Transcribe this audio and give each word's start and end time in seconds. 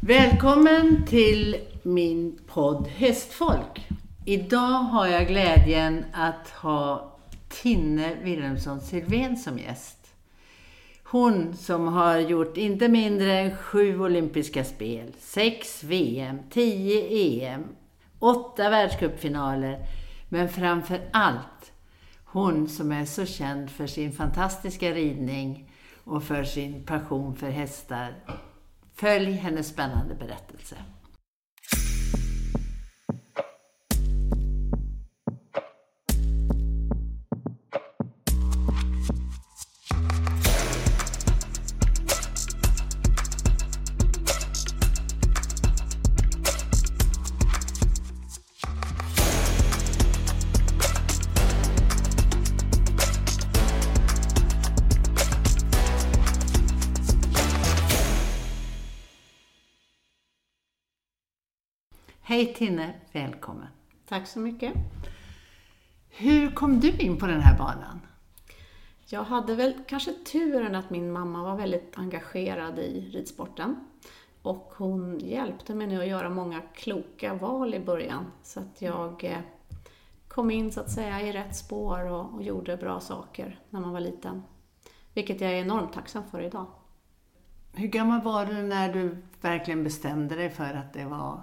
Välkommen 0.00 1.06
till 1.06 1.56
min 1.82 2.38
podd 2.46 2.88
Hästfolk. 2.88 3.88
Idag 4.24 4.78
har 4.78 5.06
jag 5.06 5.28
glädjen 5.28 6.04
att 6.12 6.48
ha 6.48 7.16
Tinne 7.48 8.14
Wilhelmsson 8.22 8.80
Silvén 8.80 9.36
som 9.36 9.58
gäst. 9.58 10.14
Hon 11.04 11.56
som 11.56 11.88
har 11.88 12.18
gjort 12.18 12.56
inte 12.56 12.88
mindre 12.88 13.38
än 13.38 13.56
sju 13.56 14.00
olympiska 14.00 14.64
spel, 14.64 15.12
sex 15.18 15.84
VM, 15.84 16.38
tio 16.50 17.06
EM, 17.08 17.64
åtta 18.18 18.70
världscupfinaler. 18.70 19.78
Men 20.28 20.48
framför 20.48 21.00
allt 21.12 21.72
hon 22.24 22.68
som 22.68 22.92
är 22.92 23.04
så 23.04 23.26
känd 23.26 23.70
för 23.70 23.86
sin 23.86 24.12
fantastiska 24.12 24.90
ridning 24.90 25.70
och 26.04 26.22
för 26.22 26.44
sin 26.44 26.84
passion 26.84 27.36
för 27.36 27.50
hästar. 27.50 28.14
Följ 28.98 29.32
hennes 29.32 29.68
spännande 29.68 30.14
berättelse. 30.14 30.76
Hej 62.36 62.54
Tinne, 62.54 62.94
välkommen. 63.12 63.66
Tack 64.08 64.26
så 64.26 64.38
mycket. 64.38 64.74
Hur 66.08 66.50
kom 66.50 66.80
du 66.80 66.90
in 66.90 67.18
på 67.18 67.26
den 67.26 67.40
här 67.40 67.58
banan? 67.58 68.00
Jag 69.06 69.24
hade 69.24 69.54
väl 69.54 69.74
kanske 69.86 70.12
turen 70.12 70.74
att 70.74 70.90
min 70.90 71.12
mamma 71.12 71.42
var 71.42 71.56
väldigt 71.56 71.98
engagerad 71.98 72.78
i 72.78 73.10
ridsporten. 73.12 73.76
Och 74.42 74.72
hon 74.76 75.18
hjälpte 75.18 75.74
mig 75.74 75.86
nu 75.86 76.00
att 76.00 76.08
göra 76.08 76.30
många 76.30 76.60
kloka 76.60 77.34
val 77.34 77.74
i 77.74 77.80
början. 77.80 78.26
Så 78.42 78.60
att 78.60 78.82
jag 78.82 79.24
eh, 79.24 79.38
kom 80.28 80.50
in 80.50 80.72
så 80.72 80.80
att 80.80 80.90
säga 80.90 81.20
i 81.20 81.32
rätt 81.32 81.56
spår 81.56 82.10
och, 82.10 82.34
och 82.34 82.42
gjorde 82.42 82.76
bra 82.76 83.00
saker 83.00 83.60
när 83.70 83.80
man 83.80 83.92
var 83.92 84.00
liten. 84.00 84.42
Vilket 85.14 85.40
jag 85.40 85.50
är 85.50 85.62
enormt 85.62 85.92
tacksam 85.92 86.22
för 86.30 86.40
idag. 86.40 86.66
Hur 87.72 87.88
gammal 87.88 88.22
var 88.22 88.46
du 88.46 88.62
när 88.62 88.92
du 88.92 89.22
verkligen 89.40 89.84
bestämde 89.84 90.34
dig 90.34 90.50
för 90.50 90.74
att 90.74 90.92
det 90.92 91.04
var 91.04 91.40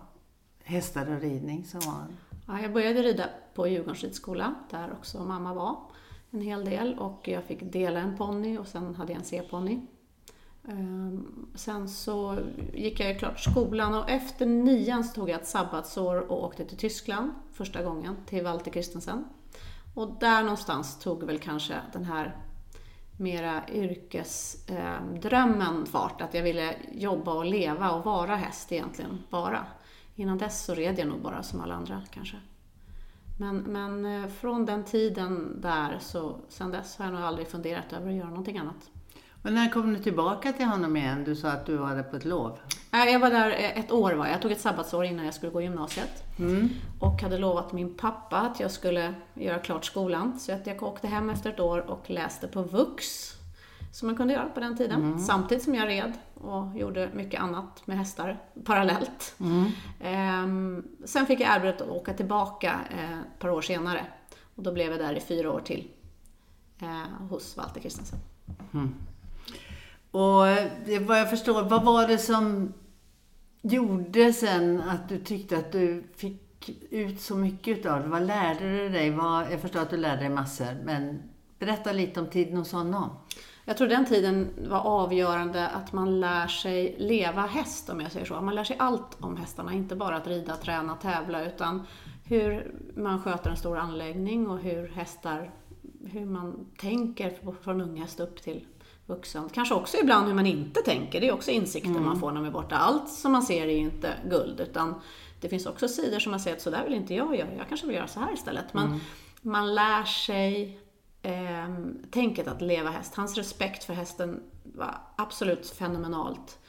hästar 0.63 1.15
och 1.15 1.21
ridning 1.21 1.63
som 1.63 1.79
var... 1.79 2.05
Ja, 2.47 2.61
jag 2.61 2.73
började 2.73 3.01
rida 3.01 3.29
på 3.53 3.67
Djurgårdens 3.67 4.03
ridskola, 4.03 4.55
där 4.69 4.91
också 4.91 5.23
mamma 5.23 5.53
var 5.53 5.77
en 6.31 6.41
hel 6.41 6.65
del. 6.65 6.99
Och 6.99 7.27
jag 7.27 7.43
fick 7.43 7.71
dela 7.71 7.99
en 7.99 8.17
ponny 8.17 8.57
och 8.57 8.67
sen 8.67 8.95
hade 8.95 9.11
jag 9.11 9.19
en 9.19 9.25
C-ponny. 9.25 9.79
Ehm, 10.67 11.47
sen 11.55 11.89
så 11.89 12.37
gick 12.73 12.99
jag 12.99 13.09
ju 13.09 13.15
klart 13.19 13.39
skolan 13.39 13.93
och 13.93 14.09
efter 14.09 14.45
nian 14.45 15.03
så 15.03 15.13
tog 15.13 15.29
jag 15.29 15.41
ett 15.41 15.47
sabbatsår 15.47 16.31
och 16.31 16.43
åkte 16.43 16.65
till 16.65 16.77
Tyskland 16.77 17.31
första 17.53 17.83
gången, 17.83 18.15
till 18.25 18.43
Walter 18.43 18.71
Christensen. 18.71 19.25
Och 19.95 20.19
där 20.19 20.43
någonstans 20.43 20.99
tog 20.99 21.23
väl 21.23 21.39
kanske 21.39 21.75
den 21.93 22.03
här 22.03 22.37
mera 23.19 23.69
yrkesdrömmen 23.69 25.75
ehm, 25.75 25.85
fart, 25.85 26.21
att 26.21 26.33
jag 26.33 26.43
ville 26.43 26.75
jobba 26.91 27.33
och 27.33 27.45
leva 27.45 27.91
och 27.91 28.05
vara 28.05 28.35
häst 28.35 28.71
egentligen 28.71 29.23
bara. 29.29 29.65
Innan 30.15 30.37
dess 30.37 30.65
så 30.65 30.73
red 30.73 30.99
jag 30.99 31.07
nog 31.07 31.21
bara 31.21 31.43
som 31.43 31.61
alla 31.61 31.75
andra 31.75 32.01
kanske. 32.11 32.37
Men, 33.39 33.57
men 33.57 34.05
eh, 34.05 34.29
från 34.29 34.65
den 34.65 34.83
tiden 34.83 35.61
där, 35.61 35.97
så 35.99 36.39
sen 36.49 36.71
dess 36.71 36.97
har 36.97 37.05
jag 37.05 37.13
nog 37.13 37.23
aldrig 37.23 37.47
funderat 37.47 37.93
över 37.93 38.09
att 38.09 38.15
göra 38.15 38.29
någonting 38.29 38.57
annat. 38.57 38.89
Men 39.41 39.53
när 39.53 39.69
kom 39.69 39.93
du 39.93 39.99
tillbaka 39.99 40.53
till 40.53 40.65
honom 40.65 40.97
igen? 40.97 41.23
Du 41.23 41.35
sa 41.35 41.49
att 41.49 41.65
du 41.65 41.77
var 41.77 41.95
där 41.95 42.03
på 42.03 42.15
ett 42.15 42.25
lov. 42.25 42.59
Jag 42.91 43.19
var 43.19 43.29
där 43.29 43.49
eh, 43.49 43.79
ett 43.79 43.91
år 43.91 44.13
var 44.13 44.25
jag. 44.25 44.33
jag 44.33 44.41
tog 44.41 44.51
ett 44.51 44.61
sabbatsår 44.61 45.05
innan 45.05 45.25
jag 45.25 45.33
skulle 45.33 45.51
gå 45.51 45.61
gymnasiet. 45.61 46.37
Mm. 46.39 46.69
Och 46.99 47.21
hade 47.21 47.37
lovat 47.37 47.73
min 47.73 47.93
pappa 47.93 48.37
att 48.37 48.59
jag 48.59 48.71
skulle 48.71 49.13
göra 49.33 49.59
klart 49.59 49.85
skolan. 49.85 50.39
Så 50.39 50.51
att 50.51 50.67
jag 50.67 50.83
åkte 50.83 51.07
hem 51.07 51.29
efter 51.29 51.49
ett 51.49 51.59
år 51.59 51.89
och 51.89 52.09
läste 52.09 52.47
på 52.47 52.61
VUX 52.61 53.31
som 53.93 54.07
man 54.07 54.15
kunde 54.15 54.33
göra 54.33 54.49
på 54.49 54.59
den 54.59 54.77
tiden. 54.77 55.03
Mm. 55.03 55.19
Samtidigt 55.19 55.63
som 55.63 55.75
jag 55.75 55.87
red 55.87 56.13
och 56.33 56.77
gjorde 56.77 57.09
mycket 57.13 57.41
annat 57.41 57.87
med 57.87 57.97
hästar 57.97 58.39
parallellt. 58.63 59.35
Mm. 59.39 59.65
Ehm, 60.01 60.83
sen 61.05 61.25
fick 61.25 61.39
jag 61.39 61.55
erbjudandet 61.55 61.81
att 61.81 61.89
åka 61.89 62.13
tillbaka 62.13 62.79
eh, 62.91 63.19
ett 63.19 63.39
par 63.39 63.49
år 63.49 63.61
senare. 63.61 64.05
Och 64.55 64.63
då 64.63 64.71
blev 64.71 64.91
jag 64.91 64.99
där 64.99 65.15
i 65.15 65.19
fyra 65.19 65.51
år 65.51 65.59
till 65.59 65.91
eh, 66.81 67.27
hos 67.29 67.57
Walter 67.57 67.81
Kristensen. 67.81 68.19
Mm. 68.73 68.95
Och 70.11 70.47
eh, 70.47 71.01
vad 71.01 71.19
jag 71.19 71.29
förstår, 71.29 71.63
vad 71.63 71.83
var 71.83 72.07
det 72.07 72.17
som 72.17 72.73
gjorde 73.61 74.33
sen 74.33 74.81
att 74.81 75.09
du 75.09 75.19
tyckte 75.19 75.57
att 75.57 75.71
du 75.71 76.03
fick 76.15 76.69
ut 76.91 77.21
så 77.21 77.35
mycket 77.35 77.85
av 77.85 78.01
det? 78.01 78.07
Vad 78.07 78.21
lärde 78.21 78.77
du 78.77 78.89
dig? 78.89 79.09
Vad, 79.09 79.51
jag 79.51 79.61
förstår 79.61 79.79
att 79.79 79.89
du 79.89 79.97
lärde 79.97 80.19
dig 80.19 80.29
massor, 80.29 80.83
men 80.83 81.32
berätta 81.65 81.91
lite 81.91 82.19
om 82.19 82.27
tiden 82.27 82.57
hos 82.57 82.71
honom. 82.71 83.09
Jag 83.65 83.77
tror 83.77 83.87
den 83.87 84.05
tiden 84.05 84.49
var 84.69 84.79
avgörande 84.79 85.67
att 85.67 85.93
man 85.93 86.19
lär 86.19 86.47
sig 86.47 86.95
leva 86.99 87.41
häst, 87.41 87.89
om 87.89 88.01
jag 88.01 88.11
säger 88.11 88.25
så. 88.25 88.41
Man 88.41 88.55
lär 88.55 88.63
sig 88.63 88.75
allt 88.79 89.17
om 89.19 89.37
hästarna, 89.37 89.73
inte 89.73 89.95
bara 89.95 90.15
att 90.15 90.27
rida, 90.27 90.55
träna, 90.55 90.95
tävla, 90.95 91.45
utan 91.45 91.87
hur 92.25 92.71
man 92.95 93.21
sköter 93.21 93.49
en 93.49 93.57
stor 93.57 93.77
anläggning 93.77 94.47
och 94.47 94.59
hur 94.59 94.87
hästar, 94.87 95.51
hur 96.05 96.25
man 96.25 96.65
tänker 96.77 97.37
från 97.61 97.81
ung 97.81 98.01
häst 98.01 98.19
upp 98.19 98.41
till 98.41 98.65
vuxen. 99.05 99.49
Kanske 99.49 99.75
också 99.75 99.97
ibland 99.97 100.27
hur 100.27 100.33
man 100.33 100.45
inte 100.45 100.81
tänker, 100.81 101.21
det 101.21 101.27
är 101.27 101.33
också 101.33 101.51
insikter 101.51 101.89
mm. 101.89 102.03
man 102.03 102.19
får 102.19 102.31
när 102.31 102.41
man 102.41 102.45
är 102.45 102.53
borta. 102.53 102.75
Allt 102.75 103.09
som 103.09 103.31
man 103.31 103.43
ser 103.43 103.67
är 103.67 103.71
ju 103.71 103.77
inte 103.77 104.13
guld, 104.29 104.59
utan 104.59 104.95
det 105.41 105.49
finns 105.49 105.65
också 105.65 105.87
sidor 105.87 106.19
som 106.19 106.31
man 106.31 106.39
säger 106.39 106.55
att 106.55 106.61
så 106.61 106.69
där 106.69 106.83
vill 106.83 106.93
inte 106.93 107.13
jag 107.13 107.35
göra, 107.35 107.53
jag 107.57 107.67
kanske 107.67 107.87
vill 107.87 107.95
göra 107.95 108.07
så 108.07 108.19
här 108.19 108.33
istället. 108.33 108.73
Men 108.73 108.85
mm. 108.87 108.99
man 109.41 109.75
lär 109.75 110.03
sig 110.03 110.79
eh, 111.23 111.75
tänket 112.11 112.47
att 112.47 112.61
leva 112.61 112.89
häst. 112.89 113.15
Hans 113.15 113.37
respekt 113.37 113.83
för 113.83 113.93
hästen 113.93 114.43
var 114.63 114.97
absolut 115.15 115.69
fenomenalt. 115.69 116.59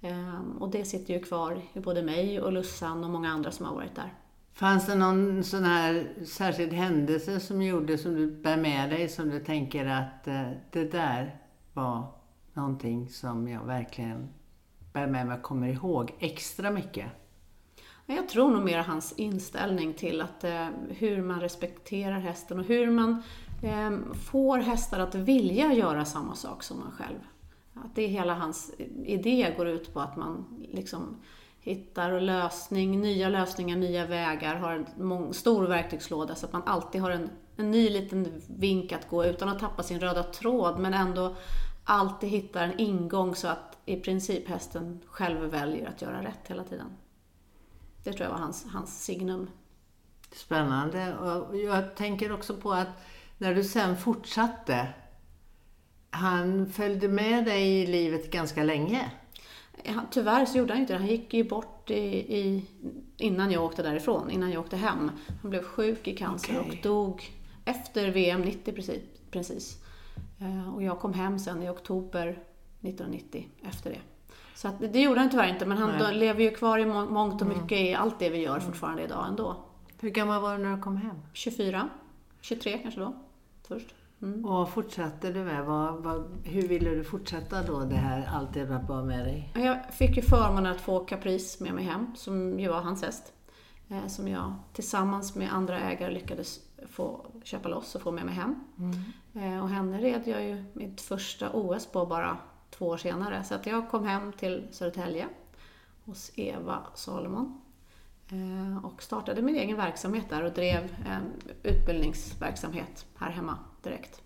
Eh, 0.00 0.40
och 0.58 0.70
det 0.70 0.84
sitter 0.84 1.14
ju 1.14 1.20
kvar 1.20 1.62
i 1.72 1.80
både 1.80 2.02
mig 2.02 2.40
och 2.40 2.52
Lussan 2.52 3.04
och 3.04 3.10
många 3.10 3.30
andra 3.30 3.50
som 3.50 3.66
har 3.66 3.74
varit 3.74 3.94
där. 3.94 4.14
Fanns 4.52 4.86
det 4.86 4.94
någon 4.94 5.44
sån 5.44 5.64
här 5.64 6.08
särskild 6.26 6.72
händelse 6.72 7.40
som 7.40 7.62
gjorde 7.62 7.98
som 7.98 8.14
du 8.14 8.30
bär 8.30 8.56
med 8.56 8.90
dig 8.90 9.08
som 9.08 9.30
du 9.30 9.40
tänker 9.40 9.86
att 9.86 10.26
eh, 10.26 10.50
det 10.70 10.84
där 10.84 11.36
var 11.72 12.06
någonting 12.52 13.08
som 13.08 13.48
jag 13.48 13.64
verkligen 13.64 14.28
bär 14.92 15.06
med 15.06 15.26
mig 15.26 15.36
och 15.36 15.42
kommer 15.42 15.68
ihåg 15.68 16.14
extra 16.18 16.70
mycket? 16.70 17.06
Jag 18.06 18.28
tror 18.28 18.50
nog 18.50 18.64
mer 18.64 18.78
hans 18.78 19.12
inställning 19.12 19.94
till 19.94 20.20
att, 20.20 20.44
eh, 20.44 20.66
hur 20.88 21.22
man 21.22 21.40
respekterar 21.40 22.18
hästen 22.18 22.58
och 22.58 22.64
hur 22.64 22.90
man 22.90 23.08
Ehm, 23.08 23.22
Ehm, 23.62 24.14
får 24.14 24.58
hästar 24.58 25.00
att 25.00 25.14
vilja 25.14 25.72
göra 25.72 26.04
samma 26.04 26.34
sak 26.34 26.62
som 26.62 26.78
man 26.78 26.92
själv. 26.92 27.18
Att 27.74 27.94
det 27.94 28.02
är 28.02 28.08
hela 28.08 28.34
hans 28.34 28.74
idé 29.04 29.54
går 29.56 29.68
ut 29.68 29.94
på 29.94 30.00
att 30.00 30.16
man 30.16 30.44
liksom 30.72 31.16
hittar 31.60 32.20
lösning, 32.20 33.00
nya 33.00 33.28
lösningar, 33.28 33.76
nya 33.76 34.06
vägar, 34.06 34.56
har 34.56 34.72
en 34.72 35.34
stor 35.34 35.66
verktygslåda 35.66 36.34
så 36.34 36.46
att 36.46 36.52
man 36.52 36.62
alltid 36.66 37.00
har 37.00 37.10
en, 37.10 37.30
en 37.56 37.70
ny 37.70 37.90
liten 37.90 38.42
vink 38.46 38.92
att 38.92 39.08
gå 39.08 39.24
utan 39.24 39.48
att 39.48 39.58
tappa 39.58 39.82
sin 39.82 40.00
röda 40.00 40.22
tråd 40.22 40.78
men 40.78 40.94
ändå 40.94 41.36
alltid 41.84 42.30
hittar 42.30 42.64
en 42.64 42.80
ingång 42.80 43.34
så 43.34 43.48
att 43.48 43.78
i 43.84 43.96
princip 43.96 44.48
hästen 44.48 45.00
själv 45.06 45.40
väljer 45.40 45.88
att 45.88 46.02
göra 46.02 46.22
rätt 46.22 46.48
hela 46.48 46.64
tiden. 46.64 46.86
Det 48.04 48.12
tror 48.12 48.24
jag 48.24 48.30
var 48.30 48.40
hans, 48.40 48.66
hans 48.72 49.04
signum. 49.04 49.50
Spännande. 50.32 51.16
Och 51.16 51.56
jag 51.56 51.96
tänker 51.96 52.32
också 52.32 52.56
på 52.56 52.72
att 52.72 52.88
när 53.42 53.54
du 53.54 53.64
sen 53.64 53.96
fortsatte, 53.96 54.88
han 56.10 56.66
följde 56.66 57.08
med 57.08 57.44
dig 57.44 57.82
i 57.82 57.86
livet 57.86 58.30
ganska 58.30 58.62
länge? 58.62 59.10
tyvärr 60.10 60.44
så 60.46 60.58
gjorde 60.58 60.72
han 60.72 60.80
inte 60.80 60.92
det. 60.92 60.98
Han 60.98 61.08
gick 61.08 61.34
ju 61.34 61.44
bort 61.44 61.90
i, 61.90 61.94
i, 62.38 62.64
innan 63.16 63.50
jag 63.50 63.64
åkte 63.64 63.82
därifrån, 63.82 64.30
innan 64.30 64.50
jag 64.50 64.60
åkte 64.60 64.76
hem. 64.76 65.10
Han 65.42 65.50
blev 65.50 65.62
sjuk 65.62 66.08
i 66.08 66.16
cancer 66.16 66.60
okay. 66.60 66.70
och 66.70 66.82
dog 66.82 67.30
efter 67.64 68.10
VM 68.10 68.40
90 68.40 68.72
precis. 68.72 69.02
precis. 69.30 69.78
Eh, 70.40 70.74
och 70.74 70.82
jag 70.82 71.00
kom 71.00 71.14
hem 71.14 71.38
sen 71.38 71.62
i 71.62 71.68
oktober 71.68 72.28
1990 72.80 73.48
efter 73.62 73.90
det. 73.90 74.00
Så 74.54 74.68
att, 74.68 74.80
det 74.92 75.00
gjorde 75.00 75.20
han 75.20 75.30
tyvärr 75.30 75.48
inte, 75.48 75.66
men 75.66 75.78
han 75.78 76.18
lever 76.18 76.42
ju 76.42 76.50
kvar 76.50 76.78
i 76.78 76.86
mångt 76.86 77.34
och 77.34 77.46
mm. 77.46 77.58
mycket 77.58 77.78
mm. 77.78 77.86
i 77.86 77.94
allt 77.94 78.18
det 78.18 78.30
vi 78.30 78.38
gör 78.38 78.60
mm. 78.84 78.98
idag 78.98 79.26
ändå. 79.28 79.56
Hur 80.00 80.10
gammal 80.10 80.42
var 80.42 80.58
du 80.58 80.64
när 80.64 80.76
du 80.76 80.82
kom 80.82 80.96
hem? 80.96 81.16
24, 81.32 81.88
23 82.40 82.78
kanske 82.78 83.00
då 83.00 83.14
först. 83.72 83.94
Mm. 84.22 84.44
Och 84.44 84.68
fortsatte 84.68 85.32
du 85.32 85.44
med? 85.44 85.64
Vad, 85.64 86.02
vad, 86.02 86.38
hur 86.44 86.68
ville 86.68 86.90
du 86.90 87.04
fortsätta 87.04 87.62
då 87.62 87.80
det 87.80 87.94
här, 87.94 88.30
allt 88.32 88.54
det 88.54 88.66
du 88.66 88.78
bara 88.78 89.02
med 89.02 89.24
dig? 89.24 89.52
Jag 89.54 89.94
fick 89.94 90.16
ju 90.16 90.22
förmånen 90.22 90.72
att 90.72 90.80
få 90.80 91.00
Caprice 91.00 91.64
med 91.64 91.74
mig 91.74 91.84
hem, 91.84 92.06
som 92.16 92.60
ju 92.60 92.68
var 92.68 92.80
hans 92.80 93.02
häst. 93.02 93.32
Eh, 93.88 94.06
som 94.06 94.28
jag 94.28 94.54
tillsammans 94.72 95.34
med 95.34 95.52
andra 95.52 95.80
ägare 95.80 96.14
lyckades 96.14 96.60
få 96.90 97.26
köpa 97.42 97.68
loss 97.68 97.94
och 97.94 98.02
få 98.02 98.10
med 98.10 98.24
mig 98.24 98.34
hem. 98.34 98.54
Eh, 99.34 99.62
och 99.62 99.68
henne 99.68 99.98
red 99.98 100.22
jag 100.26 100.44
ju 100.44 100.64
mitt 100.72 101.00
första 101.00 101.50
OS 101.52 101.86
på 101.86 102.06
bara 102.06 102.36
två 102.70 102.86
år 102.86 102.96
senare. 102.96 103.44
Så 103.44 103.54
att 103.54 103.66
jag 103.66 103.90
kom 103.90 104.06
hem 104.06 104.32
till 104.32 104.66
Södertälje 104.70 105.28
hos 106.04 106.32
Eva 106.36 106.78
Salomon 106.94 107.61
och 108.82 109.02
startade 109.02 109.42
min 109.42 109.56
egen 109.56 109.76
verksamhet 109.76 110.30
där 110.30 110.44
och 110.44 110.52
drev 110.52 110.96
en 111.06 111.32
utbildningsverksamhet 111.62 113.06
här 113.16 113.30
hemma 113.30 113.58
direkt. 113.82 114.22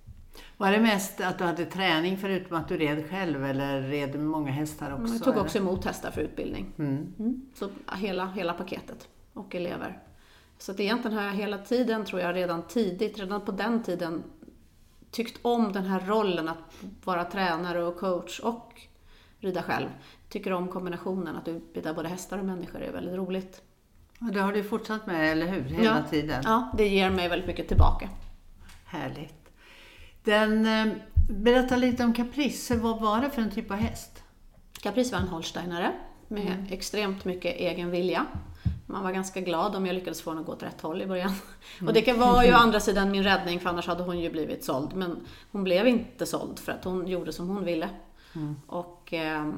Var 0.57 0.73
det 0.73 0.81
mest 0.81 1.21
att 1.21 1.39
du 1.39 1.45
hade 1.45 1.65
träning 1.65 2.19
förutom 2.19 2.57
att 2.57 2.69
du 2.69 2.77
red 2.77 3.11
själv 3.11 3.45
eller 3.45 3.83
red 3.83 4.21
många 4.21 4.51
hästar 4.51 4.93
också? 4.93 5.15
Jag 5.15 5.23
tog 5.23 5.33
eller? 5.33 5.45
också 5.45 5.59
emot 5.59 5.85
hästar 5.85 6.11
för 6.11 6.21
utbildning. 6.21 6.73
Mm. 6.79 7.15
Mm. 7.19 7.51
Så 7.55 7.69
hela, 7.93 8.27
hela 8.27 8.53
paketet 8.53 9.09
och 9.33 9.55
elever. 9.55 10.03
Så 10.59 10.73
att 10.73 10.81
egentligen 10.81 11.17
har 11.17 11.25
jag 11.25 11.33
hela 11.33 11.59
tiden, 11.59 12.05
tror 12.05 12.21
jag, 12.21 12.35
redan 12.35 12.63
tidigt, 12.63 13.19
redan 13.19 13.41
på 13.41 13.53
den 13.53 13.83
tiden 13.83 14.23
tyckt 15.11 15.39
om 15.43 15.73
den 15.73 15.85
här 15.85 16.01
rollen 16.01 16.49
att 16.49 16.85
vara 17.05 17.25
tränare 17.25 17.85
och 17.85 17.99
coach 17.99 18.41
och 18.41 18.81
rida 19.39 19.63
själv. 19.63 19.89
Tycker 20.29 20.53
om 20.53 20.69
kombinationen 20.69 21.37
att 21.37 21.49
utbilda 21.49 21.95
både 21.95 22.09
hästar 22.09 22.39
och 22.39 22.45
människor, 22.45 22.81
är 22.81 22.93
väldigt 22.93 23.15
roligt. 23.15 23.63
Och 24.21 24.33
det 24.33 24.41
har 24.41 24.53
du 24.53 24.65
fortsatt 24.65 25.07
med, 25.07 25.33
eller 25.33 25.47
hur? 25.47 25.63
Hela 25.65 25.85
Ja. 25.85 26.03
tiden? 26.11 26.43
Ja, 26.45 26.71
det 26.79 26.89
ger 26.89 27.11
mig 27.11 27.29
väldigt 27.29 27.47
mycket 27.47 27.69
tillbaka. 27.69 28.09
Härligt. 28.87 29.35
Den, 30.25 30.67
eh, 30.67 30.95
berätta 31.31 31.77
lite 31.77 32.05
om 32.05 32.13
Caprice. 32.13 32.77
Vad 32.77 33.01
var 33.01 33.21
det 33.21 33.31
för 33.31 33.43
en 33.43 33.51
typ 33.51 33.71
av 33.71 33.77
häst? 33.77 34.23
Caprice 34.83 35.13
var 35.13 35.21
en 35.23 35.29
holsteinare 35.29 35.93
med 36.29 36.67
extremt 36.71 37.25
mycket 37.25 37.57
egen 37.57 37.91
vilja. 37.91 38.27
Man 38.87 39.03
var 39.03 39.13
ganska 39.13 39.41
glad 39.41 39.77
om 39.77 39.87
jag 39.87 39.95
lyckades 39.95 40.23
få 40.23 40.31
henne 40.31 40.41
att 40.41 40.47
gå 40.47 40.53
åt 40.53 40.63
rätt 40.63 40.81
håll 40.81 41.03
i 41.03 41.07
början. 41.07 41.33
Och 41.87 41.93
det 41.93 42.03
kan 42.03 42.19
vara 42.19 42.47
ju 42.47 42.53
å 42.53 42.57
andra 42.57 42.81
sidan 42.81 43.11
min 43.11 43.23
räddning 43.23 43.61
för 43.61 43.69
annars 43.71 43.87
hade 43.87 44.03
hon 44.03 44.21
ju 44.21 44.31
blivit 44.31 44.65
såld. 44.65 44.95
Men 44.97 45.21
hon 45.53 45.65
blev 45.65 45.89
inte 45.89 46.27
såld 46.27 46.59
för 46.59 46.73
att 46.73 46.85
hon 46.85 47.09
gjorde 47.09 47.33
som 47.33 47.49
hon 47.49 47.65
ville. 47.65 47.89
Mm. 48.37 48.57
Och 48.67 49.13
eh, 49.13 49.53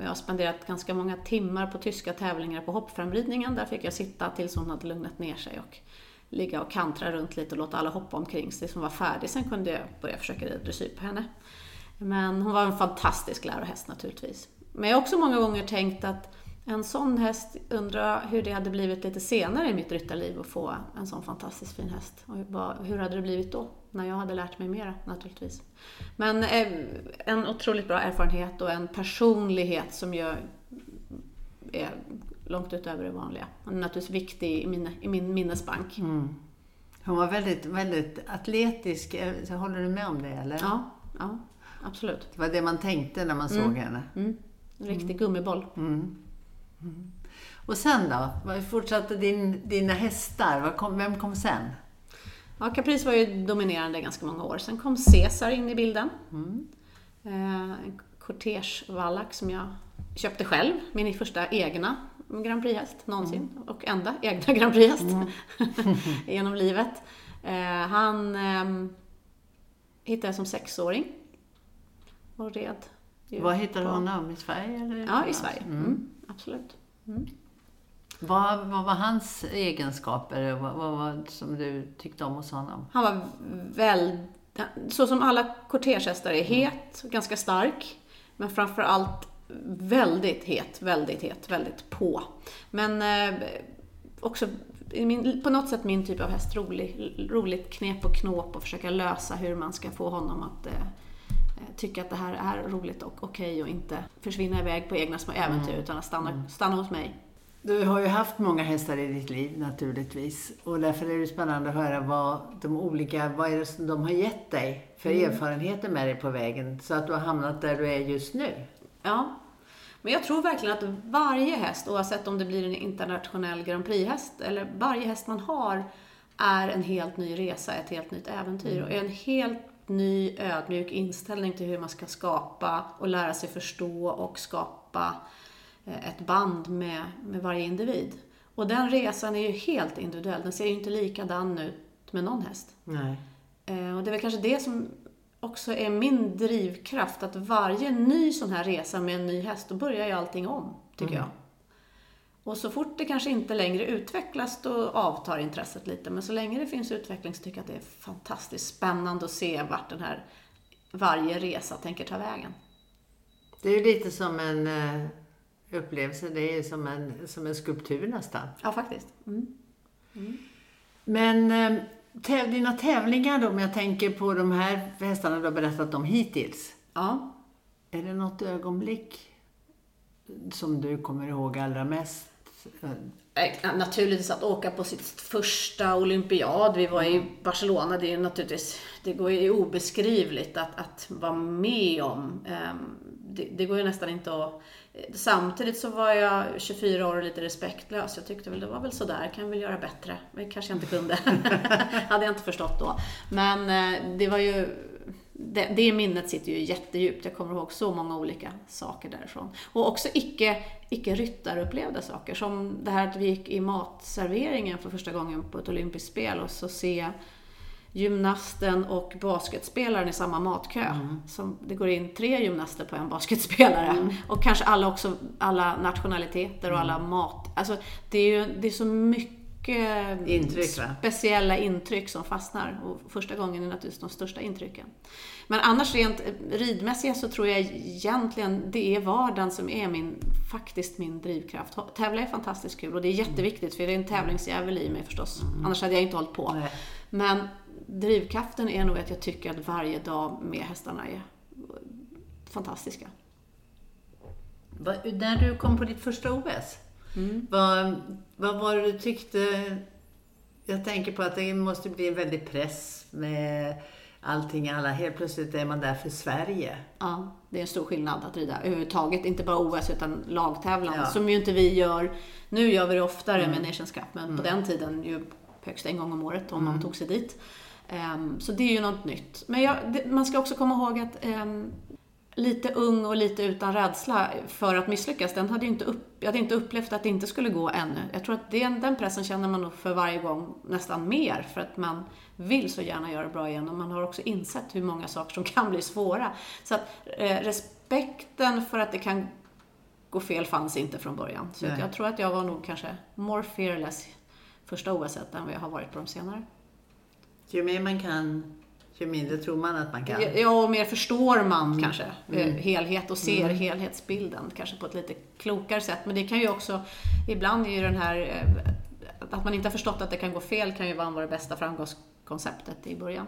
jag 0.00 0.08
har 0.08 0.14
spenderat 0.14 0.66
ganska 0.66 0.94
många 0.94 1.16
timmar 1.16 1.66
på 1.66 1.78
tyska 1.78 2.12
tävlingar 2.12 2.60
på 2.60 2.72
hoppframridningen. 2.72 3.54
Där 3.54 3.66
fick 3.66 3.84
jag 3.84 3.92
sitta 3.92 4.30
tills 4.30 4.56
hon 4.56 4.70
hade 4.70 4.86
lugnat 4.86 5.18
ner 5.18 5.34
sig 5.34 5.60
och 5.68 5.78
ligga 6.28 6.62
och 6.62 6.70
kantra 6.70 7.12
runt 7.12 7.36
lite 7.36 7.50
och 7.50 7.58
låta 7.58 7.76
alla 7.76 7.90
hoppa 7.90 8.16
omkring 8.16 8.52
sig 8.52 8.58
tills 8.58 8.74
hon 8.74 8.82
var 8.82 8.90
färdig. 8.90 9.30
Sen 9.30 9.44
kunde 9.44 9.70
jag 9.70 9.80
börja 10.00 10.16
försöka 10.16 10.46
rida 10.46 10.58
dressyr 10.58 10.92
på 10.98 11.04
henne. 11.04 11.24
Men 11.98 12.42
hon 12.42 12.52
var 12.52 12.64
en 12.64 12.78
fantastisk 12.78 13.44
lärohäst 13.44 13.88
naturligtvis. 13.88 14.48
Men 14.72 14.90
jag 14.90 14.96
har 14.96 15.02
också 15.02 15.18
många 15.18 15.36
gånger 15.36 15.66
tänkt 15.66 16.04
att 16.04 16.34
en 16.64 16.84
sån 16.84 17.18
häst, 17.18 17.56
undrar 17.68 18.26
hur 18.30 18.42
det 18.42 18.52
hade 18.52 18.70
blivit 18.70 19.04
lite 19.04 19.20
senare 19.20 19.68
i 19.70 19.74
mitt 19.74 19.92
ryttarliv 19.92 20.40
att 20.40 20.46
få 20.46 20.74
en 20.96 21.06
sån 21.06 21.22
fantastiskt 21.22 21.76
fin 21.76 21.88
häst. 21.88 22.24
Och 22.26 22.86
hur 22.86 22.98
hade 22.98 23.16
det 23.16 23.22
blivit 23.22 23.52
då? 23.52 23.68
När 23.90 24.04
jag 24.04 24.16
hade 24.16 24.34
lärt 24.34 24.58
mig 24.58 24.68
mera 24.68 24.94
naturligtvis. 25.04 25.62
Men 26.16 26.42
eh, 26.44 26.68
en 27.18 27.46
otroligt 27.46 27.88
bra 27.88 28.00
erfarenhet 28.00 28.60
och 28.60 28.70
en 28.70 28.88
personlighet 28.88 29.94
som 29.94 30.14
ju 30.14 30.34
är 31.72 31.90
långt 32.44 32.72
utöver 32.72 33.04
det 33.04 33.10
vanliga. 33.10 33.46
Hon 33.64 33.74
är 33.74 33.80
naturligtvis 33.80 34.22
viktig 34.22 34.62
i, 34.62 34.66
mina, 34.66 34.90
i 35.00 35.08
min 35.08 35.34
minnesbank. 35.34 35.98
Hon 37.04 37.16
var 37.16 37.30
väldigt, 37.30 37.66
väldigt 37.66 38.18
atletisk. 38.26 39.14
Eh, 39.14 39.34
Så 39.44 39.54
håller 39.54 39.78
du 39.82 39.88
med 39.88 40.06
om 40.08 40.22
det, 40.22 40.28
eller? 40.28 40.58
Ja, 40.60 40.90
ja, 41.18 41.38
absolut. 41.84 42.28
Det 42.34 42.40
var 42.40 42.48
det 42.48 42.62
man 42.62 42.78
tänkte 42.78 43.24
när 43.24 43.34
man 43.34 43.48
såg 43.48 43.76
henne. 43.76 44.02
Mm. 44.16 44.36
En 44.78 44.86
riktig 44.86 45.18
gummiboll. 45.18 45.66
Och 47.66 47.76
sen 47.76 48.08
då? 48.10 48.28
Vad 48.44 48.64
fortsatte 48.64 49.16
din, 49.16 49.68
dina 49.68 49.92
hästar? 49.92 50.76
Kom, 50.76 50.98
vem 50.98 51.16
kom 51.18 51.34
sen? 51.34 51.62
Ja, 52.58 52.70
Caprice 52.70 53.06
var 53.06 53.12
ju 53.12 53.46
dominerande 53.46 54.00
ganska 54.00 54.26
många 54.26 54.44
år. 54.44 54.58
Sen 54.58 54.78
kom 54.78 54.96
Caesar 54.96 55.50
in 55.50 55.68
i 55.68 55.74
bilden. 55.74 56.08
Eh, 57.24 57.70
en 57.70 58.00
cortègevallack 58.18 59.34
som 59.34 59.50
jag 59.50 59.66
köpte 60.16 60.44
själv. 60.44 60.74
Min 60.92 61.14
första 61.14 61.48
egna 61.48 61.96
Grand 62.28 62.62
Prix-häst 62.62 63.06
någonsin. 63.06 63.50
Och 63.66 63.84
enda 63.88 64.14
egna 64.22 64.54
Grand 64.54 64.72
Prix-häst 64.72 65.04
genom 66.26 66.54
livet. 66.54 67.02
Eh, 67.42 67.88
han 67.88 68.34
eh, 68.34 68.88
hittade 70.04 70.28
jag 70.28 70.34
som 70.34 70.46
sexåring. 70.46 71.04
Och 72.36 72.52
red. 72.52 72.76
Vad 73.28 73.56
hittade 73.56 73.84
du 73.84 73.90
honom? 73.90 74.30
I 74.30 74.36
Sverige? 74.36 74.76
Eller? 74.80 74.96
Ja, 74.96 75.26
i 75.26 75.34
Sverige. 75.34 75.62
Mm, 75.66 76.08
absolut. 76.34 76.76
Vad, 78.18 78.66
vad 78.66 78.84
var 78.84 78.94
hans 78.94 79.44
egenskaper? 79.44 80.52
Vad, 80.52 80.74
vad 80.74 80.90
var 80.90 81.22
som 81.28 81.56
du 81.56 81.92
tyckte 81.98 82.24
om 82.24 82.32
hos 82.32 82.50
honom? 82.50 82.86
Han 82.92 83.04
var 83.04 83.20
väldigt, 83.74 84.20
så 84.88 85.06
som 85.06 85.22
alla 85.22 85.54
kortegehästar 85.68 86.30
är, 86.30 86.44
het, 86.44 87.02
ganska 87.02 87.36
stark. 87.36 87.98
Men 88.36 88.50
framför 88.50 88.82
allt 88.82 89.28
väldigt 89.78 90.44
het, 90.44 90.82
väldigt 90.82 91.22
het, 91.22 91.50
väldigt 91.50 91.90
på. 91.90 92.22
Men 92.70 93.02
eh, 93.02 93.40
också 94.20 94.46
min, 94.94 95.42
på 95.42 95.50
något 95.50 95.68
sätt 95.68 95.84
min 95.84 96.06
typ 96.06 96.20
av 96.20 96.30
häst, 96.30 96.56
rolig, 96.56 97.14
roligt 97.30 97.70
knep 97.70 98.04
och 98.04 98.16
knåp 98.16 98.56
och 98.56 98.62
försöka 98.62 98.90
lösa 98.90 99.34
hur 99.34 99.56
man 99.56 99.72
ska 99.72 99.90
få 99.90 100.08
honom 100.08 100.42
att 100.42 100.66
eh, 100.66 100.86
tycka 101.76 102.00
att 102.00 102.10
det 102.10 102.16
här 102.16 102.34
är 102.34 102.68
roligt 102.68 103.02
och 103.02 103.14
okej 103.20 103.62
och 103.62 103.68
inte 103.68 104.04
försvinna 104.20 104.60
iväg 104.60 104.88
på 104.88 104.96
egna 104.96 105.18
små 105.18 105.32
äventyr 105.32 105.74
utan 105.74 105.98
att 105.98 106.04
stanna, 106.04 106.48
stanna 106.48 106.76
hos 106.76 106.90
mig. 106.90 107.16
Du 107.64 107.84
har 107.84 108.00
ju 108.00 108.06
haft 108.06 108.38
många 108.38 108.62
hästar 108.62 108.96
i 108.96 109.06
ditt 109.06 109.30
liv 109.30 109.58
naturligtvis. 109.58 110.52
Och 110.64 110.80
därför 110.80 111.10
är 111.10 111.18
det 111.18 111.26
spännande 111.26 111.68
att 111.68 111.74
höra 111.74 112.00
vad 112.00 112.40
de 112.60 112.76
olika, 112.76 113.28
vad 113.36 113.52
är 113.52 113.58
det 113.58 113.66
som 113.66 113.86
de 113.86 114.02
har 114.02 114.10
gett 114.10 114.50
dig 114.50 114.94
för 114.98 115.10
erfarenheter 115.10 115.88
med 115.88 116.06
dig 116.06 116.14
på 116.16 116.30
vägen. 116.30 116.80
Så 116.80 116.94
att 116.94 117.06
du 117.06 117.12
har 117.12 117.20
hamnat 117.20 117.60
där 117.60 117.76
du 117.76 117.92
är 117.92 117.98
just 117.98 118.34
nu. 118.34 118.66
Ja. 119.02 119.36
Men 120.02 120.12
jag 120.12 120.24
tror 120.24 120.42
verkligen 120.42 120.76
att 120.78 120.84
varje 121.04 121.56
häst, 121.56 121.88
oavsett 121.88 122.28
om 122.28 122.38
det 122.38 122.44
blir 122.44 122.64
en 122.64 122.74
internationell 122.74 123.62
Grand 123.62 123.84
Prix-häst, 123.84 124.40
eller 124.40 124.72
varje 124.78 125.06
häst 125.06 125.26
man 125.26 125.40
har, 125.40 125.84
är 126.36 126.68
en 126.68 126.82
helt 126.82 127.16
ny 127.16 127.38
resa, 127.38 127.72
ett 127.72 127.90
helt 127.90 128.10
nytt 128.10 128.28
äventyr. 128.28 128.82
Och 128.82 128.90
en 128.90 129.08
helt 129.08 129.58
ny 129.86 130.36
ödmjuk 130.38 130.90
inställning 130.92 131.52
till 131.52 131.66
hur 131.66 131.78
man 131.78 131.88
ska 131.88 132.06
skapa 132.06 132.84
och 132.98 133.08
lära 133.08 133.34
sig 133.34 133.48
förstå 133.48 134.06
och 134.06 134.38
skapa 134.38 135.14
eh, 135.84 136.08
ett 136.08 136.26
band 136.26 136.68
med, 136.68 137.02
med 137.24 137.42
varje 137.42 137.64
individ. 137.64 138.12
Och 138.54 138.66
den 138.66 138.90
resan 138.90 139.36
är 139.36 139.40
ju 139.40 139.50
helt 139.52 139.98
individuell, 139.98 140.42
den 140.42 140.52
ser 140.52 140.66
ju 140.66 140.72
inte 140.72 140.90
likadan 140.90 141.58
ut 141.58 142.12
med 142.12 142.24
någon 142.24 142.42
häst. 142.42 142.74
Nej. 142.84 143.16
Eh, 143.66 143.96
Och 143.96 144.02
det 144.04 144.10
är 144.10 144.12
väl 144.12 144.20
kanske 144.20 144.40
det 144.40 144.62
som 144.62 144.88
också 145.40 145.72
är 145.72 145.90
min 145.90 146.36
drivkraft, 146.36 147.22
att 147.22 147.36
varje 147.36 147.90
ny 147.90 148.32
sån 148.32 148.50
här 148.50 148.64
resa 148.64 149.00
med 149.00 149.14
en 149.14 149.26
ny 149.26 149.40
häst, 149.40 149.68
då 149.68 149.74
börjar 149.74 150.06
ju 150.06 150.12
allting 150.12 150.48
om, 150.48 150.74
tycker 150.96 151.14
jag. 151.14 151.24
Och 152.44 152.56
så 152.56 152.70
fort 152.70 152.98
det 152.98 153.04
kanske 153.04 153.30
inte 153.30 153.54
längre 153.54 153.86
utvecklas, 153.86 154.62
då 154.62 154.88
avtar 154.88 155.38
intresset 155.38 155.86
lite. 155.86 156.10
Men 156.10 156.22
så 156.22 156.32
länge 156.32 156.60
det 156.60 156.66
finns 156.66 156.92
utveckling 156.92 157.34
så 157.34 157.42
tycker 157.42 157.56
jag 157.56 157.62
att 157.62 157.70
det 157.70 157.76
är 157.76 158.00
fantastiskt 158.00 158.76
spännande 158.76 159.24
att 159.24 159.30
se 159.30 159.62
vart 159.62 159.90
den 159.90 160.00
här 160.00 160.24
varje 160.92 161.38
resa 161.38 161.76
tänker 161.76 162.04
ta 162.04 162.18
vägen. 162.18 162.54
Det 163.62 163.68
är 163.68 163.78
ju 163.78 163.84
lite 163.84 164.10
som 164.10 164.40
en 164.40 164.66
eh, 164.66 165.08
upplevelse. 165.70 166.28
Det 166.28 166.58
är 166.58 166.62
som 166.62 166.86
en, 166.86 167.28
som 167.28 167.46
en 167.46 167.54
skulptur 167.54 168.08
nästan. 168.08 168.48
Ja, 168.62 168.72
faktiskt. 168.72 169.06
Mm. 169.26 169.46
Men 171.04 171.52
eh, 171.52 171.82
täv, 172.22 172.50
dina 172.50 172.72
tävlingar 172.72 173.38
då, 173.38 173.48
om 173.48 173.58
jag 173.58 173.74
tänker 173.74 174.10
på 174.10 174.34
de 174.34 174.52
här 174.52 174.76
hästarna 175.00 175.38
du 175.38 175.44
har 175.44 175.52
berättat 175.52 175.94
om 175.94 176.04
hittills. 176.04 176.72
Ja. 176.94 177.34
Är 177.90 178.02
det 178.02 178.14
något 178.14 178.42
ögonblick 178.42 179.30
som 180.52 180.80
du 180.80 180.98
kommer 180.98 181.28
ihåg 181.28 181.58
allra 181.58 181.84
mest? 181.84 182.31
Eh, 183.34 183.74
Naturligtvis 183.76 184.30
att 184.30 184.42
åka 184.42 184.70
på 184.70 184.84
sitt 184.84 185.02
första 185.20 185.96
olympiad. 185.96 186.76
Vi 186.76 186.86
var 186.86 187.02
i 187.02 187.22
Barcelona. 187.42 187.98
Det 187.98 188.12
är 188.12 188.18
naturligtvis, 188.18 188.80
det 189.04 189.12
går 189.12 189.30
ju 189.30 189.50
obeskrivligt 189.50 190.56
att, 190.56 190.80
att 190.80 191.06
vara 191.08 191.32
med 191.32 192.02
om. 192.02 192.44
Ehm, 192.46 192.96
Det, 193.34 193.48
det 193.52 193.66
går 193.66 193.78
ju 193.78 193.84
nästan 193.84 194.08
inte 194.08 194.44
att... 194.44 194.60
Samtidigt 195.14 195.78
så 195.78 195.90
var 195.90 196.12
jag 196.12 196.44
24 196.58 197.08
år 197.08 197.16
och 197.16 197.22
lite 197.22 197.40
respektlös. 197.40 198.16
Jag 198.16 198.26
tyckte 198.26 198.50
väl 198.50 198.60
det 198.60 198.66
var 198.66 198.80
väl 198.80 198.92
sådär, 198.92 199.32
kan 199.34 199.50
väl 199.50 199.60
göra 199.60 199.78
bättre. 199.78 200.16
Men 200.32 200.50
kanske 200.50 200.72
jag 200.72 200.76
inte 200.76 200.96
kunde. 200.96 201.14
hade 202.08 202.24
jag 202.24 202.32
inte 202.32 202.42
förstått 202.42 202.78
då. 202.78 202.96
Men 203.30 203.60
eh, 203.94 204.16
det 204.18 204.28
var 204.28 204.38
ju... 204.38 204.68
Det, 205.44 205.72
det 205.76 205.92
minnet 205.92 206.30
sitter 206.30 206.52
ju 206.52 206.58
jättedjupt. 206.58 207.24
Jag 207.24 207.34
kommer 207.34 207.54
ihåg 207.54 207.72
så 207.72 207.94
många 207.94 208.16
olika 208.16 208.52
saker 208.68 209.08
därifrån. 209.08 209.48
Och 209.72 209.88
också 209.88 210.08
icke, 210.14 210.56
icke 210.88 211.14
ryttarupplevda 211.14 212.02
saker. 212.02 212.34
Som 212.34 212.78
det 212.82 212.90
här 212.90 213.08
att 213.08 213.16
vi 213.16 213.26
gick 213.26 213.48
i 213.48 213.60
matserveringen 213.60 214.78
för 214.78 214.90
första 214.90 215.12
gången 215.12 215.44
på 215.50 215.58
ett 215.58 215.68
olympiskt 215.68 216.08
spel 216.08 216.40
och 216.40 216.50
så 216.50 216.68
se 216.68 217.08
gymnasten 217.92 218.84
och 218.84 219.12
basketspelaren 219.20 220.08
i 220.08 220.12
samma 220.12 220.40
matkö. 220.40 220.84
Som 221.26 221.58
det 221.60 221.74
går 221.74 221.88
in 221.88 222.14
tre 222.14 222.42
gymnaster 222.42 222.84
på 222.84 222.96
en 222.96 223.08
basketspelare. 223.08 224.16
Och 224.28 224.42
kanske 224.42 224.64
alla 224.64 224.88
också, 224.88 225.16
alla 225.38 225.76
nationaliteter 225.76 226.72
och 226.72 226.78
alla 226.78 226.98
mat. 226.98 227.50
Alltså 227.56 227.76
det 228.10 228.18
är 228.18 228.26
ju 228.26 228.54
det 228.60 228.68
är 228.68 228.72
så 228.72 228.84
mycket 228.84 229.41
Intryck, 230.26 230.78
va? 230.78 230.94
speciella 230.98 231.56
intryck 231.56 232.08
som 232.08 232.24
fastnar. 232.24 232.80
Och 232.84 233.12
första 233.12 233.36
gången 233.36 233.62
är 233.62 233.66
naturligtvis 233.66 234.00
de 234.00 234.08
största 234.08 234.40
intrycken. 234.40 234.86
Men 235.46 235.60
annars 235.60 235.94
rent 235.94 236.22
ridmässigt 236.50 237.16
så 237.16 237.28
tror 237.28 237.48
jag 237.48 237.58
egentligen 237.60 238.70
det 238.70 238.96
är 238.96 239.00
vardagen 239.00 239.50
som 239.50 239.68
är 239.68 239.88
min, 239.88 240.16
faktiskt 240.52 240.98
min 240.98 241.20
drivkraft. 241.20 241.78
Tävla 241.96 242.20
är 242.20 242.26
fantastiskt 242.26 242.80
kul 242.80 242.94
och 242.94 243.02
det 243.02 243.08
är 243.08 243.12
jätteviktigt 243.12 243.74
för 243.74 243.86
det 243.86 243.92
är 243.92 243.98
en 243.98 244.06
tävlingsjävel 244.06 244.78
i 244.78 244.90
mig 244.90 245.04
förstås. 245.04 245.42
Annars 245.64 245.82
hade 245.82 245.94
jag 245.94 246.02
inte 246.02 246.16
hållit 246.16 246.32
på. 246.32 246.62
Men 247.10 247.48
drivkraften 247.86 248.68
är 248.68 248.84
nog 248.84 248.98
att 248.98 249.10
jag 249.10 249.20
tycker 249.20 249.50
att 249.50 249.68
varje 249.68 249.98
dag 249.98 250.42
med 250.42 250.60
hästarna 250.60 251.08
är 251.08 251.22
fantastiska. 252.50 253.06
När 255.04 255.36
du 255.36 255.56
kom 255.56 255.76
på 255.78 255.84
ditt 255.84 256.00
första 256.00 256.32
OS, 256.32 256.78
vad, 257.50 258.02
vad 258.36 258.58
var 258.58 258.76
det 258.76 258.92
du 258.92 258.98
tyckte? 258.98 259.38
Jag 260.66 260.84
tänker 260.84 261.12
på 261.12 261.22
att 261.22 261.34
det 261.34 261.54
måste 261.54 261.90
bli 261.90 262.08
en 262.08 262.14
väldig 262.14 262.50
press 262.50 263.06
med 263.10 263.74
allting, 264.20 264.68
alla. 264.68 264.88
Helt 264.88 265.16
plötsligt 265.16 265.54
är 265.54 265.64
man 265.64 265.80
där 265.80 265.94
för 265.94 266.10
Sverige. 266.10 266.76
Ja, 266.98 267.36
det 267.50 267.56
är 267.56 267.60
en 267.60 267.66
stor 267.66 267.84
skillnad 267.84 268.24
att 268.24 268.36
rida 268.36 268.58
överhuvudtaget. 268.60 269.24
Inte 269.24 269.44
bara 269.44 269.58
OS 269.58 269.90
utan 269.90 270.24
lagtävlan. 270.28 270.94
Ja. 270.96 271.06
Som 271.06 271.28
ju 271.28 271.36
inte 271.36 271.52
vi 271.52 271.74
gör. 271.74 272.12
Nu 272.48 272.72
gör 272.72 272.86
vi 272.86 272.94
det 272.94 273.02
oftare 273.02 273.48
med 273.48 273.62
Nations 273.62 273.92
Cup, 273.92 274.04
men 274.12 274.36
på 274.36 274.42
den 274.42 274.64
tiden 274.64 275.04
ju 275.04 275.24
högst 275.64 275.86
en 275.86 275.96
gång 275.96 276.12
om 276.12 276.22
året 276.22 276.52
om 276.52 276.64
man 276.64 276.82
tog 276.82 276.96
sig 276.96 277.06
dit. 277.06 277.40
Ehm, 277.88 278.40
så 278.40 278.52
det 278.52 278.62
är 278.62 278.72
ju 278.72 278.80
något 278.80 279.04
nytt. 279.04 279.44
Men 279.46 279.62
jag, 279.62 279.76
det, 279.86 280.06
man 280.06 280.26
ska 280.26 280.38
också 280.38 280.54
komma 280.54 280.74
ihåg 280.74 280.98
att 280.98 281.24
ehm, 281.24 281.72
lite 282.34 282.72
ung 282.72 283.06
och 283.06 283.16
lite 283.16 283.42
utan 283.42 283.72
rädsla 283.72 284.30
för 284.46 284.74
att 284.74 284.88
misslyckas, 284.88 285.34
den 285.34 285.48
hade 285.48 285.66
ju 285.66 285.72
inte 285.72 285.84
upp, 285.84 286.16
jag 286.20 286.26
hade 286.26 286.38
inte 286.38 286.54
upplevt 286.54 286.92
att 286.92 287.02
det 287.02 287.08
inte 287.08 287.26
skulle 287.26 287.48
gå 287.48 287.70
ännu. 287.70 288.00
Jag 288.12 288.24
tror 288.24 288.34
att 288.34 288.50
den, 288.50 288.80
den 288.80 288.96
pressen 288.96 289.24
känner 289.24 289.48
man 289.48 289.62
nog 289.62 289.74
för 289.74 289.94
varje 289.94 290.18
gång 290.18 290.54
nästan 290.62 291.08
mer, 291.08 291.46
för 291.54 291.60
att 291.60 291.76
man 291.76 292.04
vill 292.36 292.72
så 292.72 292.82
gärna 292.82 293.12
göra 293.12 293.28
bra 293.28 293.48
igen 293.48 293.68
och 293.68 293.74
man 293.74 293.90
har 293.90 294.02
också 294.02 294.22
insett 294.22 294.74
hur 294.74 294.82
många 294.82 295.08
saker 295.08 295.34
som 295.34 295.44
kan 295.54 295.70
bli 295.70 295.82
svåra. 295.82 296.32
Så 296.64 296.74
att 296.74 296.80
eh, 297.04 297.40
respekten 297.40 298.64
för 298.64 298.78
att 298.78 298.92
det 298.92 298.98
kan 298.98 299.26
gå 300.10 300.20
fel 300.20 300.46
fanns 300.46 300.76
inte 300.76 300.98
från 300.98 301.16
början. 301.16 301.48
Så 301.52 301.66
jag 301.66 301.92
tror 301.92 302.06
att 302.06 302.18
jag 302.18 302.30
var 302.30 302.42
nog 302.42 302.64
kanske 302.64 302.96
more 303.14 303.42
fearless 303.42 304.08
första 304.66 304.92
OS 304.92 305.16
än 305.16 305.44
vad 305.44 305.54
jag 305.54 305.60
har 305.60 305.70
varit 305.70 305.92
på 305.92 305.98
de 305.98 306.06
senare. 306.06 306.42
Ju 307.48 307.62
mer 307.62 307.80
man 307.80 308.00
kan, 308.00 308.54
ju 309.02 309.10
mindre 309.10 309.36
tror 309.36 309.56
man 309.56 309.76
att 309.76 309.92
man 309.92 310.04
kan. 310.04 310.22
Ja, 310.34 310.50
och 310.50 310.70
mer 310.70 310.84
förstår 310.84 311.44
man 311.44 311.66
Mm. 311.72 311.82
kanske 311.82 312.04
eh, 312.32 312.46
helhet 312.46 313.10
och 313.10 313.18
ser 313.18 313.48
helhetsbilden 313.48 314.50
kanske 314.56 314.76
på 314.76 314.86
ett 314.86 314.94
lite 314.94 315.14
klokare 315.38 315.80
sätt. 315.80 315.98
Men 316.04 316.14
det 316.14 316.28
kan 316.28 316.38
ju 316.38 316.48
också, 316.48 316.80
ibland 317.28 317.66
är 317.66 317.70
ju 317.70 317.80
den 317.80 317.96
här, 317.96 318.16
eh, 318.20 318.72
att 319.30 319.44
man 319.44 319.54
inte 319.54 319.68
har 319.68 319.72
förstått 319.72 320.02
att 320.02 320.10
det 320.10 320.16
kan 320.16 320.32
gå 320.32 320.40
fel 320.40 320.72
kan 320.72 320.88
ju 320.88 320.94
vara 320.94 321.20
det 321.20 321.26
bästa 321.26 321.56
framgångskonceptet 321.56 322.86
i 322.86 322.96
början. 322.96 323.26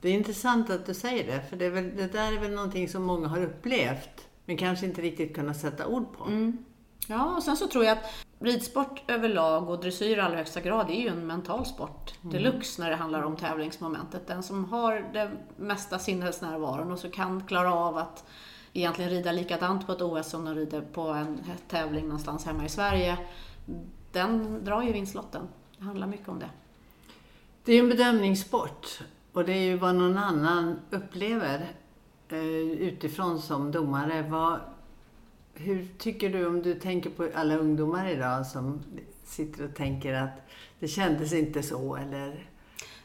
Det 0.00 0.08
är 0.08 0.12
intressant 0.12 0.70
att 0.70 0.86
du 0.86 0.94
säger 0.94 1.26
det, 1.26 1.42
för 1.50 1.56
det, 1.56 1.64
är 1.64 1.70
väl, 1.70 1.96
det 1.96 2.12
där 2.12 2.32
är 2.32 2.38
väl 2.40 2.50
någonting 2.50 2.88
som 2.88 3.02
många 3.02 3.28
har 3.28 3.42
upplevt, 3.42 4.28
men 4.44 4.56
kanske 4.56 4.86
inte 4.86 5.02
riktigt 5.02 5.34
kunnat 5.34 5.56
sätta 5.60 5.86
ord 5.86 6.12
på. 6.18 6.24
Mm. 6.24 6.58
Ja, 7.06 7.36
och 7.36 7.42
sen 7.42 7.56
så 7.56 7.66
tror 7.66 7.84
jag 7.84 7.98
att 7.98 8.04
ridsport 8.44 9.02
överlag 9.10 9.70
och 9.70 9.80
dressyr 9.80 10.16
i 10.16 10.20
allra 10.20 10.36
högsta 10.36 10.60
grad 10.60 10.90
är 10.90 11.00
ju 11.00 11.08
en 11.08 11.26
mental 11.26 11.66
sport 11.66 12.14
deluxe 12.20 12.82
när 12.82 12.90
det 12.90 12.96
handlar 12.96 13.22
om 13.22 13.36
tävlingsmomentet. 13.36 14.26
Den 14.26 14.42
som 14.42 14.64
har 14.64 15.10
den 15.12 15.38
mesta 15.56 15.98
sinnesnärvaron 15.98 16.92
och 16.92 16.98
så 16.98 17.10
kan 17.10 17.46
klara 17.46 17.74
av 17.74 17.96
att 17.96 18.24
egentligen 18.72 19.10
rida 19.10 19.32
likadant 19.32 19.86
på 19.86 19.92
ett 19.92 20.02
OS 20.02 20.30
som 20.30 20.44
de 20.44 20.54
rider 20.54 20.80
på 20.80 21.00
en 21.00 21.40
tävling 21.68 22.04
någonstans 22.04 22.46
hemma 22.46 22.64
i 22.64 22.68
Sverige, 22.68 23.18
den 24.12 24.64
drar 24.64 24.82
ju 24.82 24.92
vinstlotten. 24.92 25.48
Det 25.78 25.84
handlar 25.84 26.06
mycket 26.06 26.28
om 26.28 26.38
det. 26.38 26.50
Det 27.64 27.72
är 27.72 27.76
ju 27.76 27.82
en 27.82 27.88
bedömningssport 27.88 29.00
och 29.32 29.44
det 29.44 29.52
är 29.52 29.62
ju 29.62 29.76
vad 29.76 29.94
någon 29.94 30.18
annan 30.18 30.80
upplever 30.90 31.72
eh, 32.28 32.38
utifrån 32.62 33.38
som 33.40 33.72
domare. 33.72 34.22
Vad, 34.22 34.60
hur 35.54 35.86
tycker 35.98 36.30
du 36.30 36.46
om 36.46 36.62
du 36.62 36.74
tänker 36.74 37.10
på 37.10 37.28
alla 37.34 37.56
ungdomar 37.56 38.08
idag 38.10 38.46
som 38.46 38.82
sitter 39.24 39.64
och 39.64 39.74
tänker 39.74 40.12
att 40.12 40.48
det 40.78 40.88
kändes 40.88 41.32
inte 41.32 41.62
så 41.62 41.96
eller? 41.96 42.48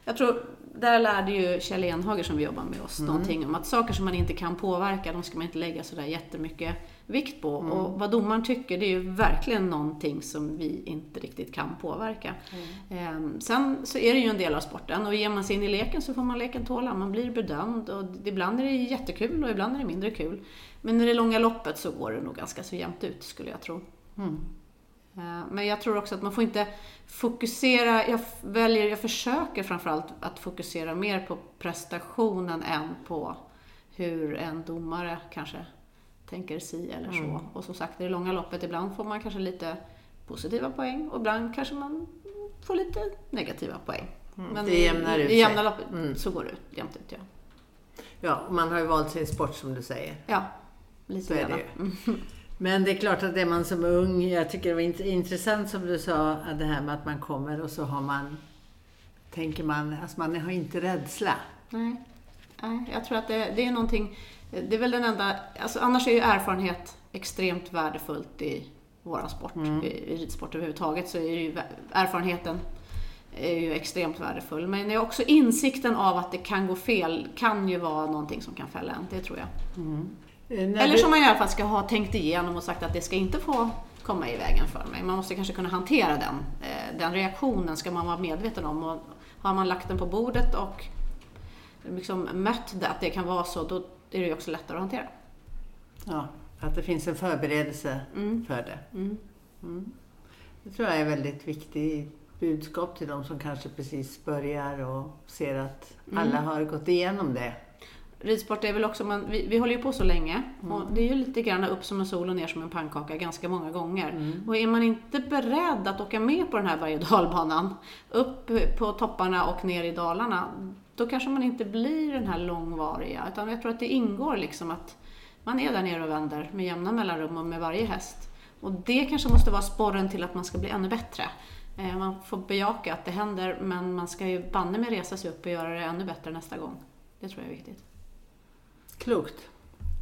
Jag 0.05 0.17
tror, 0.17 0.45
där 0.75 0.99
lärde 0.99 1.31
ju 1.31 1.59
Kjell 1.59 1.83
Enhager 1.83 2.23
som 2.23 2.37
vi 2.37 2.43
jobbar 2.43 2.63
med 2.63 2.81
oss 2.81 2.99
någonting 2.99 3.45
om 3.45 3.55
att 3.55 3.65
saker 3.65 3.93
som 3.93 4.05
man 4.05 4.13
inte 4.13 4.33
kan 4.33 4.55
påverka, 4.55 5.13
de 5.13 5.23
ska 5.23 5.37
man 5.37 5.47
inte 5.47 5.57
lägga 5.57 5.83
sådär 5.83 6.03
jättemycket 6.03 6.75
vikt 7.09 7.41
på. 7.41 7.49
Och 7.49 7.99
vad 7.99 8.11
domaren 8.11 8.43
tycker, 8.43 8.77
det 8.77 8.85
är 8.85 8.89
ju 8.89 9.09
verkligen 9.11 9.69
någonting 9.69 10.21
som 10.21 10.57
vi 10.57 10.83
inte 10.85 11.19
riktigt 11.19 11.53
kan 11.53 11.75
påverka. 11.81 12.33
Ehm, 12.89 13.41
sen 13.41 13.85
så 13.85 13.97
är 13.97 14.13
det 14.13 14.19
ju 14.19 14.29
en 14.29 14.37
del 14.37 14.55
av 14.55 14.59
sporten 14.59 15.07
och 15.07 15.15
ger 15.15 15.29
man 15.29 15.43
sig 15.43 15.55
in 15.55 15.63
i 15.63 15.67
leken 15.67 16.01
så 16.01 16.13
får 16.13 16.23
man 16.23 16.39
leken 16.39 16.65
tåla. 16.65 16.93
Man 16.93 17.11
blir 17.11 17.31
bedömd 17.31 17.89
och 17.89 18.05
ibland 18.25 18.59
är 18.59 18.63
det 18.63 18.71
jättekul 18.71 19.43
och 19.43 19.49
ibland 19.49 19.75
är 19.75 19.79
det 19.79 19.85
mindre 19.85 20.11
kul. 20.11 20.39
Men 20.81 21.01
i 21.01 21.05
det 21.05 21.13
långa 21.13 21.39
loppet 21.39 21.77
så 21.77 21.91
går 21.91 22.11
det 22.11 22.21
nog 22.21 22.35
ganska 22.35 22.63
så 22.63 22.75
jämnt 22.75 23.03
ut 23.03 23.23
skulle 23.23 23.49
jag 23.49 23.61
tro. 23.61 23.81
Eh, 25.17 25.41
Men 25.51 25.65
jag 25.67 25.81
tror 25.81 25.97
också 25.97 26.15
att 26.15 26.21
man 26.21 26.31
får 26.31 26.43
inte 26.43 26.67
fokusera, 27.07 28.07
jag 28.07 28.19
väljer, 28.41 28.89
jag 28.89 28.99
försöker 28.99 29.63
framförallt 29.63 30.13
att 30.19 30.39
fokusera 30.39 30.95
mer 30.95 31.19
på 31.19 31.37
prestationen 31.59 32.63
än 32.63 32.89
på 33.07 33.35
hur 33.95 34.35
en 34.35 34.63
domare 34.67 35.17
kanske 35.31 35.65
tänker 36.29 36.59
si 36.59 36.91
eller 36.91 37.11
så. 37.11 37.41
Och 37.53 37.63
som 37.63 37.73
sagt, 37.75 38.01
i 38.01 38.03
det 38.03 38.09
långa 38.09 38.31
loppet, 38.33 38.63
ibland 38.63 38.95
får 38.95 39.03
man 39.03 39.19
kanske 39.21 39.39
lite 39.39 39.77
positiva 40.27 40.69
poäng 40.69 41.09
och 41.09 41.19
ibland 41.19 41.55
kanske 41.55 41.73
man 41.75 42.07
får 42.65 42.75
lite 42.75 42.99
negativa 43.29 43.77
poäng. 43.85 44.07
Men 44.35 44.65
Det 44.65 44.79
jämnar 44.79 45.19
ut 45.19 45.31
i 45.31 45.35
jämna 45.37 45.63
loppet 45.63 45.85
så 46.21 46.31
går 46.31 46.43
det 46.43 46.49
ut, 46.49 46.61
jämnt 46.77 46.95
ut. 46.95 47.11
Ja, 47.11 47.17
Ja, 48.21 48.41
man 48.49 48.71
har 48.71 48.79
ju 48.79 48.85
valt 48.85 49.11
sin 49.11 49.27
sport 49.27 49.55
som 49.55 49.73
du 49.73 49.81
säger. 49.81 50.15
ja 50.27 50.43
lite 51.07 51.27
Så 51.27 51.33
är 51.33 51.39
grann. 51.47 51.51
det 51.51 52.11
ju. 52.11 52.17
Men 52.57 52.83
det 52.83 52.91
är 52.91 52.95
klart 52.95 53.23
att 53.23 53.37
är 53.37 53.45
man 53.45 53.65
som 53.65 53.85
ung, 53.85 54.21
jag 54.21 54.49
tycker 54.49 54.69
det 54.69 54.75
var 54.75 54.81
int- 54.81 55.01
intressant 55.05 55.69
som 55.69 55.85
du 55.85 55.99
sa, 55.99 56.31
att 56.31 56.59
det 56.59 56.65
här 56.65 56.81
med 56.81 56.95
att 56.95 57.05
man 57.05 57.19
kommer 57.19 57.61
och 57.61 57.69
så 57.69 57.83
har 57.83 58.01
man, 58.01 58.37
tänker 59.31 59.63
man, 59.63 59.95
alltså 60.01 60.19
man 60.19 60.35
har 60.41 60.51
inte 60.51 60.81
rädsla. 60.81 61.33
Nej. 61.69 61.95
Nej, 62.61 62.89
jag 62.93 63.05
tror 63.05 63.17
att 63.17 63.27
det, 63.27 63.53
det 63.55 63.65
är 63.65 63.71
någonting, 63.71 64.17
det 64.51 64.75
är 64.75 64.79
väl 64.79 64.91
den 64.91 65.03
enda, 65.03 65.35
alltså 65.59 65.79
annars 65.79 66.07
är 66.07 66.11
ju 66.11 66.19
erfarenhet 66.19 66.97
extremt 67.11 67.73
värdefullt 67.73 68.41
i 68.41 68.63
våran 69.03 69.29
sport, 69.29 69.53
i, 69.83 69.87
i 69.87 70.17
ridsport 70.17 70.55
överhuvudtaget, 70.55 71.09
så 71.09 71.17
är 71.17 71.21
ju 71.21 71.57
erfarenheten 71.91 72.59
är 73.37 73.59
ju 73.59 73.73
extremt 73.73 74.19
värdefull. 74.19 74.67
Men 74.67 74.87
det 74.87 74.93
är 74.93 75.01
också 75.01 75.23
insikten 75.23 75.95
av 75.95 76.17
att 76.17 76.31
det 76.31 76.37
kan 76.37 76.67
gå 76.67 76.75
fel 76.75 77.27
kan 77.35 77.69
ju 77.69 77.77
vara 77.77 78.05
någonting 78.05 78.41
som 78.41 78.53
kan 78.53 78.67
fälla 78.67 78.91
en, 78.91 79.07
det 79.09 79.21
tror 79.21 79.37
jag. 79.37 79.47
Eh, 80.59 80.67
när 80.67 80.83
Eller 80.83 80.97
som 80.97 81.09
man 81.09 81.19
i 81.19 81.25
alla 81.25 81.37
fall 81.37 81.49
ska 81.49 81.63
ha 81.63 81.81
tänkt 81.81 82.15
igenom 82.15 82.55
och 82.55 82.63
sagt 82.63 82.83
att 82.83 82.93
det 82.93 83.01
ska 83.01 83.15
inte 83.15 83.39
få 83.39 83.69
komma 84.03 84.29
i 84.29 84.37
vägen 84.37 84.67
för 84.67 84.85
mig. 84.91 85.03
Man 85.03 85.15
måste 85.15 85.35
kanske 85.35 85.53
kunna 85.53 85.69
hantera 85.69 86.11
den, 86.11 86.45
eh, 86.61 86.99
den 86.99 87.13
reaktionen 87.13 87.77
ska 87.77 87.91
man 87.91 88.05
vara 88.05 88.17
medveten 88.17 88.65
om. 88.65 88.83
Och 88.83 88.99
har 89.41 89.53
man 89.53 89.67
lagt 89.67 89.87
den 89.87 89.97
på 89.97 90.05
bordet 90.05 90.55
och 90.55 90.85
liksom 91.95 92.29
mött 92.33 92.75
det, 92.79 92.87
att 92.87 93.01
det 93.01 93.09
kan 93.09 93.25
vara 93.25 93.43
så, 93.43 93.63
då 93.63 93.85
är 94.11 94.19
det 94.19 94.25
ju 94.25 94.33
också 94.33 94.51
lättare 94.51 94.77
att 94.77 94.81
hantera. 94.81 95.07
Ja, 96.05 96.27
att 96.59 96.75
det 96.75 96.81
finns 96.81 97.07
en 97.07 97.15
förberedelse 97.15 98.01
Mm. 98.15 98.45
för 98.45 98.55
det. 98.55 98.97
Mm. 98.97 99.91
Det 100.63 100.69
tror 100.69 100.87
jag 100.87 100.97
är 100.97 101.05
väldigt 101.05 101.47
viktigt 101.47 102.15
budskap 102.39 102.97
till 102.97 103.07
de 103.07 103.23
som 103.23 103.39
kanske 103.39 103.69
precis 103.69 104.25
börjar 104.25 104.79
och 104.79 105.17
ser 105.27 105.55
att 105.55 105.93
alla 106.15 106.41
har 106.41 106.63
gått 106.63 106.87
igenom 106.87 107.33
det. 107.33 107.53
Ridsport 108.21 108.63
är 108.63 108.73
väl 108.73 108.85
också, 108.85 109.03
man, 109.03 109.25
vi, 109.29 109.47
vi 109.47 109.57
håller 109.57 109.75
ju 109.75 109.81
på 109.81 109.91
så 109.91 110.03
länge 110.03 110.43
och 110.69 110.81
det 110.93 111.01
är 111.01 111.09
ju 111.09 111.15
lite 111.15 111.41
grann 111.41 111.63
upp 111.63 111.85
som 111.85 111.99
en 111.99 112.05
sol 112.05 112.29
och 112.29 112.35
ner 112.35 112.47
som 112.47 112.61
en 112.61 112.69
pannkaka 112.69 113.17
ganska 113.17 113.49
många 113.49 113.71
gånger. 113.71 114.33
Och 114.47 114.57
är 114.57 114.67
man 114.67 114.83
inte 114.83 115.19
beredd 115.19 115.87
att 115.87 116.01
åka 116.01 116.19
med 116.19 116.51
på 116.51 116.57
den 116.57 116.65
här 116.65 116.77
berg 116.77 116.95
och 116.95 117.01
dalbanan, 117.09 117.75
upp 118.09 118.51
på 118.77 118.91
topparna 118.91 119.45
och 119.45 119.65
ner 119.65 119.83
i 119.83 119.91
dalarna, 119.91 120.45
då 120.99 121.07
kanske 121.07 121.29
man 121.29 121.43
inte 121.43 121.65
blir 121.65 122.13
den 122.13 122.27
här 122.27 122.39
långvariga. 122.39 123.27
Utan 123.33 123.49
jag 123.49 123.61
tror 123.61 123.71
att 123.71 123.79
det 123.79 123.87
ingår 123.87 124.37
liksom 124.37 124.71
att 124.71 124.97
man 125.43 125.59
är 125.59 125.71
där 125.71 125.83
nere 125.83 126.03
och 126.03 126.09
vänder 126.09 126.49
med 126.53 126.65
jämna 126.65 126.91
mellanrum 126.91 127.37
och 127.37 127.45
med 127.45 127.59
varje 127.59 127.85
häst. 127.85 128.29
Och 128.61 128.71
det 128.71 129.05
kanske 129.05 129.29
måste 129.29 129.51
vara 129.51 129.61
sporren 129.61 130.09
till 130.09 130.23
att 130.23 130.33
man 130.35 130.45
ska 130.45 130.57
bli 130.57 130.69
ännu 130.69 130.89
bättre. 130.89 131.23
Eh, 131.77 131.97
Man 131.97 132.15
får 132.25 132.37
bejaka 132.37 132.93
att 132.93 133.05
det 133.05 133.11
händer, 133.11 133.57
men 133.61 133.93
man 133.93 134.07
ska 134.07 134.27
ju 134.27 134.49
banne 134.51 134.77
med 134.77 134.89
resa 134.89 135.17
sig 135.17 135.29
upp 135.31 135.45
och 135.45 135.51
göra 135.51 135.69
det 135.69 135.79
ännu 135.83 136.05
bättre 136.05 136.31
nästa 136.31 136.57
gång. 136.57 136.75
Det 137.19 137.27
tror 137.29 137.41
jag 137.43 137.51
är 137.51 137.55
viktigt. 137.55 137.83
Klokt. 138.97 139.49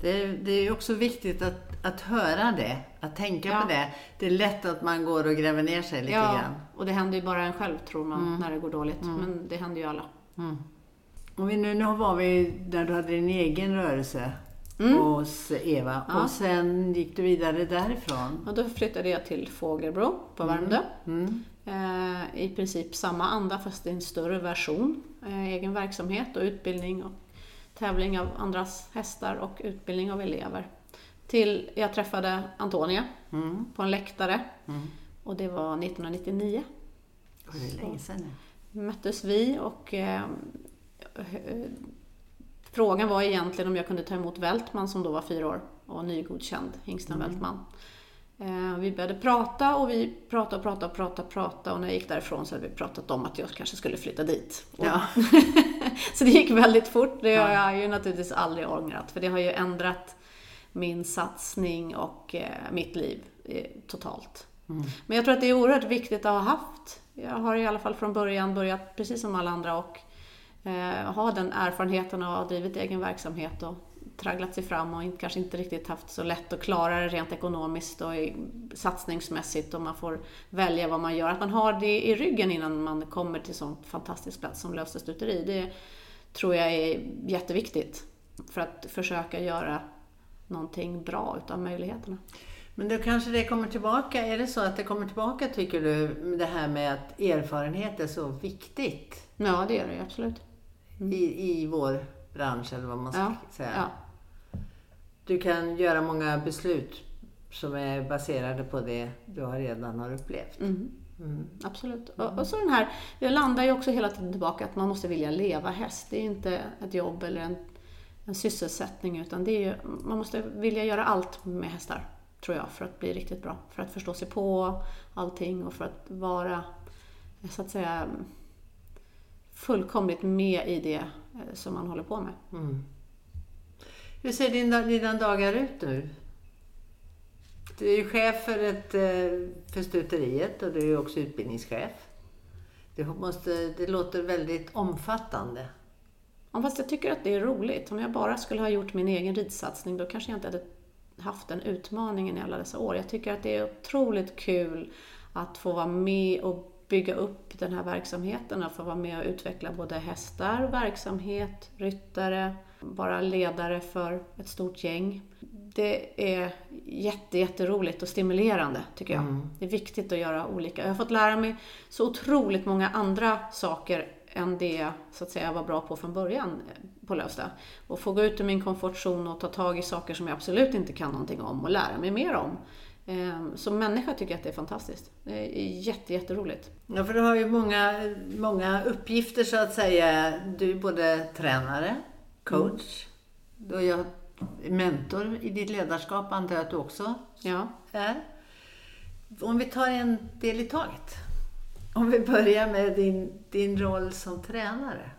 Det, 0.01 0.27
det 0.27 0.51
är 0.51 0.71
också 0.71 0.93
viktigt 0.93 1.41
att, 1.41 1.85
att 1.85 2.01
höra 2.01 2.51
det, 2.51 2.77
att 2.99 3.15
tänka 3.15 3.49
Ja. 3.49 3.61
på 3.61 3.67
det. 3.67 3.89
Det 4.19 4.25
är 4.25 4.29
lätt 4.29 4.65
att 4.65 4.81
man 4.81 5.05
går 5.05 5.27
och 5.27 5.35
gräver 5.35 5.63
ner 5.63 5.81
sig 5.81 6.01
lite 6.01 6.13
ja, 6.13 6.21
grann. 6.33 6.55
och 6.75 6.85
det 6.85 6.91
händer 6.91 7.17
ju 7.17 7.23
bara 7.25 7.43
en 7.43 7.53
själv 7.53 7.77
tror 7.77 8.05
man 8.05 8.39
när 8.39 8.51
det 8.51 8.59
går 8.59 8.69
dåligt. 8.69 9.01
Men 9.01 9.47
det 9.49 9.55
händer 9.57 9.81
ju 9.81 9.87
alla. 9.87 10.03
Och 11.37 11.49
vi, 11.49 11.57
nu, 11.57 11.73
nu 11.73 11.85
var 11.95 12.15
vi 12.15 12.53
där 12.67 12.85
du 12.85 12.93
hade 12.93 13.07
din 13.07 13.29
egen 13.29 13.75
rörelse 13.75 14.31
hos 14.99 15.51
Eva 15.51 16.01
och 16.23 16.29
sen 16.29 16.93
gick 16.93 17.15
du 17.15 17.21
vidare 17.21 17.65
därifrån. 17.65 18.47
Och 18.47 18.53
då 18.55 18.63
flyttade 18.69 19.09
jag 19.09 19.25
till 19.25 19.47
Fågelbro 19.47 20.19
på 20.35 20.43
Värmdö. 20.45 20.79
Mm. 21.05 21.43
Eh, 21.65 22.41
I 22.43 22.49
princip 22.55 22.95
samma 22.95 23.23
anda 23.29 23.59
fast 23.59 23.87
i 23.87 23.89
en 23.89 24.01
större 24.01 24.39
version. 24.39 25.03
Eh, 25.27 25.47
egen 25.47 25.73
verksamhet 25.73 26.35
och 26.37 26.41
utbildning 26.43 27.03
och 27.03 27.11
tävling 27.77 28.19
av 28.19 28.27
andras 28.37 28.89
hästar 28.93 29.35
och 29.35 29.61
utbildning 29.63 30.11
av 30.11 30.21
elever. 30.21 30.67
Till 31.27 31.69
jag 31.75 31.93
träffade 31.93 32.43
Antonia 32.57 33.03
Mm. 33.31 33.65
på 33.75 33.81
en 33.83 33.91
läktare 33.91 34.39
Mm. 34.67 34.81
och 35.23 35.35
det 35.35 35.47
var 35.47 35.77
1999. 35.77 36.63
Och 37.47 37.53
det 37.53 37.67
är 37.67 37.81
länge 37.83 37.99
sedan 37.99 38.25
nu. 38.71 38.81
möttes 38.81 39.23
vi 39.23 39.59
och 39.61 39.93
eh, 39.93 40.21
frågan 42.71 43.07
var 43.07 43.21
egentligen 43.21 43.71
om 43.71 43.75
jag 43.75 43.87
kunde 43.87 44.03
ta 44.03 44.15
emot 44.15 44.37
Vältman 44.37 44.87
som 44.87 45.03
då 45.03 45.11
var 45.11 45.21
fyra 45.21 45.47
år 45.47 45.61
och 45.85 46.05
nygodkänd 46.05 46.71
hingsten 46.83 47.19
Vältman. 47.19 47.65
Eh, 48.39 48.79
vi 48.79 48.91
började 48.91 49.15
prata 49.15 49.75
och 49.75 49.89
vi 49.89 50.13
pratade 50.29 50.55
och 50.55 50.63
pratade 50.63 50.85
och 50.85 50.95
pratade, 50.95 51.29
pratade 51.29 51.73
och 51.75 51.81
när 51.81 51.87
jag 51.87 51.95
gick 51.95 52.09
därifrån 52.09 52.45
så 52.45 52.55
hade 52.55 52.67
vi 52.67 52.75
pratat 52.75 53.11
om 53.11 53.25
att 53.25 53.39
jag 53.39 53.49
kanske 53.49 53.75
skulle 53.75 53.97
flytta 53.97 54.23
dit. 54.23 54.65
Ja. 54.75 55.01
så 56.13 56.23
det 56.23 56.29
gick 56.29 56.51
väldigt 56.51 56.87
fort. 56.87 57.19
Det 57.21 57.35
har 57.35 57.49
jag 57.49 57.77
ju 57.77 57.87
naturligtvis 57.87 58.31
aldrig 58.31 58.69
ångrat 58.69 59.11
för 59.11 59.19
det 59.19 59.27
har 59.27 59.39
ju 59.39 59.51
ändrat 59.51 60.15
min 60.71 61.03
satsning 61.03 61.95
och 61.95 62.35
eh, 62.35 62.71
mitt 62.71 62.95
liv 62.95 63.23
eh, 63.45 63.65
totalt. 63.87 64.47
Men 65.05 65.15
jag 65.15 65.25
tror 65.25 65.33
att 65.35 65.41
det 65.41 65.49
är 65.49 65.53
oerhört 65.53 65.83
viktigt 65.83 66.25
att 66.25 66.31
ha 66.31 66.39
haft. 66.39 67.01
Jag 67.13 67.31
har 67.31 67.55
i 67.55 67.67
alla 67.67 67.79
fall 67.79 67.93
från 67.93 68.13
början 68.13 68.55
börjat 68.55 68.95
precis 68.95 69.21
som 69.21 69.35
alla 69.35 69.51
andra 69.51 69.77
och 69.77 69.99
eh, 70.67 71.13
ha 71.13 71.31
den 71.31 71.51
erfarenheten 71.51 72.23
av 72.23 72.33
att 72.33 72.39
ha 72.39 72.47
drivit 72.47 72.77
egen 72.77 72.99
verksamhet 72.99 73.63
och 73.63 73.75
tragglat 74.17 74.55
sig 74.55 74.63
fram 74.63 74.93
och 74.93 75.19
kanske 75.19 75.39
inte 75.39 75.57
riktigt 75.57 75.87
haft 75.87 76.09
så 76.09 76.23
lätt 76.23 76.53
att 76.53 76.61
klara 76.61 76.99
det 76.99 77.07
rent 77.07 77.31
ekonomiskt 77.31 78.01
och 78.01 78.13
satsningsmässigt 78.73 79.73
och 79.73 79.81
man 79.81 79.95
får 79.95 80.19
välja 80.49 80.87
vad 80.87 80.99
man 80.99 81.17
gör. 81.17 81.29
Att 81.29 81.39
man 81.39 81.49
har 81.49 81.73
det 81.73 82.07
i 82.07 82.15
ryggen 82.15 82.51
innan 82.51 82.83
man 82.83 83.05
kommer 83.05 83.39
till 83.39 83.55
sånt 83.55 83.85
fantastisk 83.85 84.39
plats 84.39 84.61
som 84.61 84.73
Lövsta 84.73 84.99
stuteri, 84.99 85.43
det 85.47 85.71
tror 86.33 86.55
jag 86.55 86.73
är 86.73 87.09
jätteviktigt 87.25 88.03
för 88.51 88.61
att 88.61 88.85
försöka 88.89 89.39
göra 89.39 89.81
någonting 90.47 91.03
bra 91.03 91.37
utav 91.43 91.59
möjligheterna. 91.59 92.17
Men 92.75 92.89
då 92.89 92.97
kanske 92.97 93.31
det 93.31 93.45
kommer 93.45 93.67
tillbaka. 93.67 94.25
Är 94.25 94.37
det 94.37 94.47
så 94.47 94.61
att 94.61 94.77
det 94.77 94.83
kommer 94.83 95.05
tillbaka 95.05 95.47
tycker 95.47 95.81
du, 95.81 96.07
det 96.37 96.45
här 96.45 96.67
med 96.67 96.93
att 96.93 97.19
erfarenhet 97.19 97.99
är 97.99 98.07
så 98.07 98.27
viktigt 98.27 99.27
Ja, 99.37 99.65
det 99.67 99.79
är 99.79 99.87
det 99.87 99.93
ju 99.93 99.99
absolut. 100.97 101.13
i, 101.13 101.61
i 101.61 101.67
vår 101.67 102.05
bransch 102.33 102.73
eller 102.73 102.85
vad 102.87 102.97
man 102.97 103.13
ska 103.13 103.21
Ja, 103.21 103.35
säga? 103.51 103.71
ja. 103.75 103.89
Du 105.25 105.39
kan 105.39 105.77
göra 105.77 106.01
många 106.01 106.37
beslut 106.37 107.03
som 107.51 107.75
är 107.75 108.09
baserade 108.09 108.63
på 108.63 108.79
det 108.79 109.11
du 109.25 109.41
har 109.43 109.59
redan 109.59 109.99
har 109.99 110.13
upplevt. 110.13 110.59
Mm. 110.59 110.91
Mm. 111.19 111.47
Absolut. 111.63 112.09
Och, 112.09 112.39
och 112.39 112.47
så 112.47 112.57
den 112.57 112.69
här, 112.69 112.89
jag 113.19 113.31
landar 113.33 113.63
ju 113.63 113.71
också 113.71 113.91
hela 113.91 114.09
tiden 114.09 114.31
tillbaka 114.31 114.65
att 114.65 114.75
man 114.75 114.87
måste 114.87 115.07
vilja 115.07 115.31
leva 115.31 115.69
häst. 115.69 116.07
Det 116.09 116.17
är 116.19 116.23
inte 116.23 116.61
ett 116.83 116.93
jobb 116.93 117.23
eller 117.23 117.41
en, 117.41 117.55
en 118.25 118.35
sysselsättning 118.35 119.19
utan 119.19 119.43
det 119.43 119.51
är 119.51 119.59
ju, 119.59 119.75
man 120.03 120.17
måste 120.17 120.41
vilja 120.41 120.83
göra 120.83 121.05
allt 121.05 121.45
med 121.45 121.69
hästar, 121.71 122.07
tror 122.45 122.57
jag, 122.57 122.69
för 122.69 122.85
att 122.85 122.99
bli 122.99 123.13
riktigt 123.13 123.43
bra. 123.43 123.57
För 123.71 123.83
att 123.83 123.91
förstå 123.91 124.13
sig 124.13 124.29
på 124.29 124.73
allting 125.13 125.65
och 125.65 125.73
för 125.73 125.85
att 125.85 126.05
vara, 126.07 126.63
så 127.49 127.61
att 127.61 127.69
säga, 127.69 128.07
fullkomligt 129.57 130.21
med 130.21 130.67
i 130.67 130.79
det 130.79 131.03
eh, 131.33 131.53
som 131.53 131.73
man 131.73 131.87
håller 131.87 132.03
på 132.03 132.21
med. 132.21 132.33
Mm. 132.51 132.83
Hur 134.23 134.31
ser 134.31 134.49
dina, 134.49 134.81
dina 134.81 135.13
dagar 135.13 135.53
ut 135.53 135.81
nu? 135.81 136.09
Du 137.79 137.93
är 137.93 137.97
ju 137.97 138.09
chef 138.09 138.45
för, 138.45 138.59
ett, 138.59 138.93
eh, 138.93 139.49
för 139.73 139.83
stuteriet 139.83 140.63
och 140.63 140.71
du 140.71 140.91
är 140.91 140.97
också 140.97 141.19
utbildningschef. 141.19 141.91
Det, 142.95 143.05
måste, 143.05 143.73
det 143.77 143.87
låter 143.87 144.23
väldigt 144.23 144.69
omfattande. 144.73 145.65
Ja, 146.51 146.61
fast 146.61 146.77
jag 146.77 146.89
tycker 146.89 147.11
att 147.11 147.23
det 147.23 147.33
är 147.33 147.41
roligt. 147.41 147.91
Om 147.91 147.99
jag 147.99 148.11
bara 148.11 148.37
skulle 148.37 148.61
ha 148.61 148.69
gjort 148.69 148.93
min 148.93 149.07
egen 149.07 149.35
ridsatsning 149.35 149.97
då 149.97 150.05
kanske 150.05 150.31
jag 150.31 150.37
inte 150.37 150.47
hade 150.47 150.63
haft 151.17 151.47
den 151.47 151.61
utmaningen 151.61 152.37
i 152.37 152.41
alla 152.41 152.57
dessa 152.57 152.79
år. 152.79 152.95
Jag 152.95 153.09
tycker 153.09 153.33
att 153.33 153.43
det 153.43 153.55
är 153.55 153.63
otroligt 153.63 154.35
kul 154.35 154.91
att 155.33 155.57
få 155.57 155.73
vara 155.73 155.87
med 155.87 156.41
och 156.41 156.76
bygga 156.87 157.15
upp 157.15 157.59
den 157.59 157.73
här 157.73 157.83
verksamheten, 157.83 158.63
att 158.63 158.75
få 158.75 158.83
vara 158.83 158.95
med 158.95 159.19
och 159.19 159.25
utveckla 159.25 159.71
både 159.71 159.95
hästar, 159.95 160.67
verksamhet, 160.71 161.71
ryttare, 161.77 162.55
vara 162.79 163.21
ledare 163.21 163.79
för 163.79 164.23
ett 164.37 164.47
stort 164.47 164.83
gäng. 164.83 165.21
Det 165.75 166.33
är 166.35 166.55
jätte, 166.85 167.37
jätteroligt 167.37 168.01
och 168.01 168.07
stimulerande 168.07 168.81
tycker 168.95 169.13
jag. 169.13 169.47
Det 169.59 169.65
är 169.65 169.69
viktigt 169.69 170.11
att 170.11 170.17
göra 170.17 170.47
olika. 170.47 170.81
Jag 170.81 170.89
har 170.89 170.95
fått 170.95 171.11
lära 171.11 171.37
mig 171.37 171.55
så 171.89 172.09
otroligt 172.09 172.65
många 172.65 172.89
andra 172.89 173.39
saker 173.51 174.11
än 174.27 174.57
det 174.57 174.73
jag 174.73 174.91
så 175.11 175.23
att 175.23 175.31
säga 175.31 175.51
var 175.51 175.63
bra 175.63 175.81
på 175.81 175.95
från 175.95 176.13
början 176.13 176.61
på 177.07 177.15
Lövsta. 177.15 177.43
Och 177.87 177.99
få 177.99 178.13
gå 178.13 178.23
ut 178.23 178.39
ur 178.39 178.45
min 178.45 178.61
komfortzon 178.61 179.27
och 179.27 179.39
ta 179.39 179.47
tag 179.47 179.79
i 179.79 179.81
saker 179.81 180.13
som 180.13 180.27
jag 180.27 180.35
absolut 180.35 180.75
inte 180.75 180.93
kan 180.93 181.11
någonting 181.11 181.41
om 181.41 181.63
och 181.63 181.69
lära 181.69 181.97
mig 181.99 182.11
mer 182.11 182.35
om. 182.35 182.57
Ehm, 183.09 183.57
Som 183.57 183.79
människa 183.79 184.13
tycker 184.13 184.31
jag 184.31 184.37
att 184.37 184.43
det 184.43 184.49
är 184.49 184.53
fantastiskt. 184.53 185.11
Det 185.23 185.59
är 185.59 185.67
jätte, 185.79 186.13
jätteroligt. 186.13 186.69
Ja, 186.87 187.05
för 187.05 187.13
du 187.13 187.19
har 187.21 187.35
ju 187.35 187.45
många, 187.47 188.15
många 188.37 188.83
uppgifter 188.83 189.43
så 189.43 189.57
att 189.57 189.73
säga. 189.73 190.33
Du 190.57 190.71
är 190.71 190.75
både 190.75 191.27
tränare, 191.37 191.95
coach, 192.43 193.05
du 193.57 193.75
är 193.75 193.81
jag 193.81 194.05
mentor 194.69 195.37
i 195.41 195.49
ditt 195.49 195.69
ledarskap 195.69 196.31
antar 196.31 196.55
jag 196.55 196.63
att 196.65 196.69
du 196.71 196.75
också 196.77 197.13
Ja. 197.39 197.67
är. 197.91 198.15
Om 199.41 199.57
vi 199.57 199.65
tar 199.65 199.87
en 199.87 200.17
del 200.33 200.59
i 200.59 200.65
taget. 200.65 201.15
Om 201.95 202.11
vi 202.11 202.19
börjar 202.19 202.67
med 202.71 202.95
din, 202.95 203.43
din 203.49 203.79
roll 203.79 204.11
som 204.13 204.41
tränare. 204.41 205.11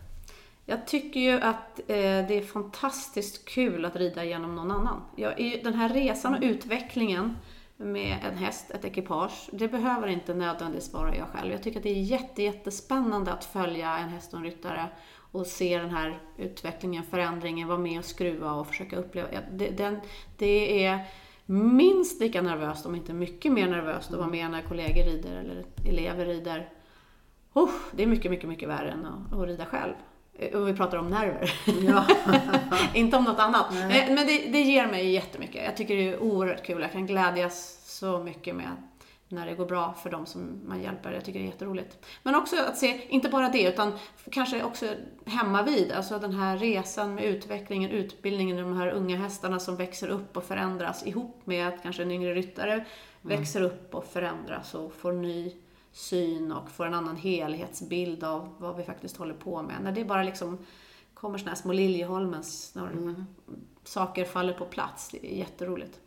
Jag 0.65 0.87
tycker 0.87 1.19
ju 1.19 1.39
att 1.41 1.79
eh, 1.79 1.85
det 2.27 2.33
är 2.37 2.41
fantastiskt 2.45 3.45
kul 3.45 3.85
att 3.85 3.95
rida 3.95 4.23
genom 4.23 4.55
någon 4.55 4.71
annan. 4.71 5.01
Jag, 5.15 5.59
den 5.63 5.73
här 5.73 5.89
resan 5.89 6.33
och 6.35 6.43
utvecklingen 6.43 7.35
med 7.79 8.17
en 8.23 8.37
häst, 8.37 8.71
ett 8.71 8.85
ekipage, 8.85 9.49
det 9.51 9.67
behöver 9.67 10.07
inte 10.07 10.33
nödvändigtvis 10.33 10.93
vara 10.93 11.15
jag 11.15 11.27
själv. 11.27 11.51
Jag 11.51 11.63
tycker 11.63 11.79
att 11.79 11.83
det 11.83 11.89
är 11.89 12.01
jätte, 12.01 12.43
jättespännande 12.43 13.31
att 13.31 13.45
följa 13.45 13.97
en 13.97 14.09
häst 14.09 14.33
och 14.33 14.39
en 14.39 14.45
ryttare 14.45 14.89
och 15.31 15.47
se 15.47 15.77
den 15.77 15.89
här 15.89 16.19
utvecklingen, 16.37 17.03
förändringen, 17.03 17.67
vara 17.67 17.77
med 17.77 17.99
och 17.99 18.05
skruva 18.05 18.51
och 18.51 18.67
försöka 18.67 18.95
uppleva. 18.97 19.27
Det, 19.51 19.69
den, 19.69 19.99
det 20.37 20.85
är 20.85 21.05
minst 21.45 22.21
lika 22.21 22.41
nervöst, 22.41 22.85
om 22.85 22.95
inte 22.95 23.13
mycket 23.13 23.51
mer 23.51 23.67
nervöst, 23.67 24.11
att 24.11 24.17
vara 24.17 24.29
med 24.29 24.51
när 24.51 24.61
kollegor 24.61 25.03
rider 25.03 25.35
eller 25.35 25.65
elever 25.85 26.25
rider. 26.25 26.69
Oh, 27.53 27.71
det 27.91 28.03
är 28.03 28.07
mycket, 28.07 28.31
mycket, 28.31 28.49
mycket 28.49 28.69
värre 28.69 28.91
än 28.91 29.05
att, 29.05 29.33
att 29.33 29.47
rida 29.47 29.65
själv. 29.65 29.93
Eh, 30.39 30.55
Och 30.59 30.67
vi 30.67 30.73
pratar 30.73 30.97
om 30.97 31.09
nerver. 31.09 31.51
Ja. 31.87 32.05
Inte 32.93 33.17
om 33.17 33.23
något 33.23 33.39
annat. 33.39 33.71
Eh, 33.71 33.87
Men 33.87 34.15
det, 34.15 34.37
det 34.51 34.61
ger 34.61 34.87
mig 34.87 35.11
jättemycket. 35.11 35.63
Jag 35.65 35.77
tycker 35.77 35.95
det 35.95 36.09
är 36.09 36.19
oerhört 36.23 36.65
kul. 36.65 36.81
Jag 36.81 36.91
kan 36.91 37.05
glädjas 37.07 37.79
så 37.99 38.23
mycket 38.23 38.55
med 38.55 38.69
när 39.31 39.45
det 39.45 39.53
går 39.55 39.65
bra 39.65 39.93
för 40.03 40.09
de 40.09 40.25
som 40.25 40.61
man 40.65 40.81
hjälper. 40.81 41.11
Jag 41.11 41.25
tycker 41.25 41.39
det 41.39 41.45
är 41.45 41.49
jätteroligt. 41.49 41.97
Men 42.23 42.35
också 42.35 42.55
att 42.69 42.77
se, 42.77 43.01
inte 43.09 43.29
bara 43.29 43.49
det, 43.49 43.63
utan 43.63 43.91
kanske 44.31 44.63
också 44.63 44.85
hemma 45.25 45.63
vid. 45.63 45.91
Alltså 45.91 46.19
den 46.19 46.33
här 46.33 46.57
resan 46.57 47.15
med 47.15 47.23
utvecklingen, 47.23 47.91
utbildningen, 47.91 48.57
de 48.57 48.77
här 48.77 48.87
unga 48.87 49.17
hästarna 49.17 49.59
som 49.59 49.75
växer 49.75 50.07
upp 50.07 50.37
och 50.37 50.43
förändras 50.43 51.07
ihop 51.07 51.41
med 51.45 51.67
att 51.67 51.83
kanske 51.83 52.01
en 52.03 52.11
yngre 52.11 52.33
ryttare 52.33 52.85
växer 53.21 53.61
upp 53.61 53.95
och 53.95 54.05
förändras 54.05 54.73
och 54.75 54.93
får 54.93 55.11
ny 55.11 55.51
syn 55.91 56.51
och 56.51 56.71
får 56.71 56.85
en 56.85 56.93
annan 56.93 57.15
helhetsbild 57.15 58.23
av 58.23 58.55
vad 58.57 58.77
vi 58.77 58.83
faktiskt 58.83 59.17
håller 59.17 59.33
på 59.33 59.61
med. 59.61 59.81
När 59.83 59.91
det 59.91 60.05
bara 60.05 60.23
liksom 60.23 60.57
kommer 61.13 61.37
såna 61.37 61.51
här 61.51 61.57
små 61.57 61.73
Liljeholmens, 61.73 62.75
när 62.75 63.25
saker 63.83 64.25
faller 64.25 64.53
på 64.53 64.65
plats. 64.65 65.09
Det 65.09 65.33
är 65.33 65.37
jätteroligt. 65.37 65.99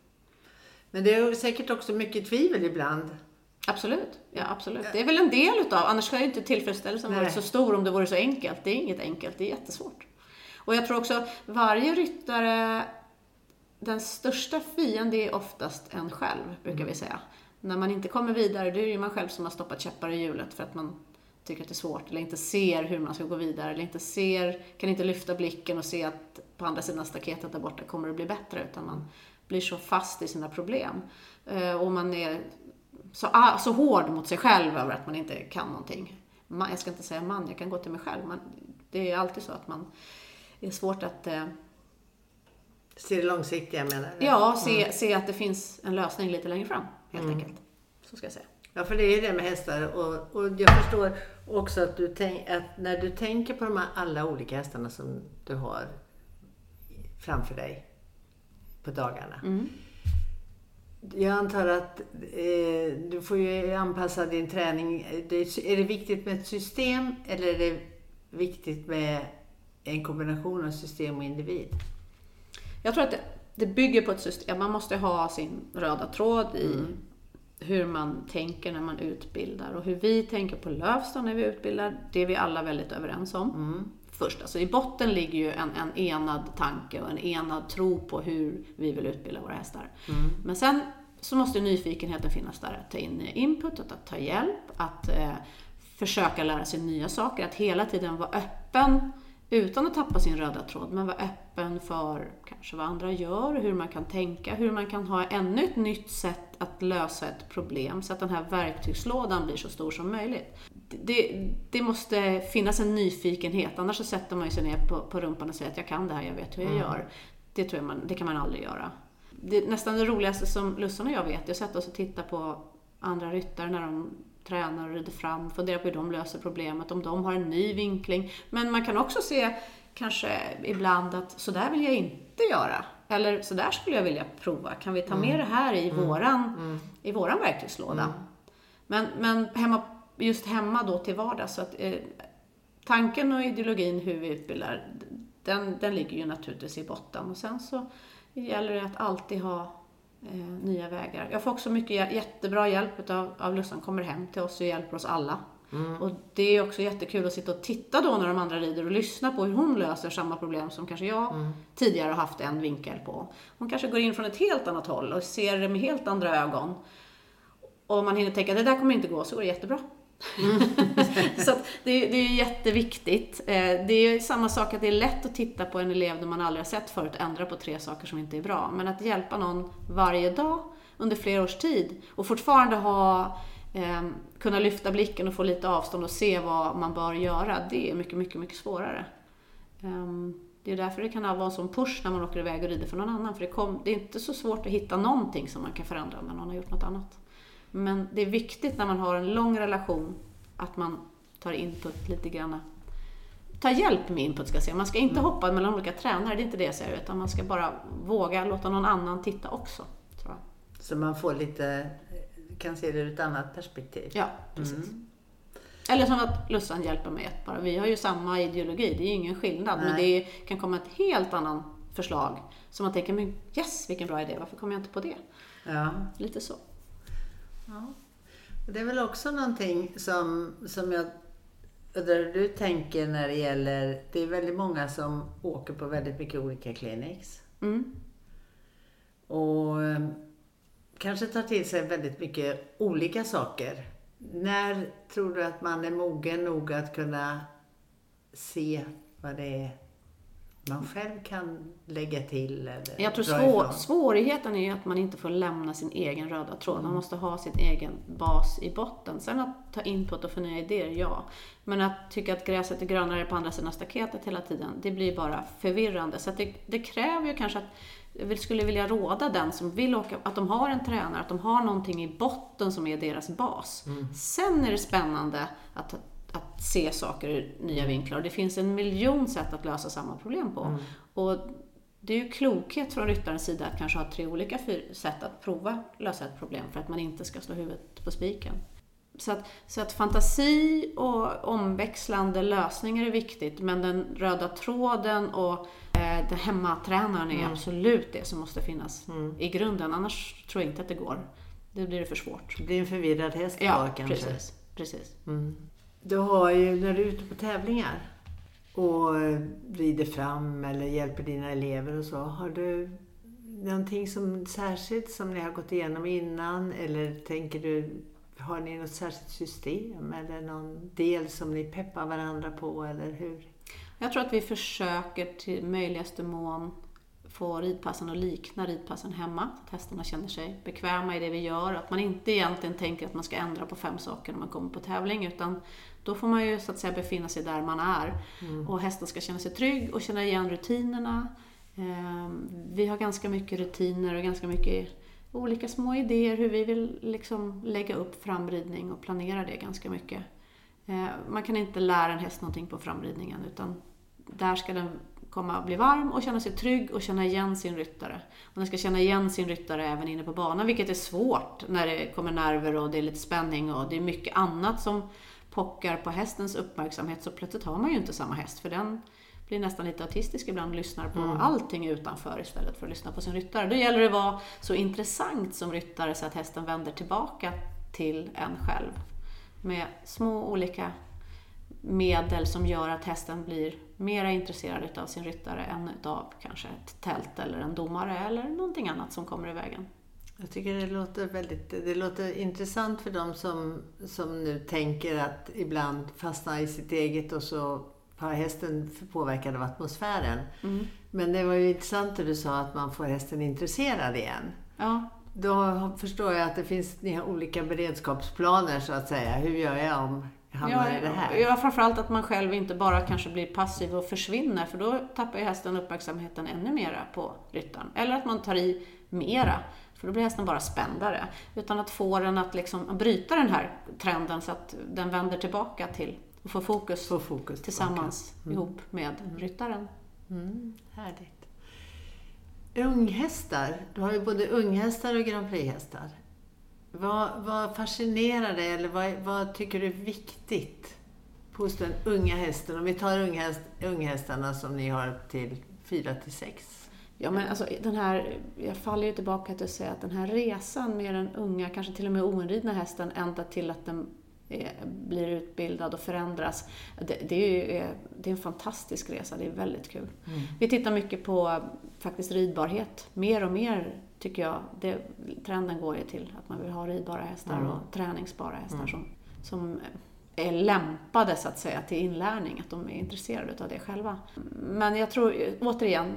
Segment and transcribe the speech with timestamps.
[0.91, 3.17] Men det är säkert också mycket tvivel ibland.
[3.67, 4.19] Absolut.
[4.31, 4.85] Ja, absolut.
[4.91, 7.19] Det är väl en del utav, annars skulle inte tillfredsställelsen Nej.
[7.19, 8.57] varit så stor om det vore så enkelt.
[8.63, 10.07] Det är inget enkelt, det är jättesvårt.
[10.57, 12.83] Och jag tror också, varje ryttare,
[13.79, 17.19] den största fienden är oftast en själv, brukar vi säga.
[17.65, 20.09] När man inte kommer vidare, då är det ju man själv som har stoppat käppar
[20.09, 20.95] i hjulet för att man
[21.43, 23.99] tycker att det är svårt, eller inte ser hur man ska gå vidare, eller inte
[23.99, 28.07] ser, kan inte lyfta blicken och se att på andra sidan staketet där borta kommer
[28.07, 29.05] det bli bättre, utan man
[29.47, 31.01] blir så fast i sina problem.
[31.45, 32.41] Eh, Och man är
[33.11, 36.21] så, ah, så hård mot sig själv över att man inte kan någonting.
[36.47, 38.25] Man, jag ska inte säga man, jag kan gå till mig själv.
[38.27, 38.39] Man,
[38.91, 39.85] Det är alltid så att man
[40.59, 41.43] det är svårt att eh,
[42.95, 44.25] Se det långsiktiga menar du?
[44.25, 47.61] ja, se, se att det finns en lösning lite längre fram, helt enkelt.
[48.01, 48.45] Så ska jag säga.
[48.73, 49.87] Ja, för det är ju det med hästar.
[49.87, 53.87] Och, och jag förstår också att, du tänk, att när du tänker på de här
[53.95, 55.87] alla olika hästarna som du har
[57.25, 57.85] framför dig
[58.83, 59.41] på dagarna.
[59.43, 59.69] Mm.
[61.15, 65.07] Jag antar att eh, du får ju anpassa din träning.
[65.29, 67.79] Det, är det viktigt med ett system eller är det
[68.29, 69.25] viktigt med
[69.83, 71.69] en kombination av system och individ?
[72.83, 73.19] Jag tror att det,
[73.55, 74.59] det bygger på ett system.
[74.59, 76.75] Man måste ha sin röda tråd i
[77.59, 79.71] hur man tänker när man utbildar.
[79.73, 83.33] Och hur vi tänker på Lövsta när vi utbildar, det är vi alla väldigt överens
[83.33, 83.91] om.
[84.11, 88.21] Först, alltså i botten ligger ju en, en enad tanke och en enad tro på
[88.21, 89.91] hur vi vill utbilda våra hästar.
[90.43, 90.81] Men sen
[91.21, 95.33] så måste nyfikenheten finnas där, att ta in input, att ta hjälp, att eh,
[95.97, 99.11] försöka lära sig nya saker, att hela tiden vara öppen
[99.53, 103.73] utan att tappa sin röda tråd, men vara öppen för kanske vad andra gör, hur
[103.73, 108.01] man kan tänka, hur man kan ha ännu ett nytt sätt att lösa ett problem
[108.01, 110.57] så att den här verktygslådan blir så stor som möjligt.
[110.89, 115.49] Det, det måste finnas en nyfikenhet, annars så sätter man sig ner på, på rumpan
[115.49, 117.09] och säger att jag kan det här, jag vet hur jag gör.
[117.53, 118.91] Det, tror jag man, det kan man aldrig göra.
[119.31, 122.23] Det, nästan det roligaste som Lussan och jag vet är att sätta oss och titta
[122.23, 122.61] på
[122.99, 124.09] andra ryttare när de
[124.43, 127.73] tränar och rider fram, fundera på hur de löser problemet, om de har en ny
[127.73, 128.31] vinkling.
[128.49, 129.55] Men man kan också se
[129.93, 132.85] kanske ibland att så där vill jag inte göra.
[133.07, 134.73] Eller så där skulle jag vilja prova.
[134.73, 138.13] Kan vi ta med det här i våran, i våran verktygslåda?
[138.87, 139.81] Men, men hemma,
[140.17, 141.93] just hemma då till vardags, så att eh,
[142.85, 144.87] tanken och ideologin hur vi utbildar,
[145.43, 147.29] den, den ligger ju naturligtvis i botten.
[147.29, 147.85] Och sen så
[148.33, 149.82] gäller det att alltid ha
[150.31, 151.27] eh, nya vägar.
[151.31, 154.65] Jag får också mycket jä- jättebra hjälp av, av Lussan kommer hem till oss och
[154.67, 155.37] hjälper oss alla.
[156.01, 158.91] Och det är också jättekul att sitta och titta då när de andra rider och
[158.91, 161.33] lyssna på hur hon löser samma problem som kanske jag
[161.75, 163.27] tidigare har haft en vinkel på.
[163.57, 166.37] Hon kanske går in från ett helt annat håll och ser det med helt andra
[166.43, 166.73] ögon.
[167.87, 169.79] Och man hinner tänka, det där kommer inte gå, så går det jättebra.
[170.39, 170.61] Mm.
[171.45, 173.41] så att det, är- det är jätteviktigt.
[173.47, 173.55] Eh,
[173.87, 176.29] det är ju samma sak att det är lätt att titta på en elev som
[176.29, 178.71] man aldrig har sett förut och ändra på tre saker som inte är bra.
[178.73, 180.63] Men att hjälpa någon varje dag
[180.97, 183.37] under flera års tid och fortfarande ha,
[183.73, 184.01] eh,
[184.39, 187.95] kunna lyfta blicken och få lite avstånd och se vad man bör göra, det är
[187.95, 189.05] mycket, mycket, mycket svårare.
[189.81, 190.33] Ehm,
[190.63, 192.87] det är därför det kan vara en sån push när man åker iväg och rider
[192.87, 193.33] för någon annan.
[193.33, 196.21] För det, kom, det är inte så svårt att hitta någonting som man kan förändra
[196.21, 197.19] när någon har gjort något annat.
[197.75, 200.15] Men det är viktigt när man har en lång relation
[200.57, 200.99] att man
[201.39, 202.59] tar input lite grann.
[203.59, 204.75] Ta hjälp med input ska jag säga.
[204.75, 206.97] Man ska inte hoppa mellan olika tränare, det är inte det jag säger.
[206.97, 207.73] Utan man ska bara
[208.05, 209.85] våga låta någon annan titta också.
[210.21, 210.83] Tror jag.
[210.83, 211.89] Så man får lite,
[212.57, 214.11] kan se det ur ett annat perspektiv.
[214.13, 214.89] Ja, precis.
[215.89, 219.13] Eller som att Lussan hjälper mig bara, vi har ju samma ideologi, det är ju
[219.13, 219.79] ingen skillnad.
[219.79, 220.19] Men Nej.
[220.19, 222.39] det kan komma ett helt annan förslag.
[222.69, 225.15] Så man tänker, men yes vilken bra idé, varför kom jag inte på det?
[225.65, 225.89] Ja.
[226.17, 226.53] Lite så.
[227.65, 227.93] Ja.
[228.67, 231.05] Det är väl också någonting som, som jag
[231.93, 236.39] undrar du tänker när det gäller, det är väldigt många som åker på väldigt mycket
[236.39, 237.41] olika clinics.
[237.61, 237.95] Mm.
[239.27, 240.07] Och eh,
[240.97, 243.85] kanske tar till sig väldigt mycket olika saker.
[244.17, 247.45] När tror du att man är mogen nog att kunna
[248.33, 248.85] se
[249.17, 249.82] vad det är
[250.69, 252.67] man själv kan lägga till?
[252.67, 256.55] Eller Jag tror svår, svårigheten är ju att man inte får lämna sin egen röda
[256.55, 256.83] tråd.
[256.83, 259.19] Man måste ha sin egen bas i botten.
[259.19, 261.23] Sen att ta input och få nya idéer, ja.
[261.63, 265.15] Men att tycka att gräset är grönare på andra sidan staketet hela tiden, det blir
[265.15, 266.19] bara förvirrande.
[266.19, 267.65] Så det, det kräver ju kanske att
[268.13, 271.39] jag skulle vilja råda den som vill åka, att de har en tränare, att de
[271.39, 273.85] har någonting i botten som är deras bas.
[274.15, 275.95] Sen är det spännande att,
[276.33, 278.17] att se saker ur nya vinklar.
[278.17, 280.77] Och det finns en miljon sätt att lösa samma problem på.
[281.13, 281.37] Och
[281.99, 284.59] det är ju klokhet från ryttarens sida att kanske ha tre olika
[284.91, 288.53] sätt att prova lösa ett problem för att man inte ska slå huvudet på spiken.
[289.17, 295.67] Så att, så att fantasi och omväxlande lösningar är viktigt, men den röda tråden och
[295.93, 299.05] eh, den hemmatränaren är absolut det som måste finnas
[299.39, 299.93] i grunden.
[299.93, 301.27] Annars tror jag inte att det går.
[301.71, 302.57] Det blir det för svårt.
[302.57, 304.15] Det blir en förvirrad häst Ja, kanske.
[304.15, 304.53] precis.
[304.75, 305.15] precis.
[306.05, 308.11] Du har ju, när du är ute på tävlingar
[308.73, 309.13] och
[309.73, 312.89] rider fram eller hjälper dina elever och så, har du
[313.43, 317.89] någonting som särskilt som ni har gått igenom innan eller tänker du,
[318.37, 323.47] har ni något särskilt system eller någon del som ni peppar varandra på eller hur?
[323.99, 326.71] Jag tror att vi försöker till möjligaste mån
[327.33, 329.49] få ridpassen att likna ridpassen hemma.
[329.55, 331.73] Så att hästarna känner sig bekväma i det vi gör.
[331.73, 334.69] Att man inte egentligen tänker att man ska ändra på fem saker när man kommer
[334.69, 335.25] på tävling.
[335.25, 335.61] Utan
[336.03, 338.13] då får man ju så att säga befinna sig där man är.
[338.41, 338.69] Mm.
[338.69, 341.27] Och hästen ska känna sig trygg och känna igen rutinerna.
[341.75, 344.89] Ehm, vi har ganska mycket rutiner och ganska mycket
[345.31, 350.23] olika små idéer hur vi vill liksom lägga upp framridning och planera det ganska mycket.
[350.85, 353.81] Ehm, man kan inte lära en häst någonting på framridningen utan
[354.17, 354.89] där ska den
[355.33, 358.21] komma bli varm och känna sig trygg och känna igen sin ryttare.
[358.43, 361.87] Och den ska känna igen sin ryttare även inne på banan, vilket är svårt när
[361.87, 365.09] det kommer nerver och det är lite spänning och det är mycket annat som
[365.51, 367.23] pockar på hästens uppmärksamhet.
[367.23, 369.01] Så plötsligt har man ju inte samma häst, för den
[369.47, 371.37] blir nästan lite autistisk ibland och lyssnar på mm.
[371.37, 373.69] allting utanför istället för att lyssna på sin ryttare.
[373.69, 377.53] Då gäller det att vara så intressant som ryttare så att hästen vänder tillbaka
[377.91, 378.91] till en själv.
[379.61, 380.91] Med små olika
[381.81, 387.01] medel som gör att hästen blir mera intresserad av sin ryttare än av kanske ett
[387.01, 389.85] tält eller en domare eller någonting annat som kommer i vägen.
[390.37, 395.49] Jag tycker det låter väldigt det låter intressant för dem som, som nu tänker att
[395.55, 397.85] ibland fastna i sitt eget och så
[398.17, 400.39] har hästen påverkad av atmosfären.
[400.63, 400.87] Mm.
[401.11, 404.51] Men det var ju intressant det du sa att man får hästen intresserad igen.
[404.77, 405.09] Ja.
[405.33, 409.31] Då förstår jag att det finns ni har olika beredskapsplaner så att säga.
[409.31, 411.35] Hur gör jag om hamnar ja, i det här?
[411.35, 415.39] Ja, framförallt att man själv inte bara kanske blir passiv och försvinner för då tappar
[415.39, 417.87] ju hästen uppmärksamheten ännu mera på ryttaren.
[417.95, 419.59] Eller att man tar i mera
[420.03, 421.27] för då blir hästen bara spändare.
[421.55, 425.87] Utan att få den att liksom bryta den här trenden så att den vänder tillbaka
[425.87, 428.53] till och få fokus, få fokus tillsammans mm.
[428.53, 429.39] ihop med mm.
[429.39, 429.87] ryttaren.
[430.29, 431.45] Mm, härligt.
[432.75, 436.09] Unghästar, du har ju både unghästar och Grand Prix-hästar.
[436.95, 440.95] Vad, vad fascinerar dig eller vad, vad, tycker du är viktigt
[441.53, 442.77] hos den unga hästen?
[442.77, 446.89] Om vi tar unghäst, unghästarna som ni har till 4 till 6.
[447.17, 450.27] Ja, men alltså, den här, jag faller ju tillbaka till att säga att den här
[450.27, 454.07] resan med den unga, kanske till och med oinridna hästen, ända till att den
[455.07, 456.65] blir utbildad och förändras.
[457.07, 457.87] Det, det, är, ju,
[458.19, 460.07] det är en fantastisk resa, det är väldigt kul.
[460.27, 460.41] Mm.
[460.59, 461.61] Vi tittar mycket på
[461.99, 463.07] faktiskt ridbarhet.
[463.13, 464.97] Mer och mer tycker jag, det,
[465.45, 467.71] trenden går ju till att man vill ha ridbara hästar mm.
[467.71, 468.87] och träningsbara hästar mm.
[468.87, 469.05] som,
[469.41, 469.79] som
[470.35, 474.17] är lämpade så att säga till inlärning, att de är intresserade av det själva.
[474.59, 476.13] Men jag tror återigen,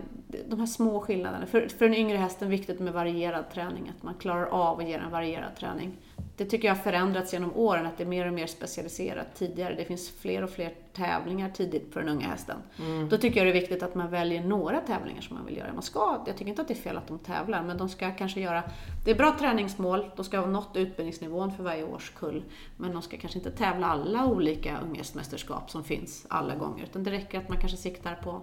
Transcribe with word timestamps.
de 0.49 0.59
här 0.59 0.67
små 0.67 1.01
skillnaderna. 1.01 1.47
För, 1.47 1.69
för 1.69 1.85
den 1.85 1.95
yngre 1.95 2.17
hästen 2.17 2.49
är 2.49 2.51
det 2.51 2.57
viktigt 2.57 2.81
med 2.81 2.93
varierad 2.93 3.51
träning, 3.51 3.93
att 3.97 4.03
man 4.03 4.15
klarar 4.15 4.47
av 4.47 4.79
att 4.79 4.89
ge 4.89 4.95
en 4.95 5.11
varierad 5.11 5.57
träning 5.57 5.97
det 6.37 6.45
tycker 6.45 6.69
jag 6.69 6.75
har 6.75 6.83
förändrats 6.83 7.33
genom 7.33 7.57
åren, 7.57 7.87
att 7.87 7.99
det 7.99 8.05
är 8.05 8.09
mer 8.09 8.27
och 8.27 8.35
mer 8.35 8.47
specialiserat. 8.47 9.27
Tidigare, 9.35 9.75
det 9.75 9.85
finns 9.85 10.11
fler 10.11 10.43
och 10.43 10.51
fler 10.51 10.75
tävlingar 10.93 11.51
tidigt 11.51 11.93
för 11.93 12.01
den 12.01 12.09
unga 12.09 12.27
hästen. 12.27 12.57
Mm. 12.79 13.09
Då 13.09 13.17
tycker 13.17 13.37
jag 13.37 13.47
det 13.47 13.51
är 13.51 13.61
viktigt 13.61 13.83
att 13.83 13.95
man 13.95 14.11
väljer 14.11 14.45
några 14.45 14.81
tävlingar 14.81 15.21
som 15.21 15.37
man 15.37 15.47
vill 15.47 15.57
göra. 15.57 15.73
Man 15.73 15.83
ska, 15.83 16.23
jag 16.27 16.37
tycker 16.37 16.49
inte 16.49 16.63
att 16.63 16.69
det 16.69 16.75
är 16.75 16.83
fel 16.83 16.97
att 16.97 17.09
de 17.09 17.19
tävlar, 17.19 17.63
men 17.63 17.79
de 17.79 17.89
ska 17.89 18.11
kanske 18.11 18.41
göra... 18.41 18.63
Det 19.05 19.11
är 19.11 19.15
bra 19.15 19.37
träningsmål, 19.39 20.11
de 20.17 20.25
ska 20.25 20.39
ha 20.39 20.47
nått 20.47 20.77
utbildningsnivån 20.77 21.53
för 21.53 21.63
varje 21.63 21.85
årskull. 21.85 22.45
Men 22.77 22.93
de 22.93 23.03
ska 23.03 23.17
kanske 23.17 23.39
inte 23.39 23.51
tävla 23.51 23.87
alla 23.87 24.27
olika 24.27 24.79
unghästmästerskap 24.79 25.71
som 25.71 25.85
finns 25.85 26.27
alla 26.29 26.55
gånger. 26.55 26.85
Utan 26.85 27.05
det 27.05 27.11
räcker 27.11 27.39
att 27.39 27.49
man 27.49 27.61
kanske 27.61 27.77
siktar 27.77 28.15
på 28.15 28.43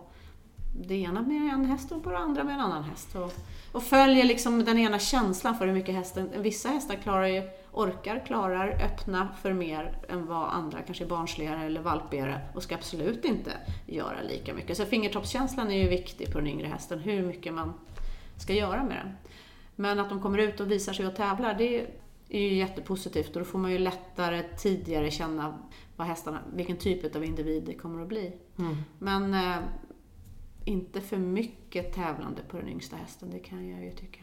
det 0.81 0.95
ena 0.95 1.21
med 1.21 1.53
en 1.53 1.65
häst 1.65 1.91
och 1.91 2.03
på 2.03 2.11
det 2.11 2.17
andra 2.17 2.43
med 2.43 2.53
en 2.53 2.61
annan 2.61 2.83
häst. 2.83 3.15
Och, 3.15 3.33
och 3.71 3.83
följer 3.83 4.23
liksom 4.23 4.65
den 4.65 4.77
ena 4.77 4.99
känslan 4.99 5.57
för 5.57 5.67
hur 5.67 5.73
mycket 5.73 5.95
hästen... 5.95 6.29
Vissa 6.37 6.69
hästar 6.69 6.95
klarar 6.95 7.27
ju 7.27 7.43
orkar, 7.73 8.25
klarar, 8.25 8.69
öppna 8.69 9.29
för 9.41 9.53
mer 9.53 9.97
än 10.09 10.25
vad 10.25 10.49
andra 10.49 10.81
kanske 10.81 11.03
är 11.03 11.07
barnsligare 11.07 11.65
eller 11.65 11.81
valpigare 11.81 12.41
och 12.55 12.63
ska 12.63 12.75
absolut 12.75 13.25
inte 13.25 13.51
göra 13.85 14.21
lika 14.21 14.53
mycket. 14.53 14.77
Så 14.77 14.85
fingertoppskänslan 14.85 15.71
är 15.71 15.83
ju 15.83 15.89
viktig 15.89 16.33
på 16.33 16.39
den 16.39 16.47
yngre 16.47 16.67
hästen, 16.67 16.99
hur 16.99 17.21
mycket 17.25 17.53
man 17.53 17.73
ska 18.37 18.53
göra 18.53 18.83
med 18.83 18.97
den. 18.97 19.13
Men 19.75 19.99
att 19.99 20.09
de 20.09 20.21
kommer 20.21 20.37
ut 20.37 20.59
och 20.59 20.71
visar 20.71 20.93
sig 20.93 21.07
och 21.07 21.15
tävlar, 21.15 21.53
det 21.53 21.87
är 22.29 22.39
ju 22.39 22.53
jättepositivt 22.53 23.35
och 23.35 23.39
då 23.39 23.45
får 23.45 23.59
man 23.59 23.71
ju 23.71 23.77
lättare 23.77 24.43
tidigare 24.57 25.11
känna 25.11 25.59
vad 25.95 26.07
hästarna, 26.07 26.39
vilken 26.53 26.77
typ 26.77 27.15
av 27.15 27.23
individ 27.23 27.63
det 27.63 27.73
kommer 27.73 28.01
att 28.01 28.07
bli. 28.07 28.31
Mm. 28.57 28.75
Men 28.99 29.33
eh, 29.33 29.63
inte 30.65 31.01
för 31.01 31.17
mycket 31.17 31.93
tävlande 31.93 32.41
på 32.49 32.57
den 32.57 32.69
yngsta 32.69 32.95
hästen, 32.95 33.29
det 33.31 33.39
kan 33.39 33.69
jag 33.69 33.83
ju 33.83 33.91
tycka. 33.91 34.22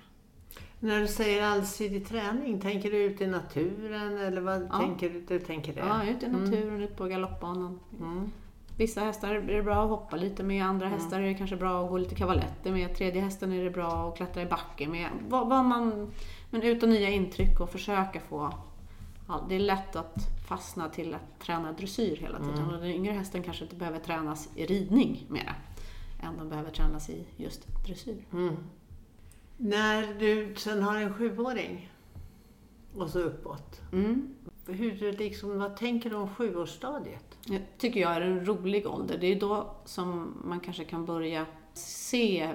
När 0.83 1.01
du 1.01 1.07
säger 1.07 1.43
allsidig 1.43 2.09
träning, 2.09 2.61
tänker 2.61 2.91
du 2.91 2.97
ut 2.97 3.21
i 3.21 3.27
naturen 3.27 4.19
eller 4.19 4.41
vad 4.41 4.69
ja. 4.71 4.79
tänker 4.79 5.23
du, 5.29 5.39
tänker 5.39 5.75
det? 5.75 5.81
Ja, 5.81 6.05
ut 6.05 6.23
i 6.23 6.27
mm. 6.27 6.41
naturen, 6.41 6.69
mm. 6.69 6.81
ut 6.81 6.97
på 6.97 7.05
galoppbanan. 7.05 7.81
Mm. 8.01 8.31
Vissa 8.77 9.01
hästar 9.01 9.35
är 9.35 9.57
det 9.57 9.63
bra 9.63 9.83
att 9.83 9.91
hoppa 9.91 10.17
lite 10.17 10.43
med, 10.43 10.65
andra 10.65 10.87
mm. 10.87 10.99
hästar 10.99 11.21
är 11.21 11.27
det 11.27 11.35
kanske 11.35 11.57
bra 11.57 11.85
att 11.85 11.91
gå 11.91 11.99
lite 11.99 12.15
kavaletter 12.15 12.73
med, 12.73 12.97
tredje 12.97 13.23
hästen 13.23 13.53
är 13.53 13.65
det 13.65 13.71
bra 13.71 14.09
att 14.09 14.17
klättra 14.17 14.43
i 14.43 14.47
backe 14.47 14.89
med. 14.89 15.09
Vad, 15.29 15.49
vad 15.49 15.65
man, 15.65 16.11
men 16.51 16.63
ut 16.63 16.83
och 16.83 16.89
nya 16.89 17.09
intryck 17.09 17.61
och 17.61 17.71
försöka 17.71 18.21
få... 18.21 18.55
Ja, 19.29 19.47
det 19.49 19.55
är 19.55 19.61
lätt 19.61 19.97
att 19.97 20.17
fastna 20.49 20.89
till 20.89 21.15
att 21.15 21.41
träna 21.41 21.73
dressyr 21.73 22.17
hela 22.17 22.39
tiden 22.39 22.59
mm. 22.59 22.69
och 22.69 22.81
den 22.81 22.91
yngre 22.91 23.13
hästen 23.13 23.43
kanske 23.43 23.65
inte 23.65 23.77
behöver 23.77 23.99
tränas 23.99 24.49
i 24.55 24.67
ridning 24.67 25.27
mera 25.29 25.55
än 26.23 26.39
de 26.39 26.49
behöver 26.49 26.71
tränas 26.71 27.11
i 27.11 27.25
just 27.37 27.67
dressyr. 27.87 28.25
Mm. 28.33 28.57
När 29.63 30.15
du 30.19 30.55
sen 30.57 30.83
har 30.83 30.97
en 30.97 31.15
sjuåring 31.15 31.91
och 32.97 33.11
så 33.11 33.19
uppåt. 33.19 33.81
Mm. 33.93 34.35
Hur, 34.67 35.13
liksom, 35.13 35.59
vad 35.59 35.77
tänker 35.77 36.11
du 36.11 36.17
om 36.17 36.35
sjuårsstadiet? 36.35 37.39
Det 37.47 37.79
tycker 37.79 38.01
jag 38.01 38.13
är 38.13 38.21
en 38.21 38.47
rolig 38.47 38.87
ålder. 38.87 39.19
Det 39.19 39.27
är 39.27 39.41
då 39.41 39.77
som 39.85 40.37
man 40.45 40.61
kanske 40.61 40.85
kan 40.85 41.07
börja 41.07 41.47
se 41.75 42.43
eh, 42.43 42.51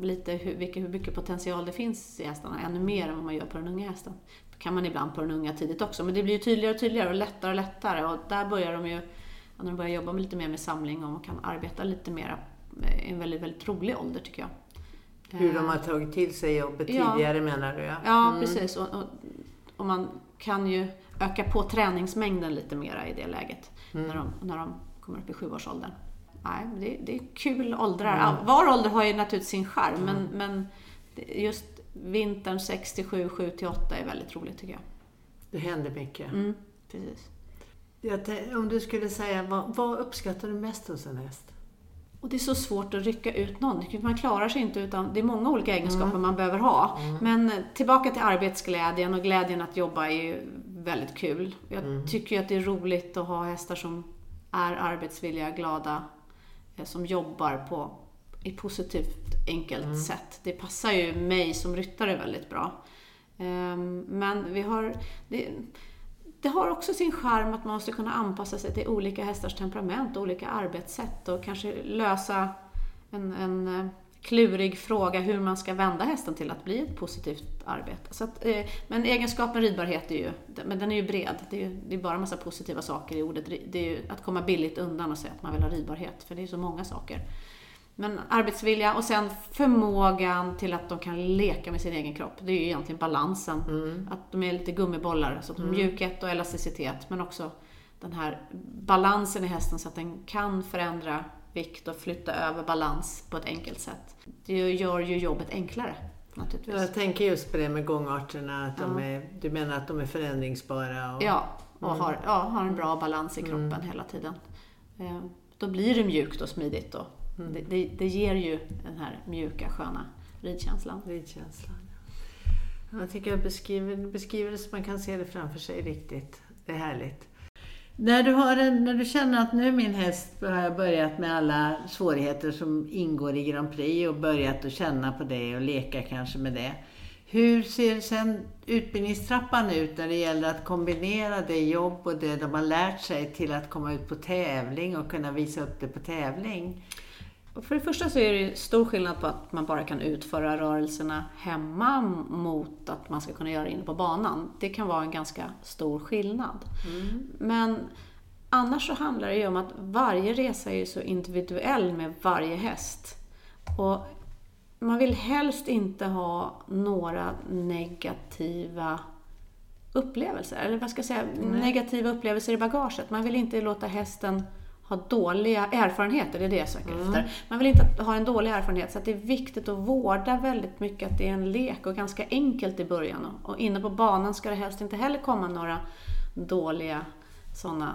lite 0.00 0.32
hur, 0.32 0.54
vilka, 0.54 0.80
hur 0.80 0.88
mycket 0.88 1.14
potential 1.14 1.66
det 1.66 1.72
finns 1.72 2.20
i 2.20 2.24
hästarna, 2.24 2.60
ännu 2.60 2.80
mer 2.80 3.08
än 3.08 3.16
vad 3.16 3.24
man 3.24 3.34
gör 3.34 3.46
på 3.46 3.58
den 3.58 3.68
unga 3.68 3.90
hästen. 3.90 4.12
Det 4.50 4.58
kan 4.58 4.74
man 4.74 4.86
ibland 4.86 5.14
på 5.14 5.20
den 5.20 5.30
unga 5.30 5.52
tidigt 5.56 5.82
också, 5.82 6.04
men 6.04 6.14
det 6.14 6.22
blir 6.22 6.34
ju 6.34 6.40
tydligare 6.40 6.74
och 6.74 6.80
tydligare 6.80 7.08
och 7.08 7.14
lättare 7.14 7.50
och 7.50 7.56
lättare. 7.56 8.04
Och 8.04 8.18
där 8.28 8.48
börjar 8.48 8.72
de 8.72 8.88
ju, 8.88 9.00
när 9.56 9.64
de 9.64 9.76
börjar 9.76 9.90
jobba 9.90 10.12
lite 10.12 10.36
mer 10.36 10.48
med 10.48 10.60
samling 10.60 11.04
och 11.04 11.24
kan 11.24 11.44
arbeta 11.44 11.84
lite 11.84 12.10
mer, 12.10 12.36
i 13.06 13.10
en 13.10 13.18
väldigt, 13.18 13.42
väldigt 13.42 13.68
rolig 13.68 13.98
ålder 13.98 14.20
tycker 14.20 14.42
jag. 14.42 14.50
Hur 15.38 15.54
de 15.54 15.68
har 15.68 15.76
tagit 15.76 16.12
till 16.12 16.34
sig 16.34 16.56
jobbet 16.56 16.88
ja. 16.88 17.12
tidigare 17.12 17.40
menar 17.40 17.76
du? 17.76 17.82
Ja, 17.82 17.96
ja 18.04 18.28
mm. 18.28 18.40
precis. 18.40 18.76
Och, 18.76 18.88
och, 18.88 19.04
och, 19.76 19.86
man 19.86 20.08
kan 20.38 20.66
ju 20.66 20.86
öka 21.20 21.44
på 21.44 21.62
träningsmängden 21.62 22.54
lite 22.54 22.76
mera 22.76 23.08
i 23.08 23.12
det 23.12 23.26
läget. 23.26 23.70
Mm. 23.92 24.06
När, 24.06 24.14
de, 24.14 24.32
när 24.42 24.56
de 24.56 24.74
kommer 25.00 25.18
upp 25.18 25.30
i 25.30 25.32
sjuårsåldern. 25.32 25.90
Nej, 26.44 26.66
det, 26.80 26.98
det 27.06 27.14
är 27.14 27.26
kul 27.34 27.74
åldrar. 27.74 28.32
Mm. 28.32 28.46
Var 28.46 28.68
ålder 28.68 28.90
har 28.90 29.04
ju 29.04 29.14
naturligtvis 29.14 29.48
sin 29.48 29.66
charm, 29.66 30.00
men, 30.04 30.16
mm. 30.16 30.28
men 30.38 30.66
just 31.26 31.64
vintern 31.92 32.60
67, 32.60 33.28
7 33.28 33.50
till 33.50 33.66
8 33.66 33.96
är 33.96 34.06
väldigt 34.06 34.36
roligt 34.36 34.58
tycker 34.58 34.72
jag. 34.72 34.82
Det 35.50 35.58
händer 35.58 35.90
mycket. 35.90 36.32
Mm, 36.32 36.54
precis. 36.90 37.28
om 38.54 38.68
du 38.68 38.80
skulle 38.80 39.08
säga, 39.08 39.42
vad, 39.42 39.76
vad 39.76 39.98
uppskattar 39.98 40.48
du 40.48 40.54
mest 40.54 40.88
hos 40.88 41.06
en 41.06 41.16
häst? 41.16 41.53
Och 42.24 42.30
det 42.30 42.36
är 42.36 42.38
så 42.38 42.54
svårt 42.54 42.94
att 42.94 43.02
rycka 43.02 43.34
ut 43.34 43.60
någon. 43.60 43.84
Man 44.00 44.16
klarar 44.16 44.48
sig 44.48 44.62
inte 44.62 44.80
utan 44.80 45.12
det 45.14 45.20
är 45.20 45.24
många 45.24 45.50
olika 45.50 45.76
egenskaper 45.76 46.10
mm. 46.10 46.22
man 46.22 46.36
behöver 46.36 46.58
ha. 46.58 46.98
Mm. 47.00 47.16
Men 47.20 47.52
tillbaka 47.74 48.10
till 48.10 48.22
arbetsglädjen 48.22 49.14
och 49.14 49.22
glädjen 49.22 49.60
att 49.60 49.76
jobba 49.76 50.06
är 50.06 50.22
ju 50.22 50.40
väldigt 50.66 51.14
kul. 51.14 51.54
Jag 51.68 51.84
mm. 51.84 52.06
tycker 52.06 52.36
ju 52.36 52.42
att 52.42 52.48
det 52.48 52.56
är 52.56 52.60
roligt 52.60 53.16
att 53.16 53.26
ha 53.26 53.44
hästar 53.44 53.74
som 53.74 54.04
är 54.50 54.72
arbetsvilliga, 54.72 55.50
glada, 55.50 56.04
eh, 56.76 56.84
som 56.84 57.06
jobbar 57.06 57.66
på 57.68 57.90
ett 58.44 58.56
positivt, 58.56 59.48
enkelt 59.48 59.84
mm. 59.84 59.96
sätt. 59.96 60.40
Det 60.42 60.52
passar 60.52 60.92
ju 60.92 61.14
mig 61.14 61.54
som 61.54 61.76
ryttare 61.76 62.16
väldigt 62.16 62.50
bra. 62.50 62.84
Ehm, 63.38 64.00
men 64.00 64.52
vi 64.52 64.60
har... 64.60 64.94
Det, 65.28 65.48
det 66.44 66.50
har 66.50 66.70
också 66.70 66.94
sin 66.94 67.12
charm 67.12 67.54
att 67.54 67.64
man 67.64 67.74
måste 67.74 67.92
kunna 67.92 68.12
anpassa 68.12 68.58
sig 68.58 68.74
till 68.74 68.88
olika 68.88 69.24
hästars 69.24 69.54
temperament 69.54 70.16
och 70.16 70.22
olika 70.22 70.48
arbetssätt 70.48 71.28
och 71.28 71.44
kanske 71.44 71.82
lösa 71.82 72.48
en, 73.10 73.32
en 73.32 73.80
eh, 73.80 73.86
klurig 74.20 74.78
fråga 74.78 75.20
hur 75.20 75.40
man 75.40 75.56
ska 75.56 75.74
vända 75.74 76.04
hästen 76.04 76.34
till 76.34 76.50
att 76.50 76.64
bli 76.64 76.78
ett 76.78 76.96
positivt 76.96 77.62
arbete. 77.64 78.14
Så 78.14 78.24
att, 78.24 78.44
eh, 78.44 78.66
men 78.88 79.04
egenskapen 79.04 79.62
ridbarhet 79.62 80.10
är 80.10 80.16
ju, 80.16 80.30
men 80.64 80.78
den 80.78 80.92
är 80.92 80.96
ju 80.96 81.02
bred. 81.02 81.36
Det 81.50 81.56
är, 81.56 81.68
ju, 81.68 81.80
det 81.88 81.94
är 81.94 81.98
bara 81.98 82.14
en 82.14 82.20
massa 82.20 82.36
positiva 82.36 82.82
saker 82.82 83.16
i 83.16 83.22
ordet. 83.22 83.44
Det 83.46 83.78
är 83.78 83.90
ju 83.90 84.08
att 84.08 84.22
komma 84.22 84.42
billigt 84.42 84.78
undan 84.78 85.10
och 85.10 85.18
säga 85.18 85.32
att 85.36 85.42
man 85.42 85.52
vill 85.52 85.62
ha 85.62 85.70
ridbarhet, 85.70 86.24
för 86.24 86.34
det 86.34 86.42
är 86.42 86.46
så 86.46 86.58
många 86.58 86.84
saker. 86.84 87.20
Men 87.96 88.20
arbetsvilja 88.28 88.94
och 88.94 89.04
sen 89.04 89.30
förmågan 89.52 90.56
till 90.56 90.72
att 90.72 90.88
de 90.88 90.98
kan 90.98 91.36
leka 91.36 91.72
med 91.72 91.80
sin 91.80 91.92
egen 91.92 92.14
kropp. 92.14 92.32
Det 92.40 92.52
är 92.52 92.56
ju 92.56 92.64
egentligen 92.64 92.98
balansen. 92.98 93.62
Mm. 93.68 94.08
Att 94.12 94.32
de 94.32 94.42
är 94.42 94.52
lite 94.52 94.72
gummibollar, 94.72 95.40
så 95.42 95.52
att 95.52 95.56
de 95.56 95.62
mm. 95.62 95.76
mjukhet 95.76 96.22
och 96.22 96.28
elasticitet. 96.28 97.10
Men 97.10 97.20
också 97.20 97.50
den 98.00 98.12
här 98.12 98.42
balansen 98.80 99.44
i 99.44 99.46
hästen 99.46 99.78
så 99.78 99.88
att 99.88 99.94
den 99.94 100.22
kan 100.26 100.62
förändra 100.62 101.24
vikt 101.52 101.88
och 101.88 101.96
flytta 101.96 102.34
över 102.34 102.62
balans 102.62 103.24
på 103.30 103.36
ett 103.36 103.44
enkelt 103.44 103.80
sätt. 103.80 104.16
Det 104.46 104.72
gör 104.72 105.00
ju 105.00 105.18
jobbet 105.18 105.50
enklare. 105.50 105.94
Naturligtvis. 106.34 106.74
Jag 106.74 106.94
tänker 106.94 107.24
just 107.24 107.52
på 107.52 107.56
det 107.56 107.68
med 107.68 107.86
gångarterna. 107.86 108.66
Att 108.66 108.78
ja. 108.78 108.86
de 108.86 108.98
är, 108.98 109.28
du 109.40 109.50
menar 109.50 109.76
att 109.76 109.88
de 109.88 110.00
är 110.00 110.06
förändringsbara? 110.06 111.16
Och, 111.16 111.22
ja, 111.22 111.48
och 111.78 111.88
mm. 111.88 112.00
har, 112.00 112.20
ja, 112.24 112.38
har 112.38 112.66
en 112.66 112.76
bra 112.76 112.96
balans 112.96 113.38
i 113.38 113.42
kroppen 113.42 113.72
mm. 113.72 113.86
hela 113.86 114.04
tiden. 114.04 114.34
Eh, 114.98 115.20
då 115.58 115.66
blir 115.66 115.94
det 115.94 116.04
mjukt 116.04 116.40
och 116.40 116.48
smidigt. 116.48 116.94
Och, 116.94 117.06
Mm. 117.38 117.52
Det, 117.52 117.60
det, 117.60 117.90
det, 117.98 118.06
ger 118.06 118.34
ju 118.34 118.58
den 118.84 118.98
här 118.98 119.20
mjuka, 119.26 119.68
sköna 119.68 120.06
ridkänslan. 120.42 121.02
ridkänslan 121.06 121.76
ja. 122.92 122.98
Jag 123.00 123.10
tycker 123.10 123.30
jag 123.30 123.42
beskriver, 123.42 123.96
beskriver 123.96 124.50
det 124.50 124.58
så 124.58 124.68
man 124.72 124.84
kan 124.84 124.98
se 124.98 125.16
det 125.16 125.24
framför 125.24 125.58
sig 125.58 125.82
riktigt. 125.82 126.42
Det 126.66 126.72
är 126.72 126.76
härligt. 126.76 127.28
När 127.96 128.22
du, 128.22 128.32
har 128.32 128.56
en, 128.56 128.84
när 128.84 128.94
du 128.94 129.04
känner 129.04 129.42
att 129.42 129.52
nu 129.52 129.72
min 129.72 129.94
häst 129.94 130.28
har 130.40 130.62
jag 130.62 130.76
börjat 130.76 131.18
med 131.18 131.36
alla 131.36 131.76
svårigheter 131.88 132.50
som 132.50 132.88
ingår 132.90 133.36
i 133.36 133.44
Grand 133.44 133.72
Prix 133.72 134.08
och 134.08 134.14
börjat 134.14 134.64
att 134.64 134.72
känna 134.72 135.12
på 135.12 135.24
det 135.24 135.56
och 135.56 135.62
leka 135.62 136.02
kanske 136.02 136.38
med 136.38 136.52
det. 136.52 136.74
Hur 137.26 137.62
ser 137.62 138.00
sen 138.00 138.40
utbildningstrappan 138.66 139.70
ut 139.70 139.98
när 139.98 140.08
det 140.08 140.14
gäller 140.14 140.50
att 140.50 140.64
kombinera 140.64 141.40
det 141.40 141.60
jobb 141.60 142.00
och 142.02 142.16
det 142.16 142.36
de 142.36 142.54
har 142.54 142.62
lärt 142.62 143.00
sig 143.00 143.32
till 143.32 143.52
att 143.52 143.70
komma 143.70 143.92
ut 143.92 144.08
på 144.08 144.14
tävling 144.14 144.96
och 144.96 145.10
kunna 145.10 145.32
visa 145.32 145.60
upp 145.60 145.80
det 145.80 145.88
på 145.88 146.00
tävling? 146.00 146.84
För 147.62 147.74
det 147.74 147.80
första 147.80 148.10
så 148.10 148.18
är 148.18 148.32
det 148.32 148.58
stor 148.58 148.84
skillnad 148.84 149.20
på 149.20 149.26
att 149.26 149.52
man 149.52 149.66
bara 149.66 149.84
kan 149.84 150.00
utföra 150.00 150.56
rörelserna 150.56 151.24
hemma 151.36 152.00
mot 152.28 152.88
att 152.88 153.08
man 153.10 153.20
ska 153.20 153.32
kunna 153.32 153.50
göra 153.50 153.64
det 153.64 153.70
inne 153.70 153.84
på 153.84 153.94
banan. 153.94 154.52
Det 154.60 154.68
kan 154.68 154.86
vara 154.86 155.02
en 155.02 155.10
ganska 155.10 155.44
stor 155.62 155.98
skillnad. 155.98 156.58
Mm. 156.86 157.26
Men 157.38 157.78
annars 158.50 158.86
så 158.86 158.94
handlar 158.94 159.28
det 159.28 159.36
ju 159.36 159.46
om 159.46 159.56
att 159.56 159.72
varje 159.78 160.32
resa 160.32 160.70
är 160.70 160.84
så 160.84 161.00
individuell 161.00 161.92
med 161.92 162.14
varje 162.22 162.56
häst. 162.56 163.16
Och 163.78 163.98
man 164.78 164.98
vill 164.98 165.14
helst 165.14 165.68
inte 165.68 166.06
ha 166.06 166.62
några 166.66 167.30
negativa 167.50 168.98
upplevelser, 169.92 170.56
eller 170.56 170.78
vad 170.78 170.90
ska 170.90 170.98
jag 170.98 171.06
säga, 171.06 171.22
mm. 171.22 171.50
negativa 171.50 172.10
upplevelser 172.10 172.52
i 172.52 172.56
bagaget. 172.56 173.10
Man 173.10 173.22
vill 173.22 173.34
inte 173.34 173.60
låta 173.60 173.86
hästen 173.86 174.42
ha 174.88 174.96
dåliga 174.96 175.66
erfarenheter, 175.66 176.38
det 176.38 176.44
är 176.44 176.48
det 176.48 176.56
jag 176.56 176.68
söker 176.68 176.92
mm. 176.92 177.06
efter. 177.06 177.32
Man 177.48 177.58
vill 177.58 177.68
inte 177.68 178.02
ha 178.02 178.14
en 178.14 178.24
dålig 178.24 178.50
erfarenhet, 178.50 178.92
så 178.92 178.98
det 179.04 179.12
är 179.12 179.16
viktigt 179.16 179.68
att 179.68 179.78
vårda 179.78 180.36
väldigt 180.36 180.80
mycket 180.80 181.12
att 181.12 181.18
det 181.18 181.28
är 181.28 181.32
en 181.32 181.52
lek 181.52 181.86
och 181.86 181.96
ganska 181.96 182.24
enkelt 182.30 182.80
i 182.80 182.84
början. 182.84 183.38
Och 183.42 183.58
inne 183.58 183.80
på 183.80 183.90
banan 183.90 184.34
ska 184.34 184.50
det 184.50 184.56
helst 184.56 184.80
inte 184.80 184.96
heller 184.96 185.18
komma 185.18 185.48
några 185.48 185.78
dåliga 186.34 187.06
sådana 187.54 187.94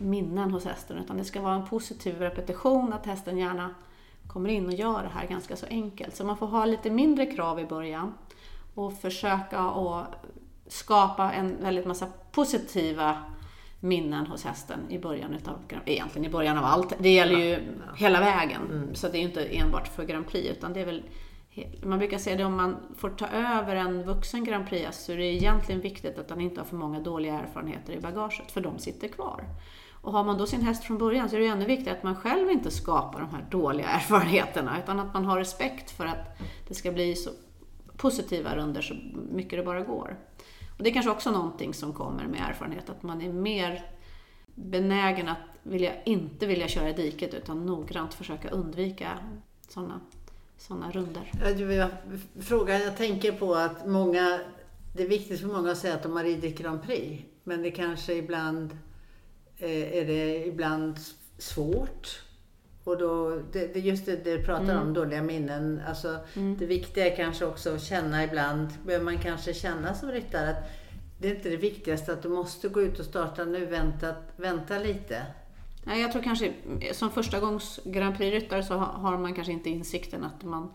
minnen 0.00 0.50
hos 0.50 0.64
hästen, 0.64 0.98
utan 0.98 1.16
det 1.16 1.24
ska 1.24 1.40
vara 1.40 1.54
en 1.54 1.66
positiv 1.66 2.18
repetition, 2.18 2.92
att 2.92 3.06
hästen 3.06 3.38
gärna 3.38 3.70
kommer 4.26 4.48
in 4.50 4.66
och 4.66 4.72
gör 4.72 5.02
det 5.02 5.08
här 5.08 5.26
ganska 5.26 5.56
så 5.56 5.66
enkelt. 5.66 6.16
Så 6.16 6.24
man 6.24 6.36
får 6.36 6.46
ha 6.46 6.64
lite 6.64 6.90
mindre 6.90 7.26
krav 7.26 7.60
i 7.60 7.64
början 7.64 8.14
och 8.74 9.00
försöka 9.00 9.58
att 9.58 10.06
skapa 10.66 11.32
en 11.32 11.56
väldigt 11.62 11.86
massa 11.86 12.06
positiva 12.32 13.18
minnen 13.80 14.26
hos 14.26 14.44
hästen 14.44 14.80
i 14.90 14.98
början 14.98 15.34
utav, 15.34 15.58
egentligen 15.86 16.28
i 16.28 16.32
början 16.32 16.58
av 16.58 16.64
allt. 16.64 16.92
Det 16.98 17.10
gäller 17.10 17.38
ju 17.38 17.50
ja, 17.50 17.94
hela 17.96 18.20
vägen. 18.20 18.62
Mm. 18.70 18.94
Så 18.94 19.08
det 19.08 19.18
är 19.18 19.20
ju 19.20 19.26
inte 19.26 19.44
enbart 19.44 19.88
för 19.88 20.04
Grand 20.04 20.26
Prix 20.26 20.50
utan 20.50 20.72
det 20.72 20.80
är 20.80 20.86
väl 20.86 21.02
man 21.82 21.98
brukar 21.98 22.18
säga 22.18 22.36
det 22.36 22.44
om 22.44 22.56
man 22.56 22.76
får 22.96 23.10
ta 23.10 23.26
över 23.26 23.76
en 23.76 24.02
vuxen 24.02 24.44
Grand 24.44 24.68
Prix 24.68 25.04
så 25.04 25.12
är 25.12 25.16
det 25.16 25.24
egentligen 25.24 25.80
viktigt 25.80 26.18
att 26.18 26.30
han 26.30 26.40
inte 26.40 26.60
har 26.60 26.66
för 26.66 26.76
många 26.76 27.00
dåliga 27.00 27.38
erfarenheter 27.38 27.92
i 27.92 28.00
bagaget, 28.00 28.52
för 28.52 28.60
de 28.60 28.78
sitter 28.78 29.08
kvar. 29.08 29.44
Och 30.00 30.12
har 30.12 30.24
man 30.24 30.38
då 30.38 30.46
sin 30.46 30.62
häst 30.62 30.84
från 30.84 30.98
början 30.98 31.30
så 31.30 31.36
är 31.36 31.40
det 31.40 31.46
ännu 31.46 31.64
viktigare 31.64 31.96
att 31.96 32.02
man 32.02 32.16
själv 32.16 32.50
inte 32.50 32.70
skapar 32.70 33.20
de 33.20 33.30
här 33.30 33.46
dåliga 33.50 33.86
erfarenheterna, 33.88 34.78
utan 34.82 35.00
att 35.00 35.14
man 35.14 35.24
har 35.24 35.38
respekt 35.38 35.90
för 35.90 36.06
att 36.06 36.38
det 36.68 36.74
ska 36.74 36.92
bli 36.92 37.14
så 37.14 37.30
positiva 37.96 38.56
runder 38.56 38.82
så 38.82 38.94
mycket 39.30 39.58
det 39.58 39.62
bara 39.62 39.80
går. 39.80 40.16
Och 40.78 40.84
det 40.84 40.90
är 40.90 40.94
kanske 40.94 41.10
också 41.10 41.30
någonting 41.30 41.74
som 41.74 41.92
kommer 41.92 42.26
med 42.26 42.40
erfarenhet, 42.40 42.90
att 42.90 43.02
man 43.02 43.22
är 43.22 43.32
mer 43.32 43.86
benägen 44.54 45.28
att 45.28 45.38
vilja, 45.62 46.02
inte 46.04 46.46
vilja 46.46 46.68
köra 46.68 46.90
i 46.90 46.92
diket 46.92 47.34
utan 47.34 47.66
noggrant 47.66 48.14
försöka 48.14 48.50
undvika 48.50 49.18
sådana 49.68 50.00
såna 50.58 50.90
runder. 50.90 51.32
Frågan 52.40 52.80
jag 52.80 52.96
tänker 52.96 53.32
på 53.32 53.54
att 53.54 53.86
många, 53.86 54.40
det 54.96 55.02
är 55.02 55.08
viktigt 55.08 55.40
för 55.40 55.48
många 55.48 55.72
att 55.72 55.78
säga 55.78 55.94
att 55.94 56.02
de 56.02 56.16
har 56.16 56.24
ridit 56.24 56.58
Grand 56.58 56.82
Prix, 56.82 57.22
men 57.44 57.62
det 57.62 57.70
kanske 57.70 58.14
ibland 58.14 58.78
eh, 59.58 59.98
är 59.98 60.06
det 60.06 60.46
ibland 60.46 60.98
svårt 61.38 62.22
och 62.88 62.98
då, 62.98 63.42
det, 63.52 63.74
det 63.74 63.80
just 63.80 64.06
det 64.06 64.24
du 64.24 64.42
pratar 64.42 64.62
mm. 64.62 64.82
om, 64.82 64.94
dåliga 64.94 65.22
minnen. 65.22 65.82
Alltså, 65.88 66.16
mm. 66.36 66.56
Det 66.58 66.66
viktiga 66.66 67.12
är 67.12 67.16
kanske 67.16 67.44
också 67.44 67.74
att 67.74 67.82
känna 67.82 68.24
ibland, 68.24 68.68
behöver 68.86 69.04
man 69.04 69.18
kanske 69.18 69.54
känna 69.54 69.94
som 69.94 70.10
ryttare 70.10 70.50
att 70.50 70.70
det 71.18 71.28
är 71.28 71.34
inte 71.34 71.48
det 71.48 71.56
viktigaste 71.56 72.12
att 72.12 72.22
du 72.22 72.28
måste 72.28 72.68
gå 72.68 72.82
ut 72.82 72.98
och 72.98 73.04
starta 73.04 73.44
nu, 73.44 73.66
vänta, 73.66 74.14
vänta 74.36 74.78
lite. 74.78 75.22
Nej, 75.84 76.02
jag 76.02 76.12
tror 76.12 76.22
kanske 76.22 76.52
som 76.92 77.10
första 77.10 77.40
gångs 77.40 77.80
Grand 77.84 78.16
Prix-ryttare 78.16 78.62
så 78.62 78.74
har 78.74 79.18
man 79.18 79.34
kanske 79.34 79.52
inte 79.52 79.70
insikten 79.70 80.24
att 80.24 80.42
man 80.44 80.72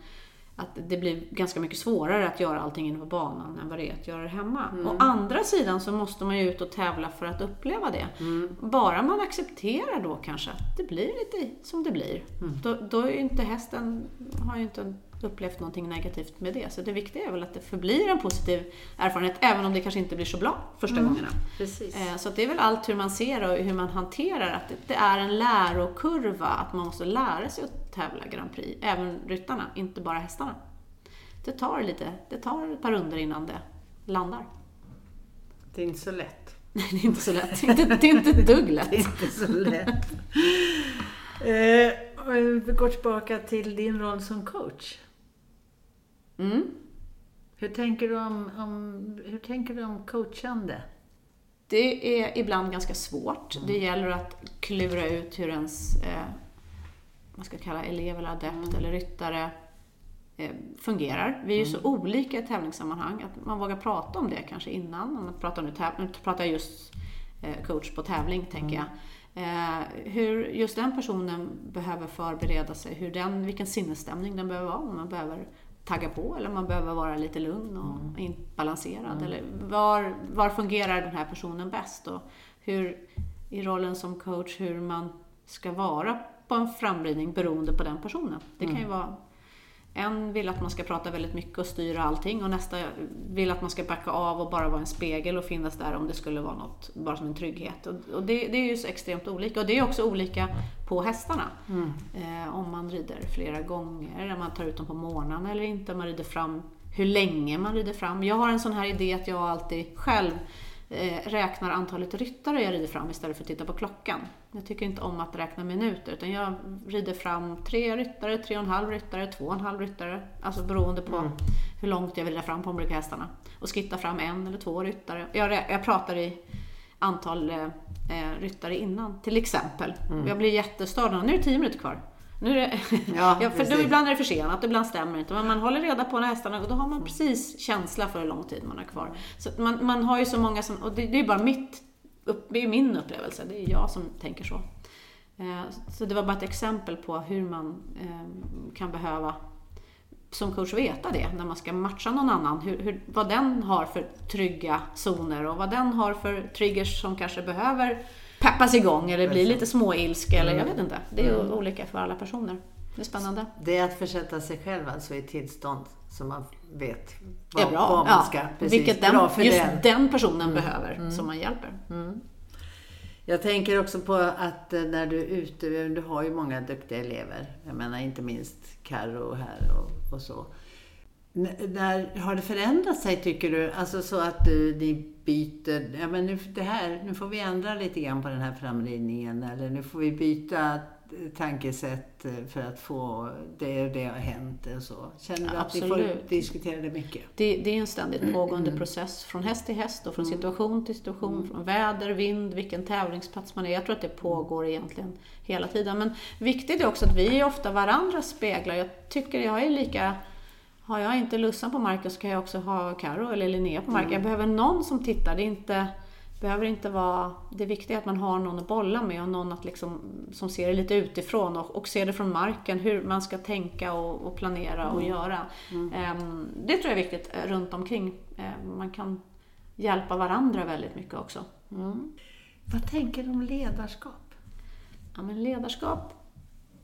att 0.56 0.78
det 0.89 0.98
blir 0.98 1.24
ganska 1.32 1.60
mycket 1.60 1.78
svårare 1.78 2.28
att 2.28 2.39
göra 2.39 2.62
allting 2.62 2.88
inne 2.88 3.00
på 3.00 3.06
banan 3.06 3.60
än 3.60 3.70
vad 3.70 3.80
det 3.80 3.89
är 3.89 3.94
att 3.94 4.08
göra 4.08 4.22
det 4.22 4.28
hemma. 4.28 4.70
Mm. 4.72 4.88
Å 4.88 4.96
andra 5.00 5.44
sidan 5.44 5.82
så 5.82 5.92
måste 5.92 6.26
man 6.26 6.38
ju 6.38 6.50
ut 6.50 6.62
och 6.62 6.72
tävla 6.72 7.10
för 7.10 7.26
att 7.26 7.42
uppleva 7.42 7.92
det. 7.92 8.08
Mm. 8.20 8.56
Bara 8.60 9.02
man 9.02 9.22
accepterar 9.22 10.04
då 10.04 10.16
kanske 10.16 10.52
att 10.52 10.78
det 10.78 10.84
blir 10.84 11.06
lite 11.08 11.68
som 11.68 11.84
det 11.84 11.92
blir. 11.92 12.24
Mm. 12.42 12.54
Då, 12.63 12.78
då 12.92 13.02
är 13.02 13.12
ju 13.12 13.20
inte 13.20 13.44
hästen, 13.44 14.04
har 14.48 14.58
ju 14.58 14.63
inte 14.63 14.94
upplevt 15.22 15.60
någonting 15.60 15.89
negativt 15.89 16.39
med 16.39 16.54
det. 16.54 16.74
Så 16.74 16.82
det 16.82 16.92
viktiga 16.92 17.28
är 17.28 17.32
väl 17.32 17.44
att 17.44 17.54
det 17.54 17.60
förblir 17.60 18.10
en 18.10 18.20
positiv 18.20 18.63
erfarenhet, 18.98 19.36
även 19.39 19.66
om 19.66 19.74
det 19.74 19.82
kanske 19.82 20.00
inte 20.00 20.16
blir 20.16 20.26
så 20.26 20.38
bra 20.38 20.58
första 20.80 20.98
mm. 20.98 21.10
gångerna. 21.10 21.28
Precis. 21.58 21.96
Eh, 21.96 22.18
så 22.18 22.30
det 22.30 22.44
är 22.44 22.48
väl 22.48 22.60
allt 22.60 22.89
hur 22.89 22.96
man 22.96 23.10
ser 23.10 23.50
och 23.50 23.58
hur 23.58 23.74
man 23.74 23.88
hanterar 23.88 24.52
att 24.52 24.74
det 24.88 24.94
är 24.94 25.20
en 25.20 25.38
lärokurva, 25.38 26.46
att 26.46 26.74
man 26.74 26.86
måste 26.86 27.06
lära 27.06 27.50
sig 27.50 27.63
att 27.63 27.83
tävla 27.93 28.27
Grand 28.27 28.51
Prix, 28.51 28.77
även 28.82 29.19
ryttarna, 29.27 29.71
inte 29.75 30.01
bara 30.01 30.19
hästarna. 30.19 30.56
Det 31.45 31.51
tar 31.51 31.84
lite, 31.84 32.13
det 32.29 32.38
tar 32.38 32.73
ett 32.73 32.82
par 32.82 32.91
runder 32.91 33.17
innan 33.17 33.45
det 33.45 33.62
landar. 34.06 34.45
Det 35.75 35.82
är 35.82 35.86
inte 35.86 35.99
så 35.99 36.12
lätt. 36.12 36.56
Nej, 36.73 36.88
det 36.91 36.97
är 36.97 37.06
inte 37.06 37.21
så 37.21 37.34
lätt. 37.34 37.62
Det 37.62 37.67
är 37.67 38.06
inte 38.06 38.29
ett 38.29 38.47
dugg 38.47 38.69
lätt. 38.69 38.89
Det 38.91 38.95
är 38.95 38.99
inte 38.99 39.27
så 39.27 39.47
lätt. 39.47 40.12
eh, 41.41 42.63
vi 42.65 42.73
går 42.77 42.89
tillbaka 42.89 43.39
till 43.39 43.75
din 43.75 44.00
roll 44.00 44.21
som 44.21 44.46
coach. 44.46 45.00
Mm. 46.37 46.63
Hur 47.56 47.69
tänker 47.69 48.08
du 48.08 48.17
om, 48.17 48.52
om, 48.58 49.21
hur 49.25 49.39
tänker 49.39 49.73
du 49.73 49.83
om 49.83 50.06
coachande? 50.06 50.81
Det 51.67 52.23
är 52.23 52.37
ibland 52.37 52.71
ganska 52.71 52.94
svårt. 52.94 53.56
Mm. 53.56 53.67
Det 53.67 53.77
gäller 53.77 54.08
att 54.08 54.35
klura 54.60 55.08
ut 55.08 55.39
hur 55.39 55.50
ens 55.50 56.04
eh, 56.04 56.25
man 57.36 57.46
ska 57.46 57.58
kalla 57.58 57.84
elev 57.84 58.17
eller 58.17 58.29
adept 58.29 58.67
mm. 58.67 58.75
eller 58.75 58.92
ryttare 58.92 59.52
eh, 60.38 60.52
fungerar. 60.77 61.44
Vi 61.46 61.54
är 61.54 61.58
ju 61.58 61.69
mm. 61.69 61.81
så 61.81 61.88
olika 61.88 62.40
i 62.40 62.48
tävlingssammanhang 62.48 63.23
att 63.23 63.46
man 63.46 63.60
vågar 63.60 63.75
prata 63.75 64.19
om 64.19 64.29
det 64.29 64.42
kanske 64.50 64.69
innan. 64.69 65.17
Om 65.17 65.25
man 65.25 65.34
pratar 65.40 65.62
nu, 65.62 65.73
nu 66.00 66.08
pratar 66.23 66.44
jag 66.44 66.54
just 66.54 66.94
eh, 67.42 67.63
coach 67.65 67.92
på 67.96 68.02
tävling, 68.02 68.46
tänker 68.46 68.75
mm. 68.75 68.79
jag. 68.79 68.86
Eh, 69.36 69.79
hur 70.06 70.46
just 70.46 70.75
den 70.75 70.96
personen 70.96 71.50
behöver 71.71 72.08
förbereda 72.08 72.73
sig, 72.73 72.94
hur 72.94 73.12
den, 73.12 73.46
vilken 73.46 73.67
sinnesstämning 73.67 74.36
den 74.36 74.48
behöver 74.48 74.67
vara. 74.67 74.77
Om 74.77 74.96
man 74.96 75.10
behöver 75.10 75.48
tagga 75.86 76.10
på 76.10 76.36
eller 76.36 76.48
om 76.48 76.54
man 76.54 76.67
behöver 76.67 76.94
vara 76.94 77.17
lite 77.17 77.40
lugn 77.40 77.77
och 77.77 78.19
mm. 78.19 78.34
balanserad. 78.56 79.12
Mm. 79.12 79.23
Eller 79.23 79.44
var, 79.62 80.15
var 80.34 80.50
fungerar 80.50 81.02
den 81.02 81.15
här 81.15 81.25
personen 81.25 81.69
bäst? 81.69 82.08
Och 82.08 82.21
hur, 82.60 82.98
i 83.50 83.62
rollen 83.62 83.96
som 83.96 84.19
coach, 84.19 84.60
hur 84.60 84.81
man 84.81 85.10
ska 85.46 85.71
vara 85.71 86.19
på 86.48 86.56
en 86.56 86.67
framridning 86.67 87.33
beroende 87.33 87.73
på 87.73 87.83
den 87.83 87.98
personen. 88.02 88.39
Det 88.58 88.65
kan 88.65 88.75
ju 88.75 88.85
mm. 88.85 88.89
vara 88.89 89.15
en 89.94 90.33
vill 90.33 90.50
att 90.50 90.62
man 90.62 90.69
ska 90.69 90.83
prata 90.83 91.12
väldigt 91.12 91.33
mycket 91.33 91.58
och 91.58 91.65
styra 91.65 92.04
allting 92.04 92.44
och 92.44 92.50
nästa 92.50 92.77
vill 93.29 93.52
att 93.52 93.62
man 93.62 93.69
ska 93.69 93.83
backa 93.83 94.12
av 94.12 94.41
och 94.41 94.50
bara 94.50 94.69
vara 94.69 94.79
en 94.79 94.85
spegel 94.87 95.37
och 95.37 95.46
finnas 95.46 95.77
där 95.77 95.96
om 95.96 96.08
det 96.08 96.13
skulle 96.13 96.41
vara 96.41 96.56
något, 96.56 96.96
bara 96.96 97.17
som 97.17 97.27
en 97.27 97.35
trygghet. 97.35 97.87
Och, 97.87 97.96
och 98.13 98.23
det, 98.23 98.48
det, 98.48 98.58
är 98.58 98.69
ju 98.69 98.77
så 98.77 98.87
extremt 98.87 99.27
olika. 99.27 99.60
Och 99.60 99.65
det 99.65 99.77
är 99.77 99.83
också 99.83 100.04
olika 100.04 100.48
på 100.87 101.02
hästarna. 101.02 101.52
Mm. 101.69 101.94
Eh, 102.13 102.56
om 102.56 102.71
man 102.71 102.89
rider 102.89 103.17
flera 103.35 103.62
gånger, 103.62 104.33
om 104.33 104.39
man 104.39 104.52
tar 104.52 104.63
ut 104.63 104.77
dem 104.77 104.85
på 104.85 104.94
morgonen 104.94 105.46
eller 105.46 105.63
inte, 105.63 105.91
om 105.91 105.98
man 105.98 106.08
rider 106.08 106.23
fram, 106.23 106.62
hur 106.96 107.06
länge 107.06 107.58
man 107.58 107.73
rider 107.73 107.94
fram. 107.94 108.23
Jag 108.23 108.35
har 108.35 108.50
en 108.50 108.60
sån 108.60 108.73
här 108.73 108.85
idé 108.85 109.13
att 109.13 109.27
jag 109.27 109.41
alltid 109.41 109.85
själv 109.96 110.31
Eh, 110.96 111.29
räknar 111.29 111.71
antalet 111.71 112.13
ryttare 112.13 112.63
jag 112.63 112.73
rider 112.73 112.87
fram 112.87 113.10
istället 113.10 113.37
för 113.37 113.44
att 113.44 113.48
titta 113.48 113.65
på 113.65 113.73
klockan. 113.73 114.19
Jag 114.52 114.65
tycker 114.65 114.85
inte 114.85 115.02
om 115.02 115.19
att 115.19 115.35
räkna 115.35 115.63
minuter 115.63 116.12
utan 116.12 116.31
jag 116.31 116.54
rider 116.87 117.13
fram 117.13 117.63
tre 117.63 117.98
ryttare, 117.98 118.37
tre 118.37 118.58
och 118.58 118.63
en 118.63 118.69
halv 118.69 118.89
ryttare, 118.89 119.27
två 119.27 119.46
och 119.46 119.54
en 119.54 119.60
halv 119.60 119.79
ryttare. 119.79 120.27
Alltså 120.41 120.63
beroende 120.63 121.02
på 121.02 121.17
mm. 121.17 121.31
hur 121.81 121.87
långt 121.87 122.17
jag 122.17 122.25
vill 122.25 122.33
rida 122.33 122.46
fram 122.46 122.63
på 122.63 122.69
de 122.69 122.75
olika 122.75 122.94
hästarna. 122.94 123.29
Och 123.60 123.73
skittar 123.73 123.98
fram 123.98 124.19
en 124.19 124.48
eller 124.48 124.58
två 124.58 124.83
ryttare. 124.83 125.27
Jag, 125.31 125.65
jag 125.69 125.83
pratar 125.83 126.17
i 126.17 126.37
antal 127.00 127.50
eh, 127.50 127.63
eh, 127.63 128.39
ryttare 128.39 128.77
innan 128.77 129.21
till 129.21 129.37
exempel. 129.37 129.94
Mm. 130.12 130.27
Jag 130.27 130.37
blir 130.37 130.54
jättestörd. 130.54 131.25
Nu 131.25 131.33
är 131.33 131.37
det 131.37 131.44
tio 131.44 131.58
minuter 131.58 131.79
kvar. 131.79 132.02
Nu 132.44 132.60
är 132.60 132.67
det, 132.67 132.79
ja, 133.15 133.37
ja, 133.41 133.50
för 133.50 133.65
då 133.65 133.81
ibland 133.81 134.08
är 134.08 134.12
det 134.12 134.17
försenat, 134.17 134.63
ibland 134.63 134.87
stämmer 134.87 135.13
det 135.13 135.19
inte. 135.19 135.33
Men 135.33 135.48
man 135.48 135.60
håller 135.60 135.81
reda 135.81 136.04
på 136.04 136.19
hästarna 136.19 136.62
och 136.62 136.67
då 136.67 136.75
har 136.75 136.87
man 136.87 137.04
precis 137.04 137.60
känsla 137.60 138.08
för 138.08 138.19
hur 138.19 138.27
lång 138.27 138.44
tid 138.44 138.63
man 138.63 138.77
har 138.77 138.85
kvar. 138.85 139.17
Så 139.37 139.50
man, 139.62 139.85
man 139.85 140.04
har 140.04 140.19
ju 140.19 140.25
så 140.25 140.39
många 140.39 140.63
som, 140.63 140.83
och 140.83 140.91
det, 140.96 141.06
det 141.06 141.19
är 141.19 141.27
bara 141.27 141.44
mitt, 141.44 141.81
det 142.50 142.63
är 142.63 142.67
min 142.67 142.98
upplevelse, 142.98 143.44
det 143.50 143.63
är 143.63 143.69
jag 143.69 143.89
som 143.89 144.04
tänker 144.21 144.44
så. 144.44 144.56
Eh, 145.37 145.62
så 145.98 146.06
det 146.06 146.15
var 146.15 146.23
bara 146.23 146.37
ett 146.37 146.44
exempel 146.44 146.96
på 146.96 147.17
hur 147.17 147.41
man 147.41 147.83
eh, 148.02 148.73
kan 148.75 148.91
behöva 148.91 149.35
som 150.31 150.52
coach 150.52 150.73
veta 150.73 151.12
det 151.12 151.33
när 151.37 151.46
man 151.46 151.56
ska 151.56 151.73
matcha 151.73 152.12
någon 152.12 152.29
annan. 152.29 152.62
Hur, 152.62 152.79
hur, 152.79 153.04
vad 153.06 153.29
den 153.29 153.63
har 153.63 153.85
för 153.85 154.10
trygga 154.31 154.81
zoner 154.96 155.46
och 155.46 155.58
vad 155.58 155.69
den 155.69 155.94
har 155.94 156.13
för 156.13 156.52
triggers 156.58 157.02
som 157.02 157.15
kanske 157.15 157.41
behöver 157.41 158.06
peppas 158.44 158.73
igång 158.73 159.12
eller 159.12 159.29
blir 159.29 159.46
lite 159.46 159.65
småilska 159.65 160.39
eller 160.39 160.58
jag 160.58 160.65
vet 160.65 160.79
inte. 160.79 160.98
Det 161.10 161.27
är 161.27 161.39
mm. 161.39 161.54
olika 161.54 161.85
för 161.85 162.00
alla 162.00 162.15
personer. 162.15 162.58
Det 162.96 163.02
är 163.02 163.06
spännande. 163.06 163.46
Det 163.63 163.77
är 163.77 163.83
att 163.85 163.94
försätta 163.94 164.41
sig 164.41 164.62
själv 164.63 164.89
alltså 164.89 165.15
i 165.15 165.21
tillstånd 165.21 165.85
så 166.10 166.23
man 166.23 166.44
vet 166.73 167.15
vad, 167.54 167.69
bra. 167.69 167.87
vad 167.89 168.08
man 168.08 168.25
ska... 168.25 168.37
Ja. 168.37 168.48
Precis, 168.60 168.79
Vilket 168.79 169.02
den, 169.02 169.12
bra 169.12 169.29
för 169.29 169.41
just 169.41 169.58
den, 169.58 169.79
den 169.83 170.10
personen 170.10 170.41
mm. 170.41 170.54
behöver 170.54 170.96
mm. 170.96 171.12
som 171.12 171.25
man 171.25 171.39
hjälper. 171.39 171.69
Mm. 171.89 172.21
Jag 173.25 173.41
tänker 173.41 173.79
också 173.79 174.00
på 174.00 174.13
att 174.13 174.73
eh, 174.73 174.81
när 174.81 175.06
du 175.06 175.19
är 175.19 175.25
ute, 175.25 175.87
du 175.87 176.02
har 176.02 176.23
ju 176.23 176.33
många 176.33 176.62
duktiga 176.62 177.00
elever. 177.00 177.58
Jag 177.65 177.75
menar 177.75 178.00
inte 178.00 178.21
minst 178.21 178.83
Karo 178.83 179.33
här 179.33 179.71
och, 179.77 180.13
och 180.13 180.21
så. 180.21 180.46
När, 181.34 182.19
har 182.19 182.36
det 182.36 182.42
förändrat 182.42 183.00
sig 183.00 183.15
tycker 183.15 183.52
du? 183.52 183.71
Alltså 183.71 184.02
så 184.02 184.19
att 184.19 184.46
du, 184.46 184.75
ni 184.75 185.13
byter, 185.25 186.00
ja 186.00 186.08
men 186.08 186.25
nu, 186.25 186.38
det 186.56 186.62
här, 186.62 187.04
nu 187.06 187.13
får 187.13 187.27
vi 187.27 187.40
ändra 187.40 187.75
lite 187.75 188.02
grann 188.02 188.21
på 188.21 188.27
den 188.27 188.40
här 188.40 188.54
framridningen 188.54 189.44
eller 189.44 189.69
nu 189.69 189.84
får 189.84 190.00
vi 190.00 190.12
byta 190.12 190.79
tankesätt 191.38 192.25
för 192.50 192.62
att 192.62 192.79
få 192.79 193.29
det 193.60 193.86
och 193.86 193.92
det 193.92 194.06
har 194.06 194.13
hänt 194.13 194.67
och 194.75 194.84
så. 194.84 195.12
Känner 195.19 195.50
du 195.50 195.58
att 195.58 195.73
ni 195.73 195.81
får 195.81 196.29
diskutera 196.29 196.81
det 196.81 196.90
mycket? 196.90 197.21
Det, 197.36 197.62
det 197.63 197.69
är 197.69 197.79
en 197.79 197.88
ständigt 197.88 198.34
pågående 198.34 198.69
mm. 198.69 198.77
process 198.77 199.23
från 199.23 199.44
häst 199.44 199.65
till 199.65 199.75
häst 199.75 200.08
och 200.08 200.15
från 200.15 200.25
mm. 200.25 200.38
situation 200.38 200.86
till 200.86 200.96
situation, 200.96 201.36
mm. 201.36 201.48
från 201.48 201.63
väder, 201.63 202.10
vind, 202.10 202.54
vilken 202.54 202.86
tävlingsplats 202.86 203.56
man 203.56 203.65
är. 203.65 203.71
Jag 203.71 203.86
tror 203.86 203.96
att 203.96 204.02
det 204.02 204.15
pågår 204.15 204.65
egentligen 204.67 205.13
hela 205.44 205.67
tiden. 205.67 206.00
Men 206.00 206.13
viktigt 206.40 206.81
är 206.81 206.88
också 206.88 207.06
att 207.06 207.17
vi 207.17 207.40
är 207.40 207.46
ofta 207.46 207.71
varandras 207.71 208.29
speglar. 208.29 208.75
Jag 208.75 209.10
tycker 209.10 209.40
jag 209.40 209.63
är 209.63 209.69
lika 209.69 210.15
har 210.86 211.00
jag 211.00 211.17
inte 211.17 211.38
Lussan 211.38 211.71
på 211.71 211.79
marken 211.79 212.12
så 212.12 212.19
kan 212.19 212.29
jag 212.29 212.40
också 212.40 212.60
ha 212.60 212.94
Karo 212.94 213.31
eller 213.31 213.50
Linnea 213.50 213.81
på 213.81 213.92
marken. 213.92 214.08
Mm. 214.08 214.13
Jag 214.13 214.23
behöver 214.23 214.46
någon 214.46 214.84
som 214.84 215.04
tittar. 215.04 215.36
Det, 215.36 215.42
är 215.42 215.46
inte, 215.46 215.88
behöver 216.42 216.65
inte 216.65 216.90
vara, 216.90 217.34
det 217.52 217.65
viktiga 217.65 217.98
är 217.98 218.00
att 218.00 218.06
man 218.06 218.17
har 218.17 218.40
någon 218.40 218.60
att 218.60 218.67
bolla 218.67 219.02
med 219.02 219.21
och 219.21 219.29
någon 219.29 219.52
att 219.52 219.65
liksom, 219.65 220.02
som 220.31 220.50
ser 220.50 220.67
det 220.67 220.73
lite 220.73 220.96
utifrån 220.96 221.58
och, 221.58 221.75
och 221.75 221.88
ser 221.88 222.06
det 222.06 222.13
från 222.13 222.31
marken, 222.31 222.79
hur 222.79 223.04
man 223.04 223.21
ska 223.21 223.38
tänka 223.38 223.94
och, 223.94 224.21
och 224.21 224.36
planera 224.36 224.92
och 224.92 225.02
mm. 225.02 225.10
göra. 225.10 225.40
Mm. 225.71 226.17
Um, 226.17 226.48
det 226.65 226.77
tror 226.77 226.92
jag 226.92 227.00
är 227.00 227.04
viktigt 227.04 227.31
eh, 227.34 227.50
runt 227.50 227.73
omkring. 227.73 228.13
Um, 228.38 228.77
man 228.77 228.92
kan 228.92 229.21
hjälpa 229.75 230.17
varandra 230.17 230.65
väldigt 230.65 230.96
mycket 230.96 231.13
också. 231.13 231.46
Mm. 231.71 232.13
Vad 232.65 232.88
tänker 232.88 233.23
du 233.23 233.29
om 233.29 233.42
ledarskap? 233.42 234.34
Ja, 235.15 235.21
men 235.21 235.44
ledarskap, 235.44 236.13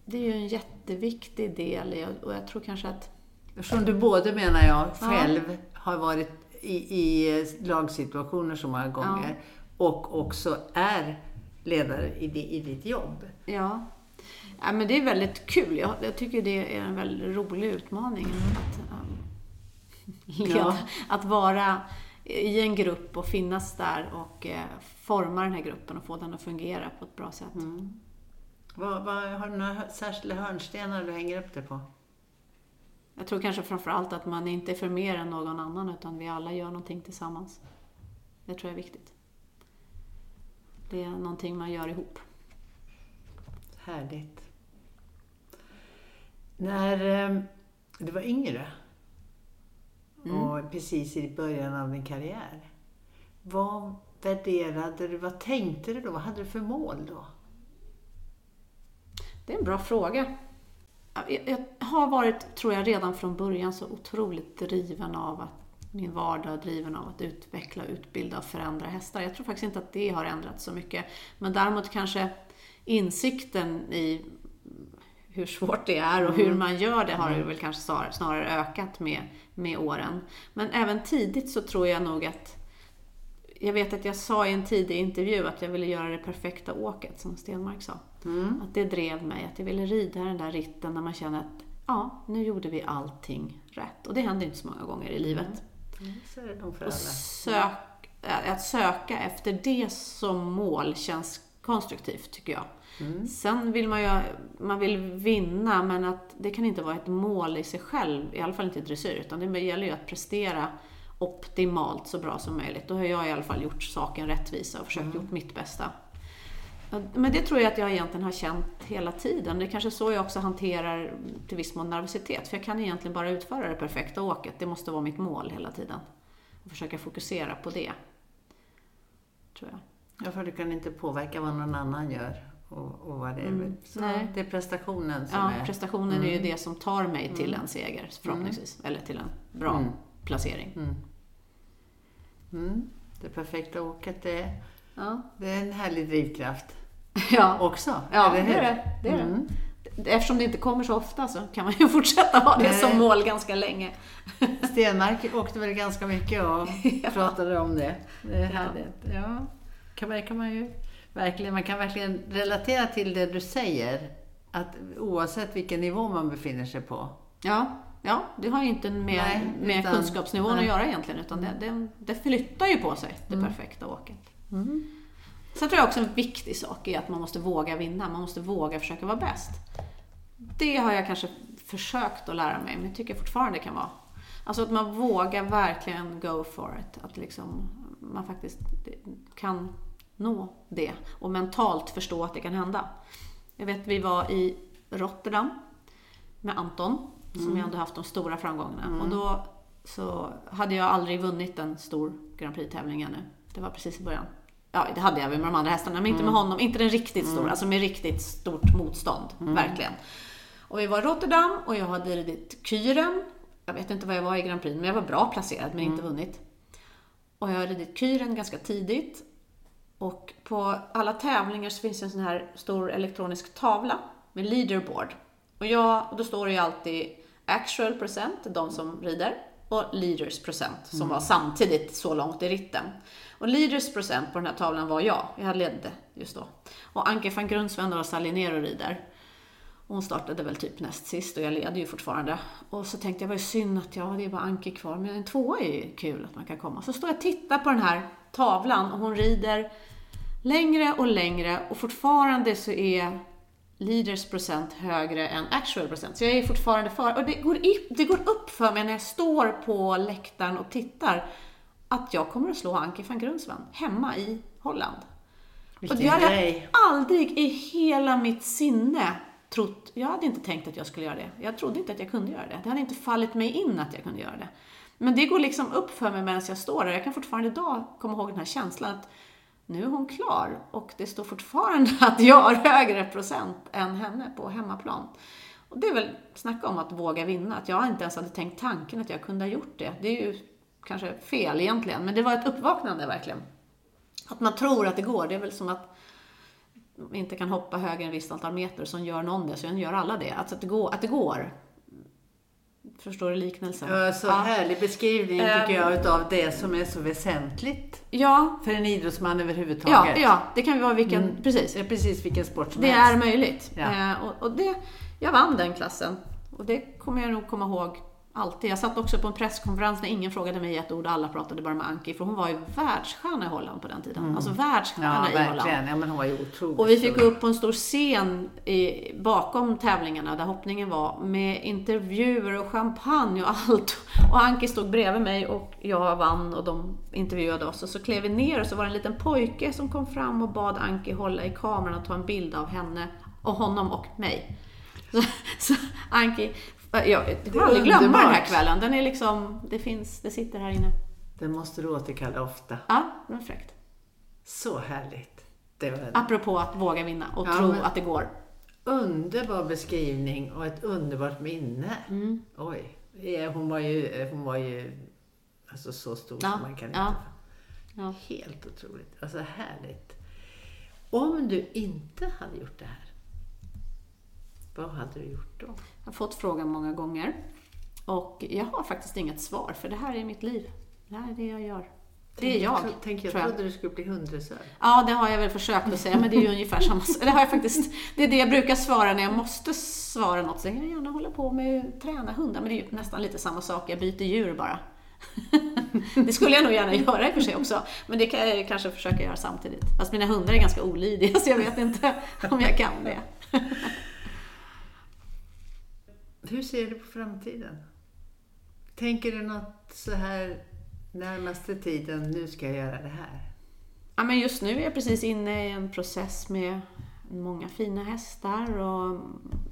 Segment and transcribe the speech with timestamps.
[0.06, 3.19] det är ju en jätteviktig del och jag tror kanske att
[3.60, 5.56] Eftersom du både, menar jag, själv ja.
[5.74, 6.30] har varit
[6.62, 9.86] i, i lagsituationer så många gånger ja.
[9.86, 11.24] och också är
[11.64, 13.26] ledare i, i ditt jobb.
[13.46, 13.86] Ja.
[14.62, 15.78] ja, men det är väldigt kul.
[15.78, 19.18] Jag, jag tycker det är en väldigt rolig utmaning att, um,
[20.26, 20.78] leda, ja.
[21.10, 21.82] att vara
[22.24, 24.66] i en grupp och finnas där och eh,
[25.02, 27.56] forma den här gruppen och få den att fungera på ett bra sätt.
[27.56, 28.00] Mm.
[28.76, 31.80] Vad, vad, har du några särskilda hörnstenar du hänger upp det på?
[33.20, 36.28] Jag tror kanske framförallt att man inte är för mer än någon annan utan vi
[36.28, 37.62] alla gör någonting tillsammans.
[38.46, 39.14] Det tror jag är viktigt.
[40.90, 42.20] Det är någonting man gör ihop.
[43.78, 44.42] Härligt.
[46.58, 47.42] När eh,
[48.00, 48.68] du var yngre
[50.26, 50.38] mm.
[50.38, 52.70] och precis i början av din karriär.
[53.42, 55.18] Vad värderade du?
[55.18, 56.12] Vad tänkte du då?
[56.12, 57.26] Vad hade du för mål då?
[59.46, 60.38] Det är en bra fråga
[61.28, 65.60] jag har varit, tror jag, redan från början så otroligt driven av att
[65.92, 69.22] min vardag driven av att utveckla, utbilda och förändra hästar.
[69.22, 71.06] Jag tror faktiskt inte att det har ändrats så mycket.
[71.38, 72.30] Men däremot kanske
[72.86, 74.26] insikten i
[75.28, 76.60] hur svårt det är och hur mm.
[76.60, 79.22] man gör det har ju väl kanske snarare ökat med,
[79.54, 80.22] med åren.
[80.54, 82.56] Men även tidigt så tror jag nog att
[83.60, 86.74] jag vet att jag sa i en tidig intervju att jag ville göra det perfekta
[86.74, 88.00] åket, som Stenmark sa.
[88.26, 88.62] Mm.
[88.62, 91.66] Att det drev mig, att jag ville rida den där ritten när man känner att
[91.86, 94.08] ja, nu gjorde vi allting rätt.
[94.08, 95.64] Och det händer inte så många gånger i livet.
[96.00, 96.14] Mm.
[96.26, 96.92] Så är det nog för alla.
[96.92, 102.64] Sök, att söka efter det som mål känns konstruktivt, tycker jag.
[103.00, 103.28] Mm.
[103.28, 104.10] Sen vill man ju
[104.60, 108.42] man vill vinna, men att det kan inte vara ett mål i sig själv, i
[108.42, 110.68] alla fall inte i dressyr, utan det gäller ju att prestera
[111.20, 112.88] optimalt så bra som möjligt.
[112.88, 115.18] Då har jag i alla fall gjort saken rättvisa och försökt mm.
[115.18, 115.92] gjort mitt bästa.
[117.14, 119.60] Men det tror jag att jag egentligen har känt hela tiden.
[119.60, 121.14] Det är kanske så jag också hanterar
[121.48, 122.48] till viss mån nervositet.
[122.48, 124.54] För jag kan egentligen bara utföra det perfekta åket.
[124.60, 126.00] Det måste vara mitt mål hela tiden.
[126.64, 127.92] Och försöka fokusera på det.
[129.60, 129.80] Tror jag.
[130.26, 132.46] Ja, för du kan inte påverka vad någon annan gör.
[132.70, 133.74] Och, och vad det är.
[133.84, 134.28] Så nej.
[134.34, 135.66] det är prestationen som Ja, är...
[135.66, 138.80] prestationen är ju det som tar mig till en seger förhoppningsvis.
[138.84, 139.92] Eller till en bra Mm.
[140.26, 140.96] placering.
[142.54, 142.90] Mm,
[143.22, 144.62] det perfekta åket, det,
[144.96, 145.22] Ja.
[145.38, 146.66] det är en härlig drivkraft
[147.32, 148.02] Ja, också.
[148.12, 148.56] ja det eller hur?
[148.58, 148.84] är det.
[149.04, 149.24] det, är det.
[149.24, 149.48] Mm.
[150.06, 152.74] Eftersom det inte kommer så ofta så kan man ju fortsätta ha det Nej.
[152.74, 153.92] som mål ganska länge.
[154.72, 156.68] Stenmark åkte väl ganska mycket och
[157.14, 157.96] pratade om det.
[158.22, 159.14] Det är härligt.
[159.14, 159.46] Ja,
[159.96, 160.72] kan man, kan man ju
[161.14, 164.10] verkligen, man kan verkligen relatera till det du säger.
[164.52, 167.10] Att oavsett vilken nivå man befinner sig på.
[167.42, 170.60] Ja, ja det har ju inte med, Nej, med utan- kunskapsnivån nej.
[170.60, 174.18] att göra egentligen, utan det, det, det flyttar ju på sig, det perfekta åket.
[175.60, 178.42] Sen tror jag också en viktig sak är att man måste våga vinna, man måste
[178.42, 179.52] våga försöka vara bäst.
[180.38, 181.28] Det har jag kanske
[181.66, 183.90] försökt att lära mig, men jag tycker fortfarande det kan vara.
[184.44, 187.04] Alltså att man vågar verkligen go for it.
[187.04, 188.60] Att liksom man faktiskt
[189.36, 189.74] kan
[190.16, 192.90] nå det och mentalt förstå att det kan hända.
[193.56, 194.58] Jag vet vi var i
[194.90, 195.50] Rotterdam
[196.42, 199.02] med Anton, som jag ändå haft de stora framgångarna.
[199.02, 199.46] Och då
[199.84, 203.24] så hade jag aldrig vunnit en stor Grand Prix-tävling ännu.
[203.54, 204.26] Det var precis i början.
[204.72, 206.60] Ja, det hade jag väl med de andra hästarna, men inte med honom.
[206.60, 209.30] Inte den riktigt stora, alltså med riktigt stort motstånd.
[209.38, 209.94] Verkligen.
[210.68, 213.24] Och vi var i Rotterdam och jag hade ridit Kyren.
[213.66, 215.84] Jag vet inte vad jag var i Grand Prix, men jag var bra placerad, men
[215.84, 216.40] inte vunnit.
[217.40, 219.24] Och jag har ridit Kyren ganska tidigt.
[219.98, 224.00] Och på alla tävlingar så finns det en sån här stor elektronisk tavla
[224.34, 225.16] med leaderboard.
[225.58, 227.10] Och, jag, och då står det ju alltid
[227.46, 229.38] actual procent, de som rider,
[229.70, 232.84] och leaders procent, som var samtidigt så långt i ritten.
[233.38, 236.48] Och leaders procent på den här tavlan var jag, jag ledde just då.
[236.84, 239.06] Och Anke van Grundsven och Sally Nero rider.
[239.88, 242.40] Och hon startade väl typ näst sist och jag leder ju fortfarande.
[242.70, 245.24] Och så tänkte jag, vad synd att ja, det är bara Anke kvar, men en
[245.24, 246.82] tvåa är ju kul att man kan komma.
[246.82, 249.72] Så står jag och tittar på den här tavlan och hon rider
[250.44, 253.20] längre och längre och fortfarande så är
[253.80, 256.18] leaders procent högre än actual procent.
[256.18, 257.18] Så jag är fortfarande för.
[257.18, 260.70] Och det går, i, det går upp för mig när jag står på läktaren och
[260.70, 261.26] tittar
[261.88, 264.98] att jag kommer att slå Anke van Grunsvan hemma i Holland.
[265.80, 266.70] Vilken och jag hade grej.
[266.90, 269.16] aldrig i hela mitt sinne
[269.50, 271.30] trott, jag hade inte tänkt att jag skulle göra det.
[271.42, 272.60] Jag trodde inte att jag kunde göra det.
[272.64, 274.48] Det hade inte fallit mig in att jag kunde göra det.
[274.98, 276.92] Men det går liksom upp för mig medan jag står där.
[276.92, 279.10] Jag kan fortfarande idag komma ihåg den här känslan att
[279.70, 284.32] nu är hon klar och det står fortfarande att jag har högre procent än henne
[284.38, 285.08] på hemmaplan.
[285.70, 288.60] Och det är väl, snacka om att våga vinna, att jag inte ens hade tänkt
[288.60, 289.94] tanken att jag kunde ha gjort det.
[290.02, 290.40] Det är ju
[290.84, 293.42] kanske fel egentligen, men det var ett uppvaknande verkligen.
[294.28, 295.98] Att man tror att det går, det är väl som att
[296.96, 299.68] man inte kan hoppa högre än ett visst antal meter, så gör någon det, så
[299.68, 300.32] gör alla det.
[300.32, 300.94] Alltså att det går.
[300.94, 301.54] Att det går.
[303.04, 303.90] Förstår du liknelsen?
[303.90, 305.62] Ja, så härlig beskrivning Ehm.
[305.68, 310.18] tycker jag utav det som är så väsentligt Ja, för en idrottsman ja, överhuvudtaget.
[310.22, 311.74] ja, det kan vara vilken, precis.
[311.74, 313.14] Det är precis vilken sport som Det helst.
[313.14, 313.72] är möjligt.
[313.76, 313.84] Ja.
[314.12, 314.76] Eh, och, och det,
[315.20, 316.18] jag vann den klassen.
[316.58, 317.98] Och det kommer jag nog komma ihåg
[318.34, 318.72] alltid.
[318.72, 321.74] Jag satt också på en presskonferens när ingen frågade mig ett ord, alla pratade bara
[321.74, 324.36] med Anki, för hon var ju världsstjärna i Holland på den tiden.
[324.36, 325.32] Alltså världsstjärna Mm.
[325.34, 325.56] Ja, i Holland.
[325.56, 325.88] verkligen.
[325.88, 328.50] Ja, men hon var ju otroligt Och vi fick gå upp på en stor scen
[328.66, 333.98] i, bakom tävlingarna där hoppningen var med intervjuer och champagne och allt.
[334.32, 337.84] Och Anki stod bredvid mig och jag vann och de intervjuade oss.
[337.84, 340.42] Och så klev vi ner och så var det en liten pojke som kom fram
[340.42, 343.08] och bad Anki hålla i kameran och ta en bild av henne
[343.42, 344.58] och honom och mig.
[345.12, 345.22] Så,
[345.60, 345.74] så
[346.10, 346.52] Anki,
[346.92, 348.80] jag, jag kommer aldrig glömma den här kvällen.
[348.80, 350.92] Den är liksom, det finns, det sitter här inne.
[351.40, 352.78] Det måste du återkalla ofta.
[352.88, 353.74] Ja, det var fräckt.
[354.44, 355.46] Så härligt.
[355.78, 358.30] Det var en Apropå att våga vinna och Ja, tro att det går.
[358.84, 361.98] underbar beskrivning och ett underbart minne.
[362.10, 362.42] Mm.
[362.58, 362.96] Oj.
[363.54, 365.00] Hon var ju, hon var ju
[365.68, 367.08] alltså, så stor Ja, som man kan ja.
[367.08, 367.22] inte.
[368.02, 368.14] Ja.
[368.36, 369.16] Helt otroligt.
[369.20, 370.14] Alltså härligt.
[371.10, 373.06] Om du inte hade gjort det här,
[374.76, 375.76] vad hade du gjort då?
[376.10, 377.36] Jag har fått frågan många gånger.
[378.06, 380.70] Och jag har faktiskt inget svar, för det här är mitt liv.
[381.08, 381.90] Det här är det jag gör.
[382.40, 383.50] Det är jag, tro- Tänk, jag tror jag.
[383.50, 384.58] trodde du skulle bli hunddressör.
[384.80, 387.18] Ja, det har jag väl försökt att säga, men det är ju ungefär samma sak.
[387.24, 387.94] Det har jag faktiskt.
[388.16, 390.60] Det är det jag brukar svara när jag måste svara något.
[390.60, 393.22] Så jag kan gärna hålla på med att träna hundar, men det är ju nästan
[393.22, 393.84] lite samma sak.
[393.90, 394.80] Jag byter djur bara.
[396.26, 398.68] Det skulle jag nog gärna göra i och för sig också, men det kan jag
[398.68, 399.84] kanske försöka göra samtidigt.
[400.00, 402.16] Fast mina hundar är ganska olydiga, så jag vet inte
[402.52, 403.18] om jag kan det.
[406.50, 407.76] Hur ser du på framtiden?
[408.96, 410.64] Tänker du något så här
[411.12, 413.42] närmaste tiden, nu ska jag göra det här?
[414.16, 416.82] Ja, men just nu är jag precis inne i en process med
[417.32, 419.22] många fina hästar och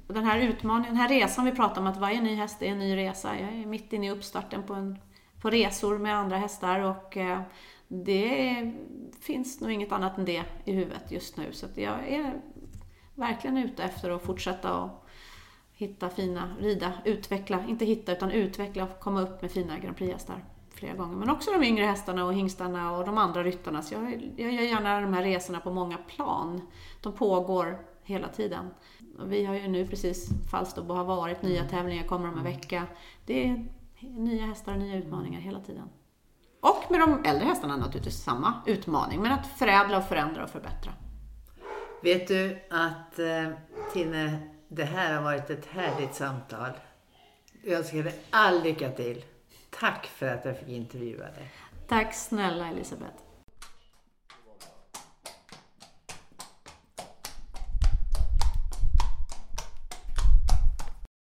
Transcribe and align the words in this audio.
den 0.06 0.24
här 0.24 0.38
utmaningen, 0.38 0.94
den 0.94 1.02
här 1.02 1.08
resan 1.08 1.44
vi 1.44 1.52
pratar 1.52 1.80
om, 1.80 1.86
att 1.86 1.96
varje 1.96 2.20
ny 2.20 2.34
häst 2.34 2.62
är 2.62 2.66
en 2.66 2.78
ny 2.78 2.96
resa. 2.96 3.40
Jag 3.40 3.52
är 3.52 3.66
mitt 3.66 3.92
inne 3.92 4.06
i 4.06 4.10
uppstarten 4.10 4.62
på, 4.62 4.74
en, 4.74 4.98
på 5.40 5.50
resor 5.50 5.98
med 5.98 6.16
andra 6.16 6.36
hästar 6.36 6.80
och 6.80 7.16
eh, 7.16 7.40
det 7.88 8.72
finns 9.20 9.60
nog 9.60 9.70
inget 9.70 9.92
annat 9.92 10.18
än 10.18 10.24
det 10.24 10.44
i 10.64 10.72
huvudet 10.72 11.12
just 11.12 11.36
nu. 11.36 11.52
Så 11.52 11.66
jag 11.74 12.08
är 12.08 12.40
verkligen 13.14 13.56
ute 13.56 13.84
efter 13.84 14.10
att 14.10 14.22
fortsätta 14.22 14.74
och 14.74 15.07
hitta 15.78 16.10
fina, 16.10 16.56
rida, 16.60 16.92
utveckla, 17.04 17.64
inte 17.68 17.84
hitta 17.84 18.12
utan 18.12 18.30
utveckla 18.30 18.84
och 18.84 19.00
komma 19.00 19.22
upp 19.22 19.42
med 19.42 19.50
fina 19.50 19.78
Grand 19.78 19.96
Prix-hästar 19.96 20.44
flera 20.74 20.94
gånger. 20.94 21.16
Men 21.16 21.30
också 21.30 21.50
de 21.50 21.64
yngre 21.64 21.84
hästarna 21.84 22.24
och 22.24 22.34
hingstarna 22.34 22.96
och 22.96 23.06
de 23.06 23.18
andra 23.18 23.44
ryttarna. 23.44 23.82
Så 23.82 23.94
jag, 23.94 24.32
jag 24.36 24.52
gör 24.52 24.62
gärna 24.62 25.00
de 25.00 25.12
här 25.14 25.22
resorna 25.22 25.60
på 25.60 25.72
många 25.72 25.98
plan. 25.98 26.60
De 27.00 27.12
pågår 27.12 27.78
hela 28.02 28.28
tiden. 28.28 28.70
Och 29.18 29.32
vi 29.32 29.44
har 29.44 29.54
ju 29.54 29.68
nu 29.68 29.86
precis, 29.86 30.28
Falsterbo 30.50 30.94
har 30.94 31.04
varit, 31.04 31.42
nya 31.42 31.64
tävlingar 31.64 32.04
kommer 32.04 32.28
om 32.28 32.38
en 32.38 32.44
vecka. 32.44 32.86
Det 33.26 33.48
är 33.48 33.66
nya 34.00 34.46
hästar 34.46 34.72
och 34.72 34.78
nya 34.78 34.96
utmaningar 34.96 35.40
hela 35.40 35.60
tiden. 35.60 35.88
Och 36.60 36.90
med 36.90 37.00
de 37.00 37.24
äldre 37.24 37.44
hästarna 37.44 37.76
naturligtvis 37.76 38.22
samma 38.22 38.54
utmaning, 38.66 39.22
men 39.22 39.32
att 39.32 39.46
förädla 39.46 39.98
och 39.98 40.04
förändra 40.04 40.44
och 40.44 40.50
förbättra. 40.50 40.92
Vet 42.02 42.28
du 42.28 42.58
att 42.70 43.18
eh, 43.18 43.50
Tine, 43.92 44.38
det 44.68 44.84
här 44.84 45.14
har 45.14 45.22
varit 45.22 45.50
ett 45.50 45.66
härligt 45.66 46.14
samtal. 46.14 46.70
Jag 47.64 47.78
önskar 47.78 48.02
dig 48.02 48.14
all 48.30 48.62
lycka 48.62 48.90
till. 48.90 49.24
Tack 49.70 50.06
för 50.06 50.26
att 50.26 50.44
jag 50.44 50.58
fick 50.58 50.68
intervjua 50.68 51.24
dig. 51.24 51.52
Tack 51.88 52.14
snälla 52.14 52.68
Elisabeth. 52.68 53.27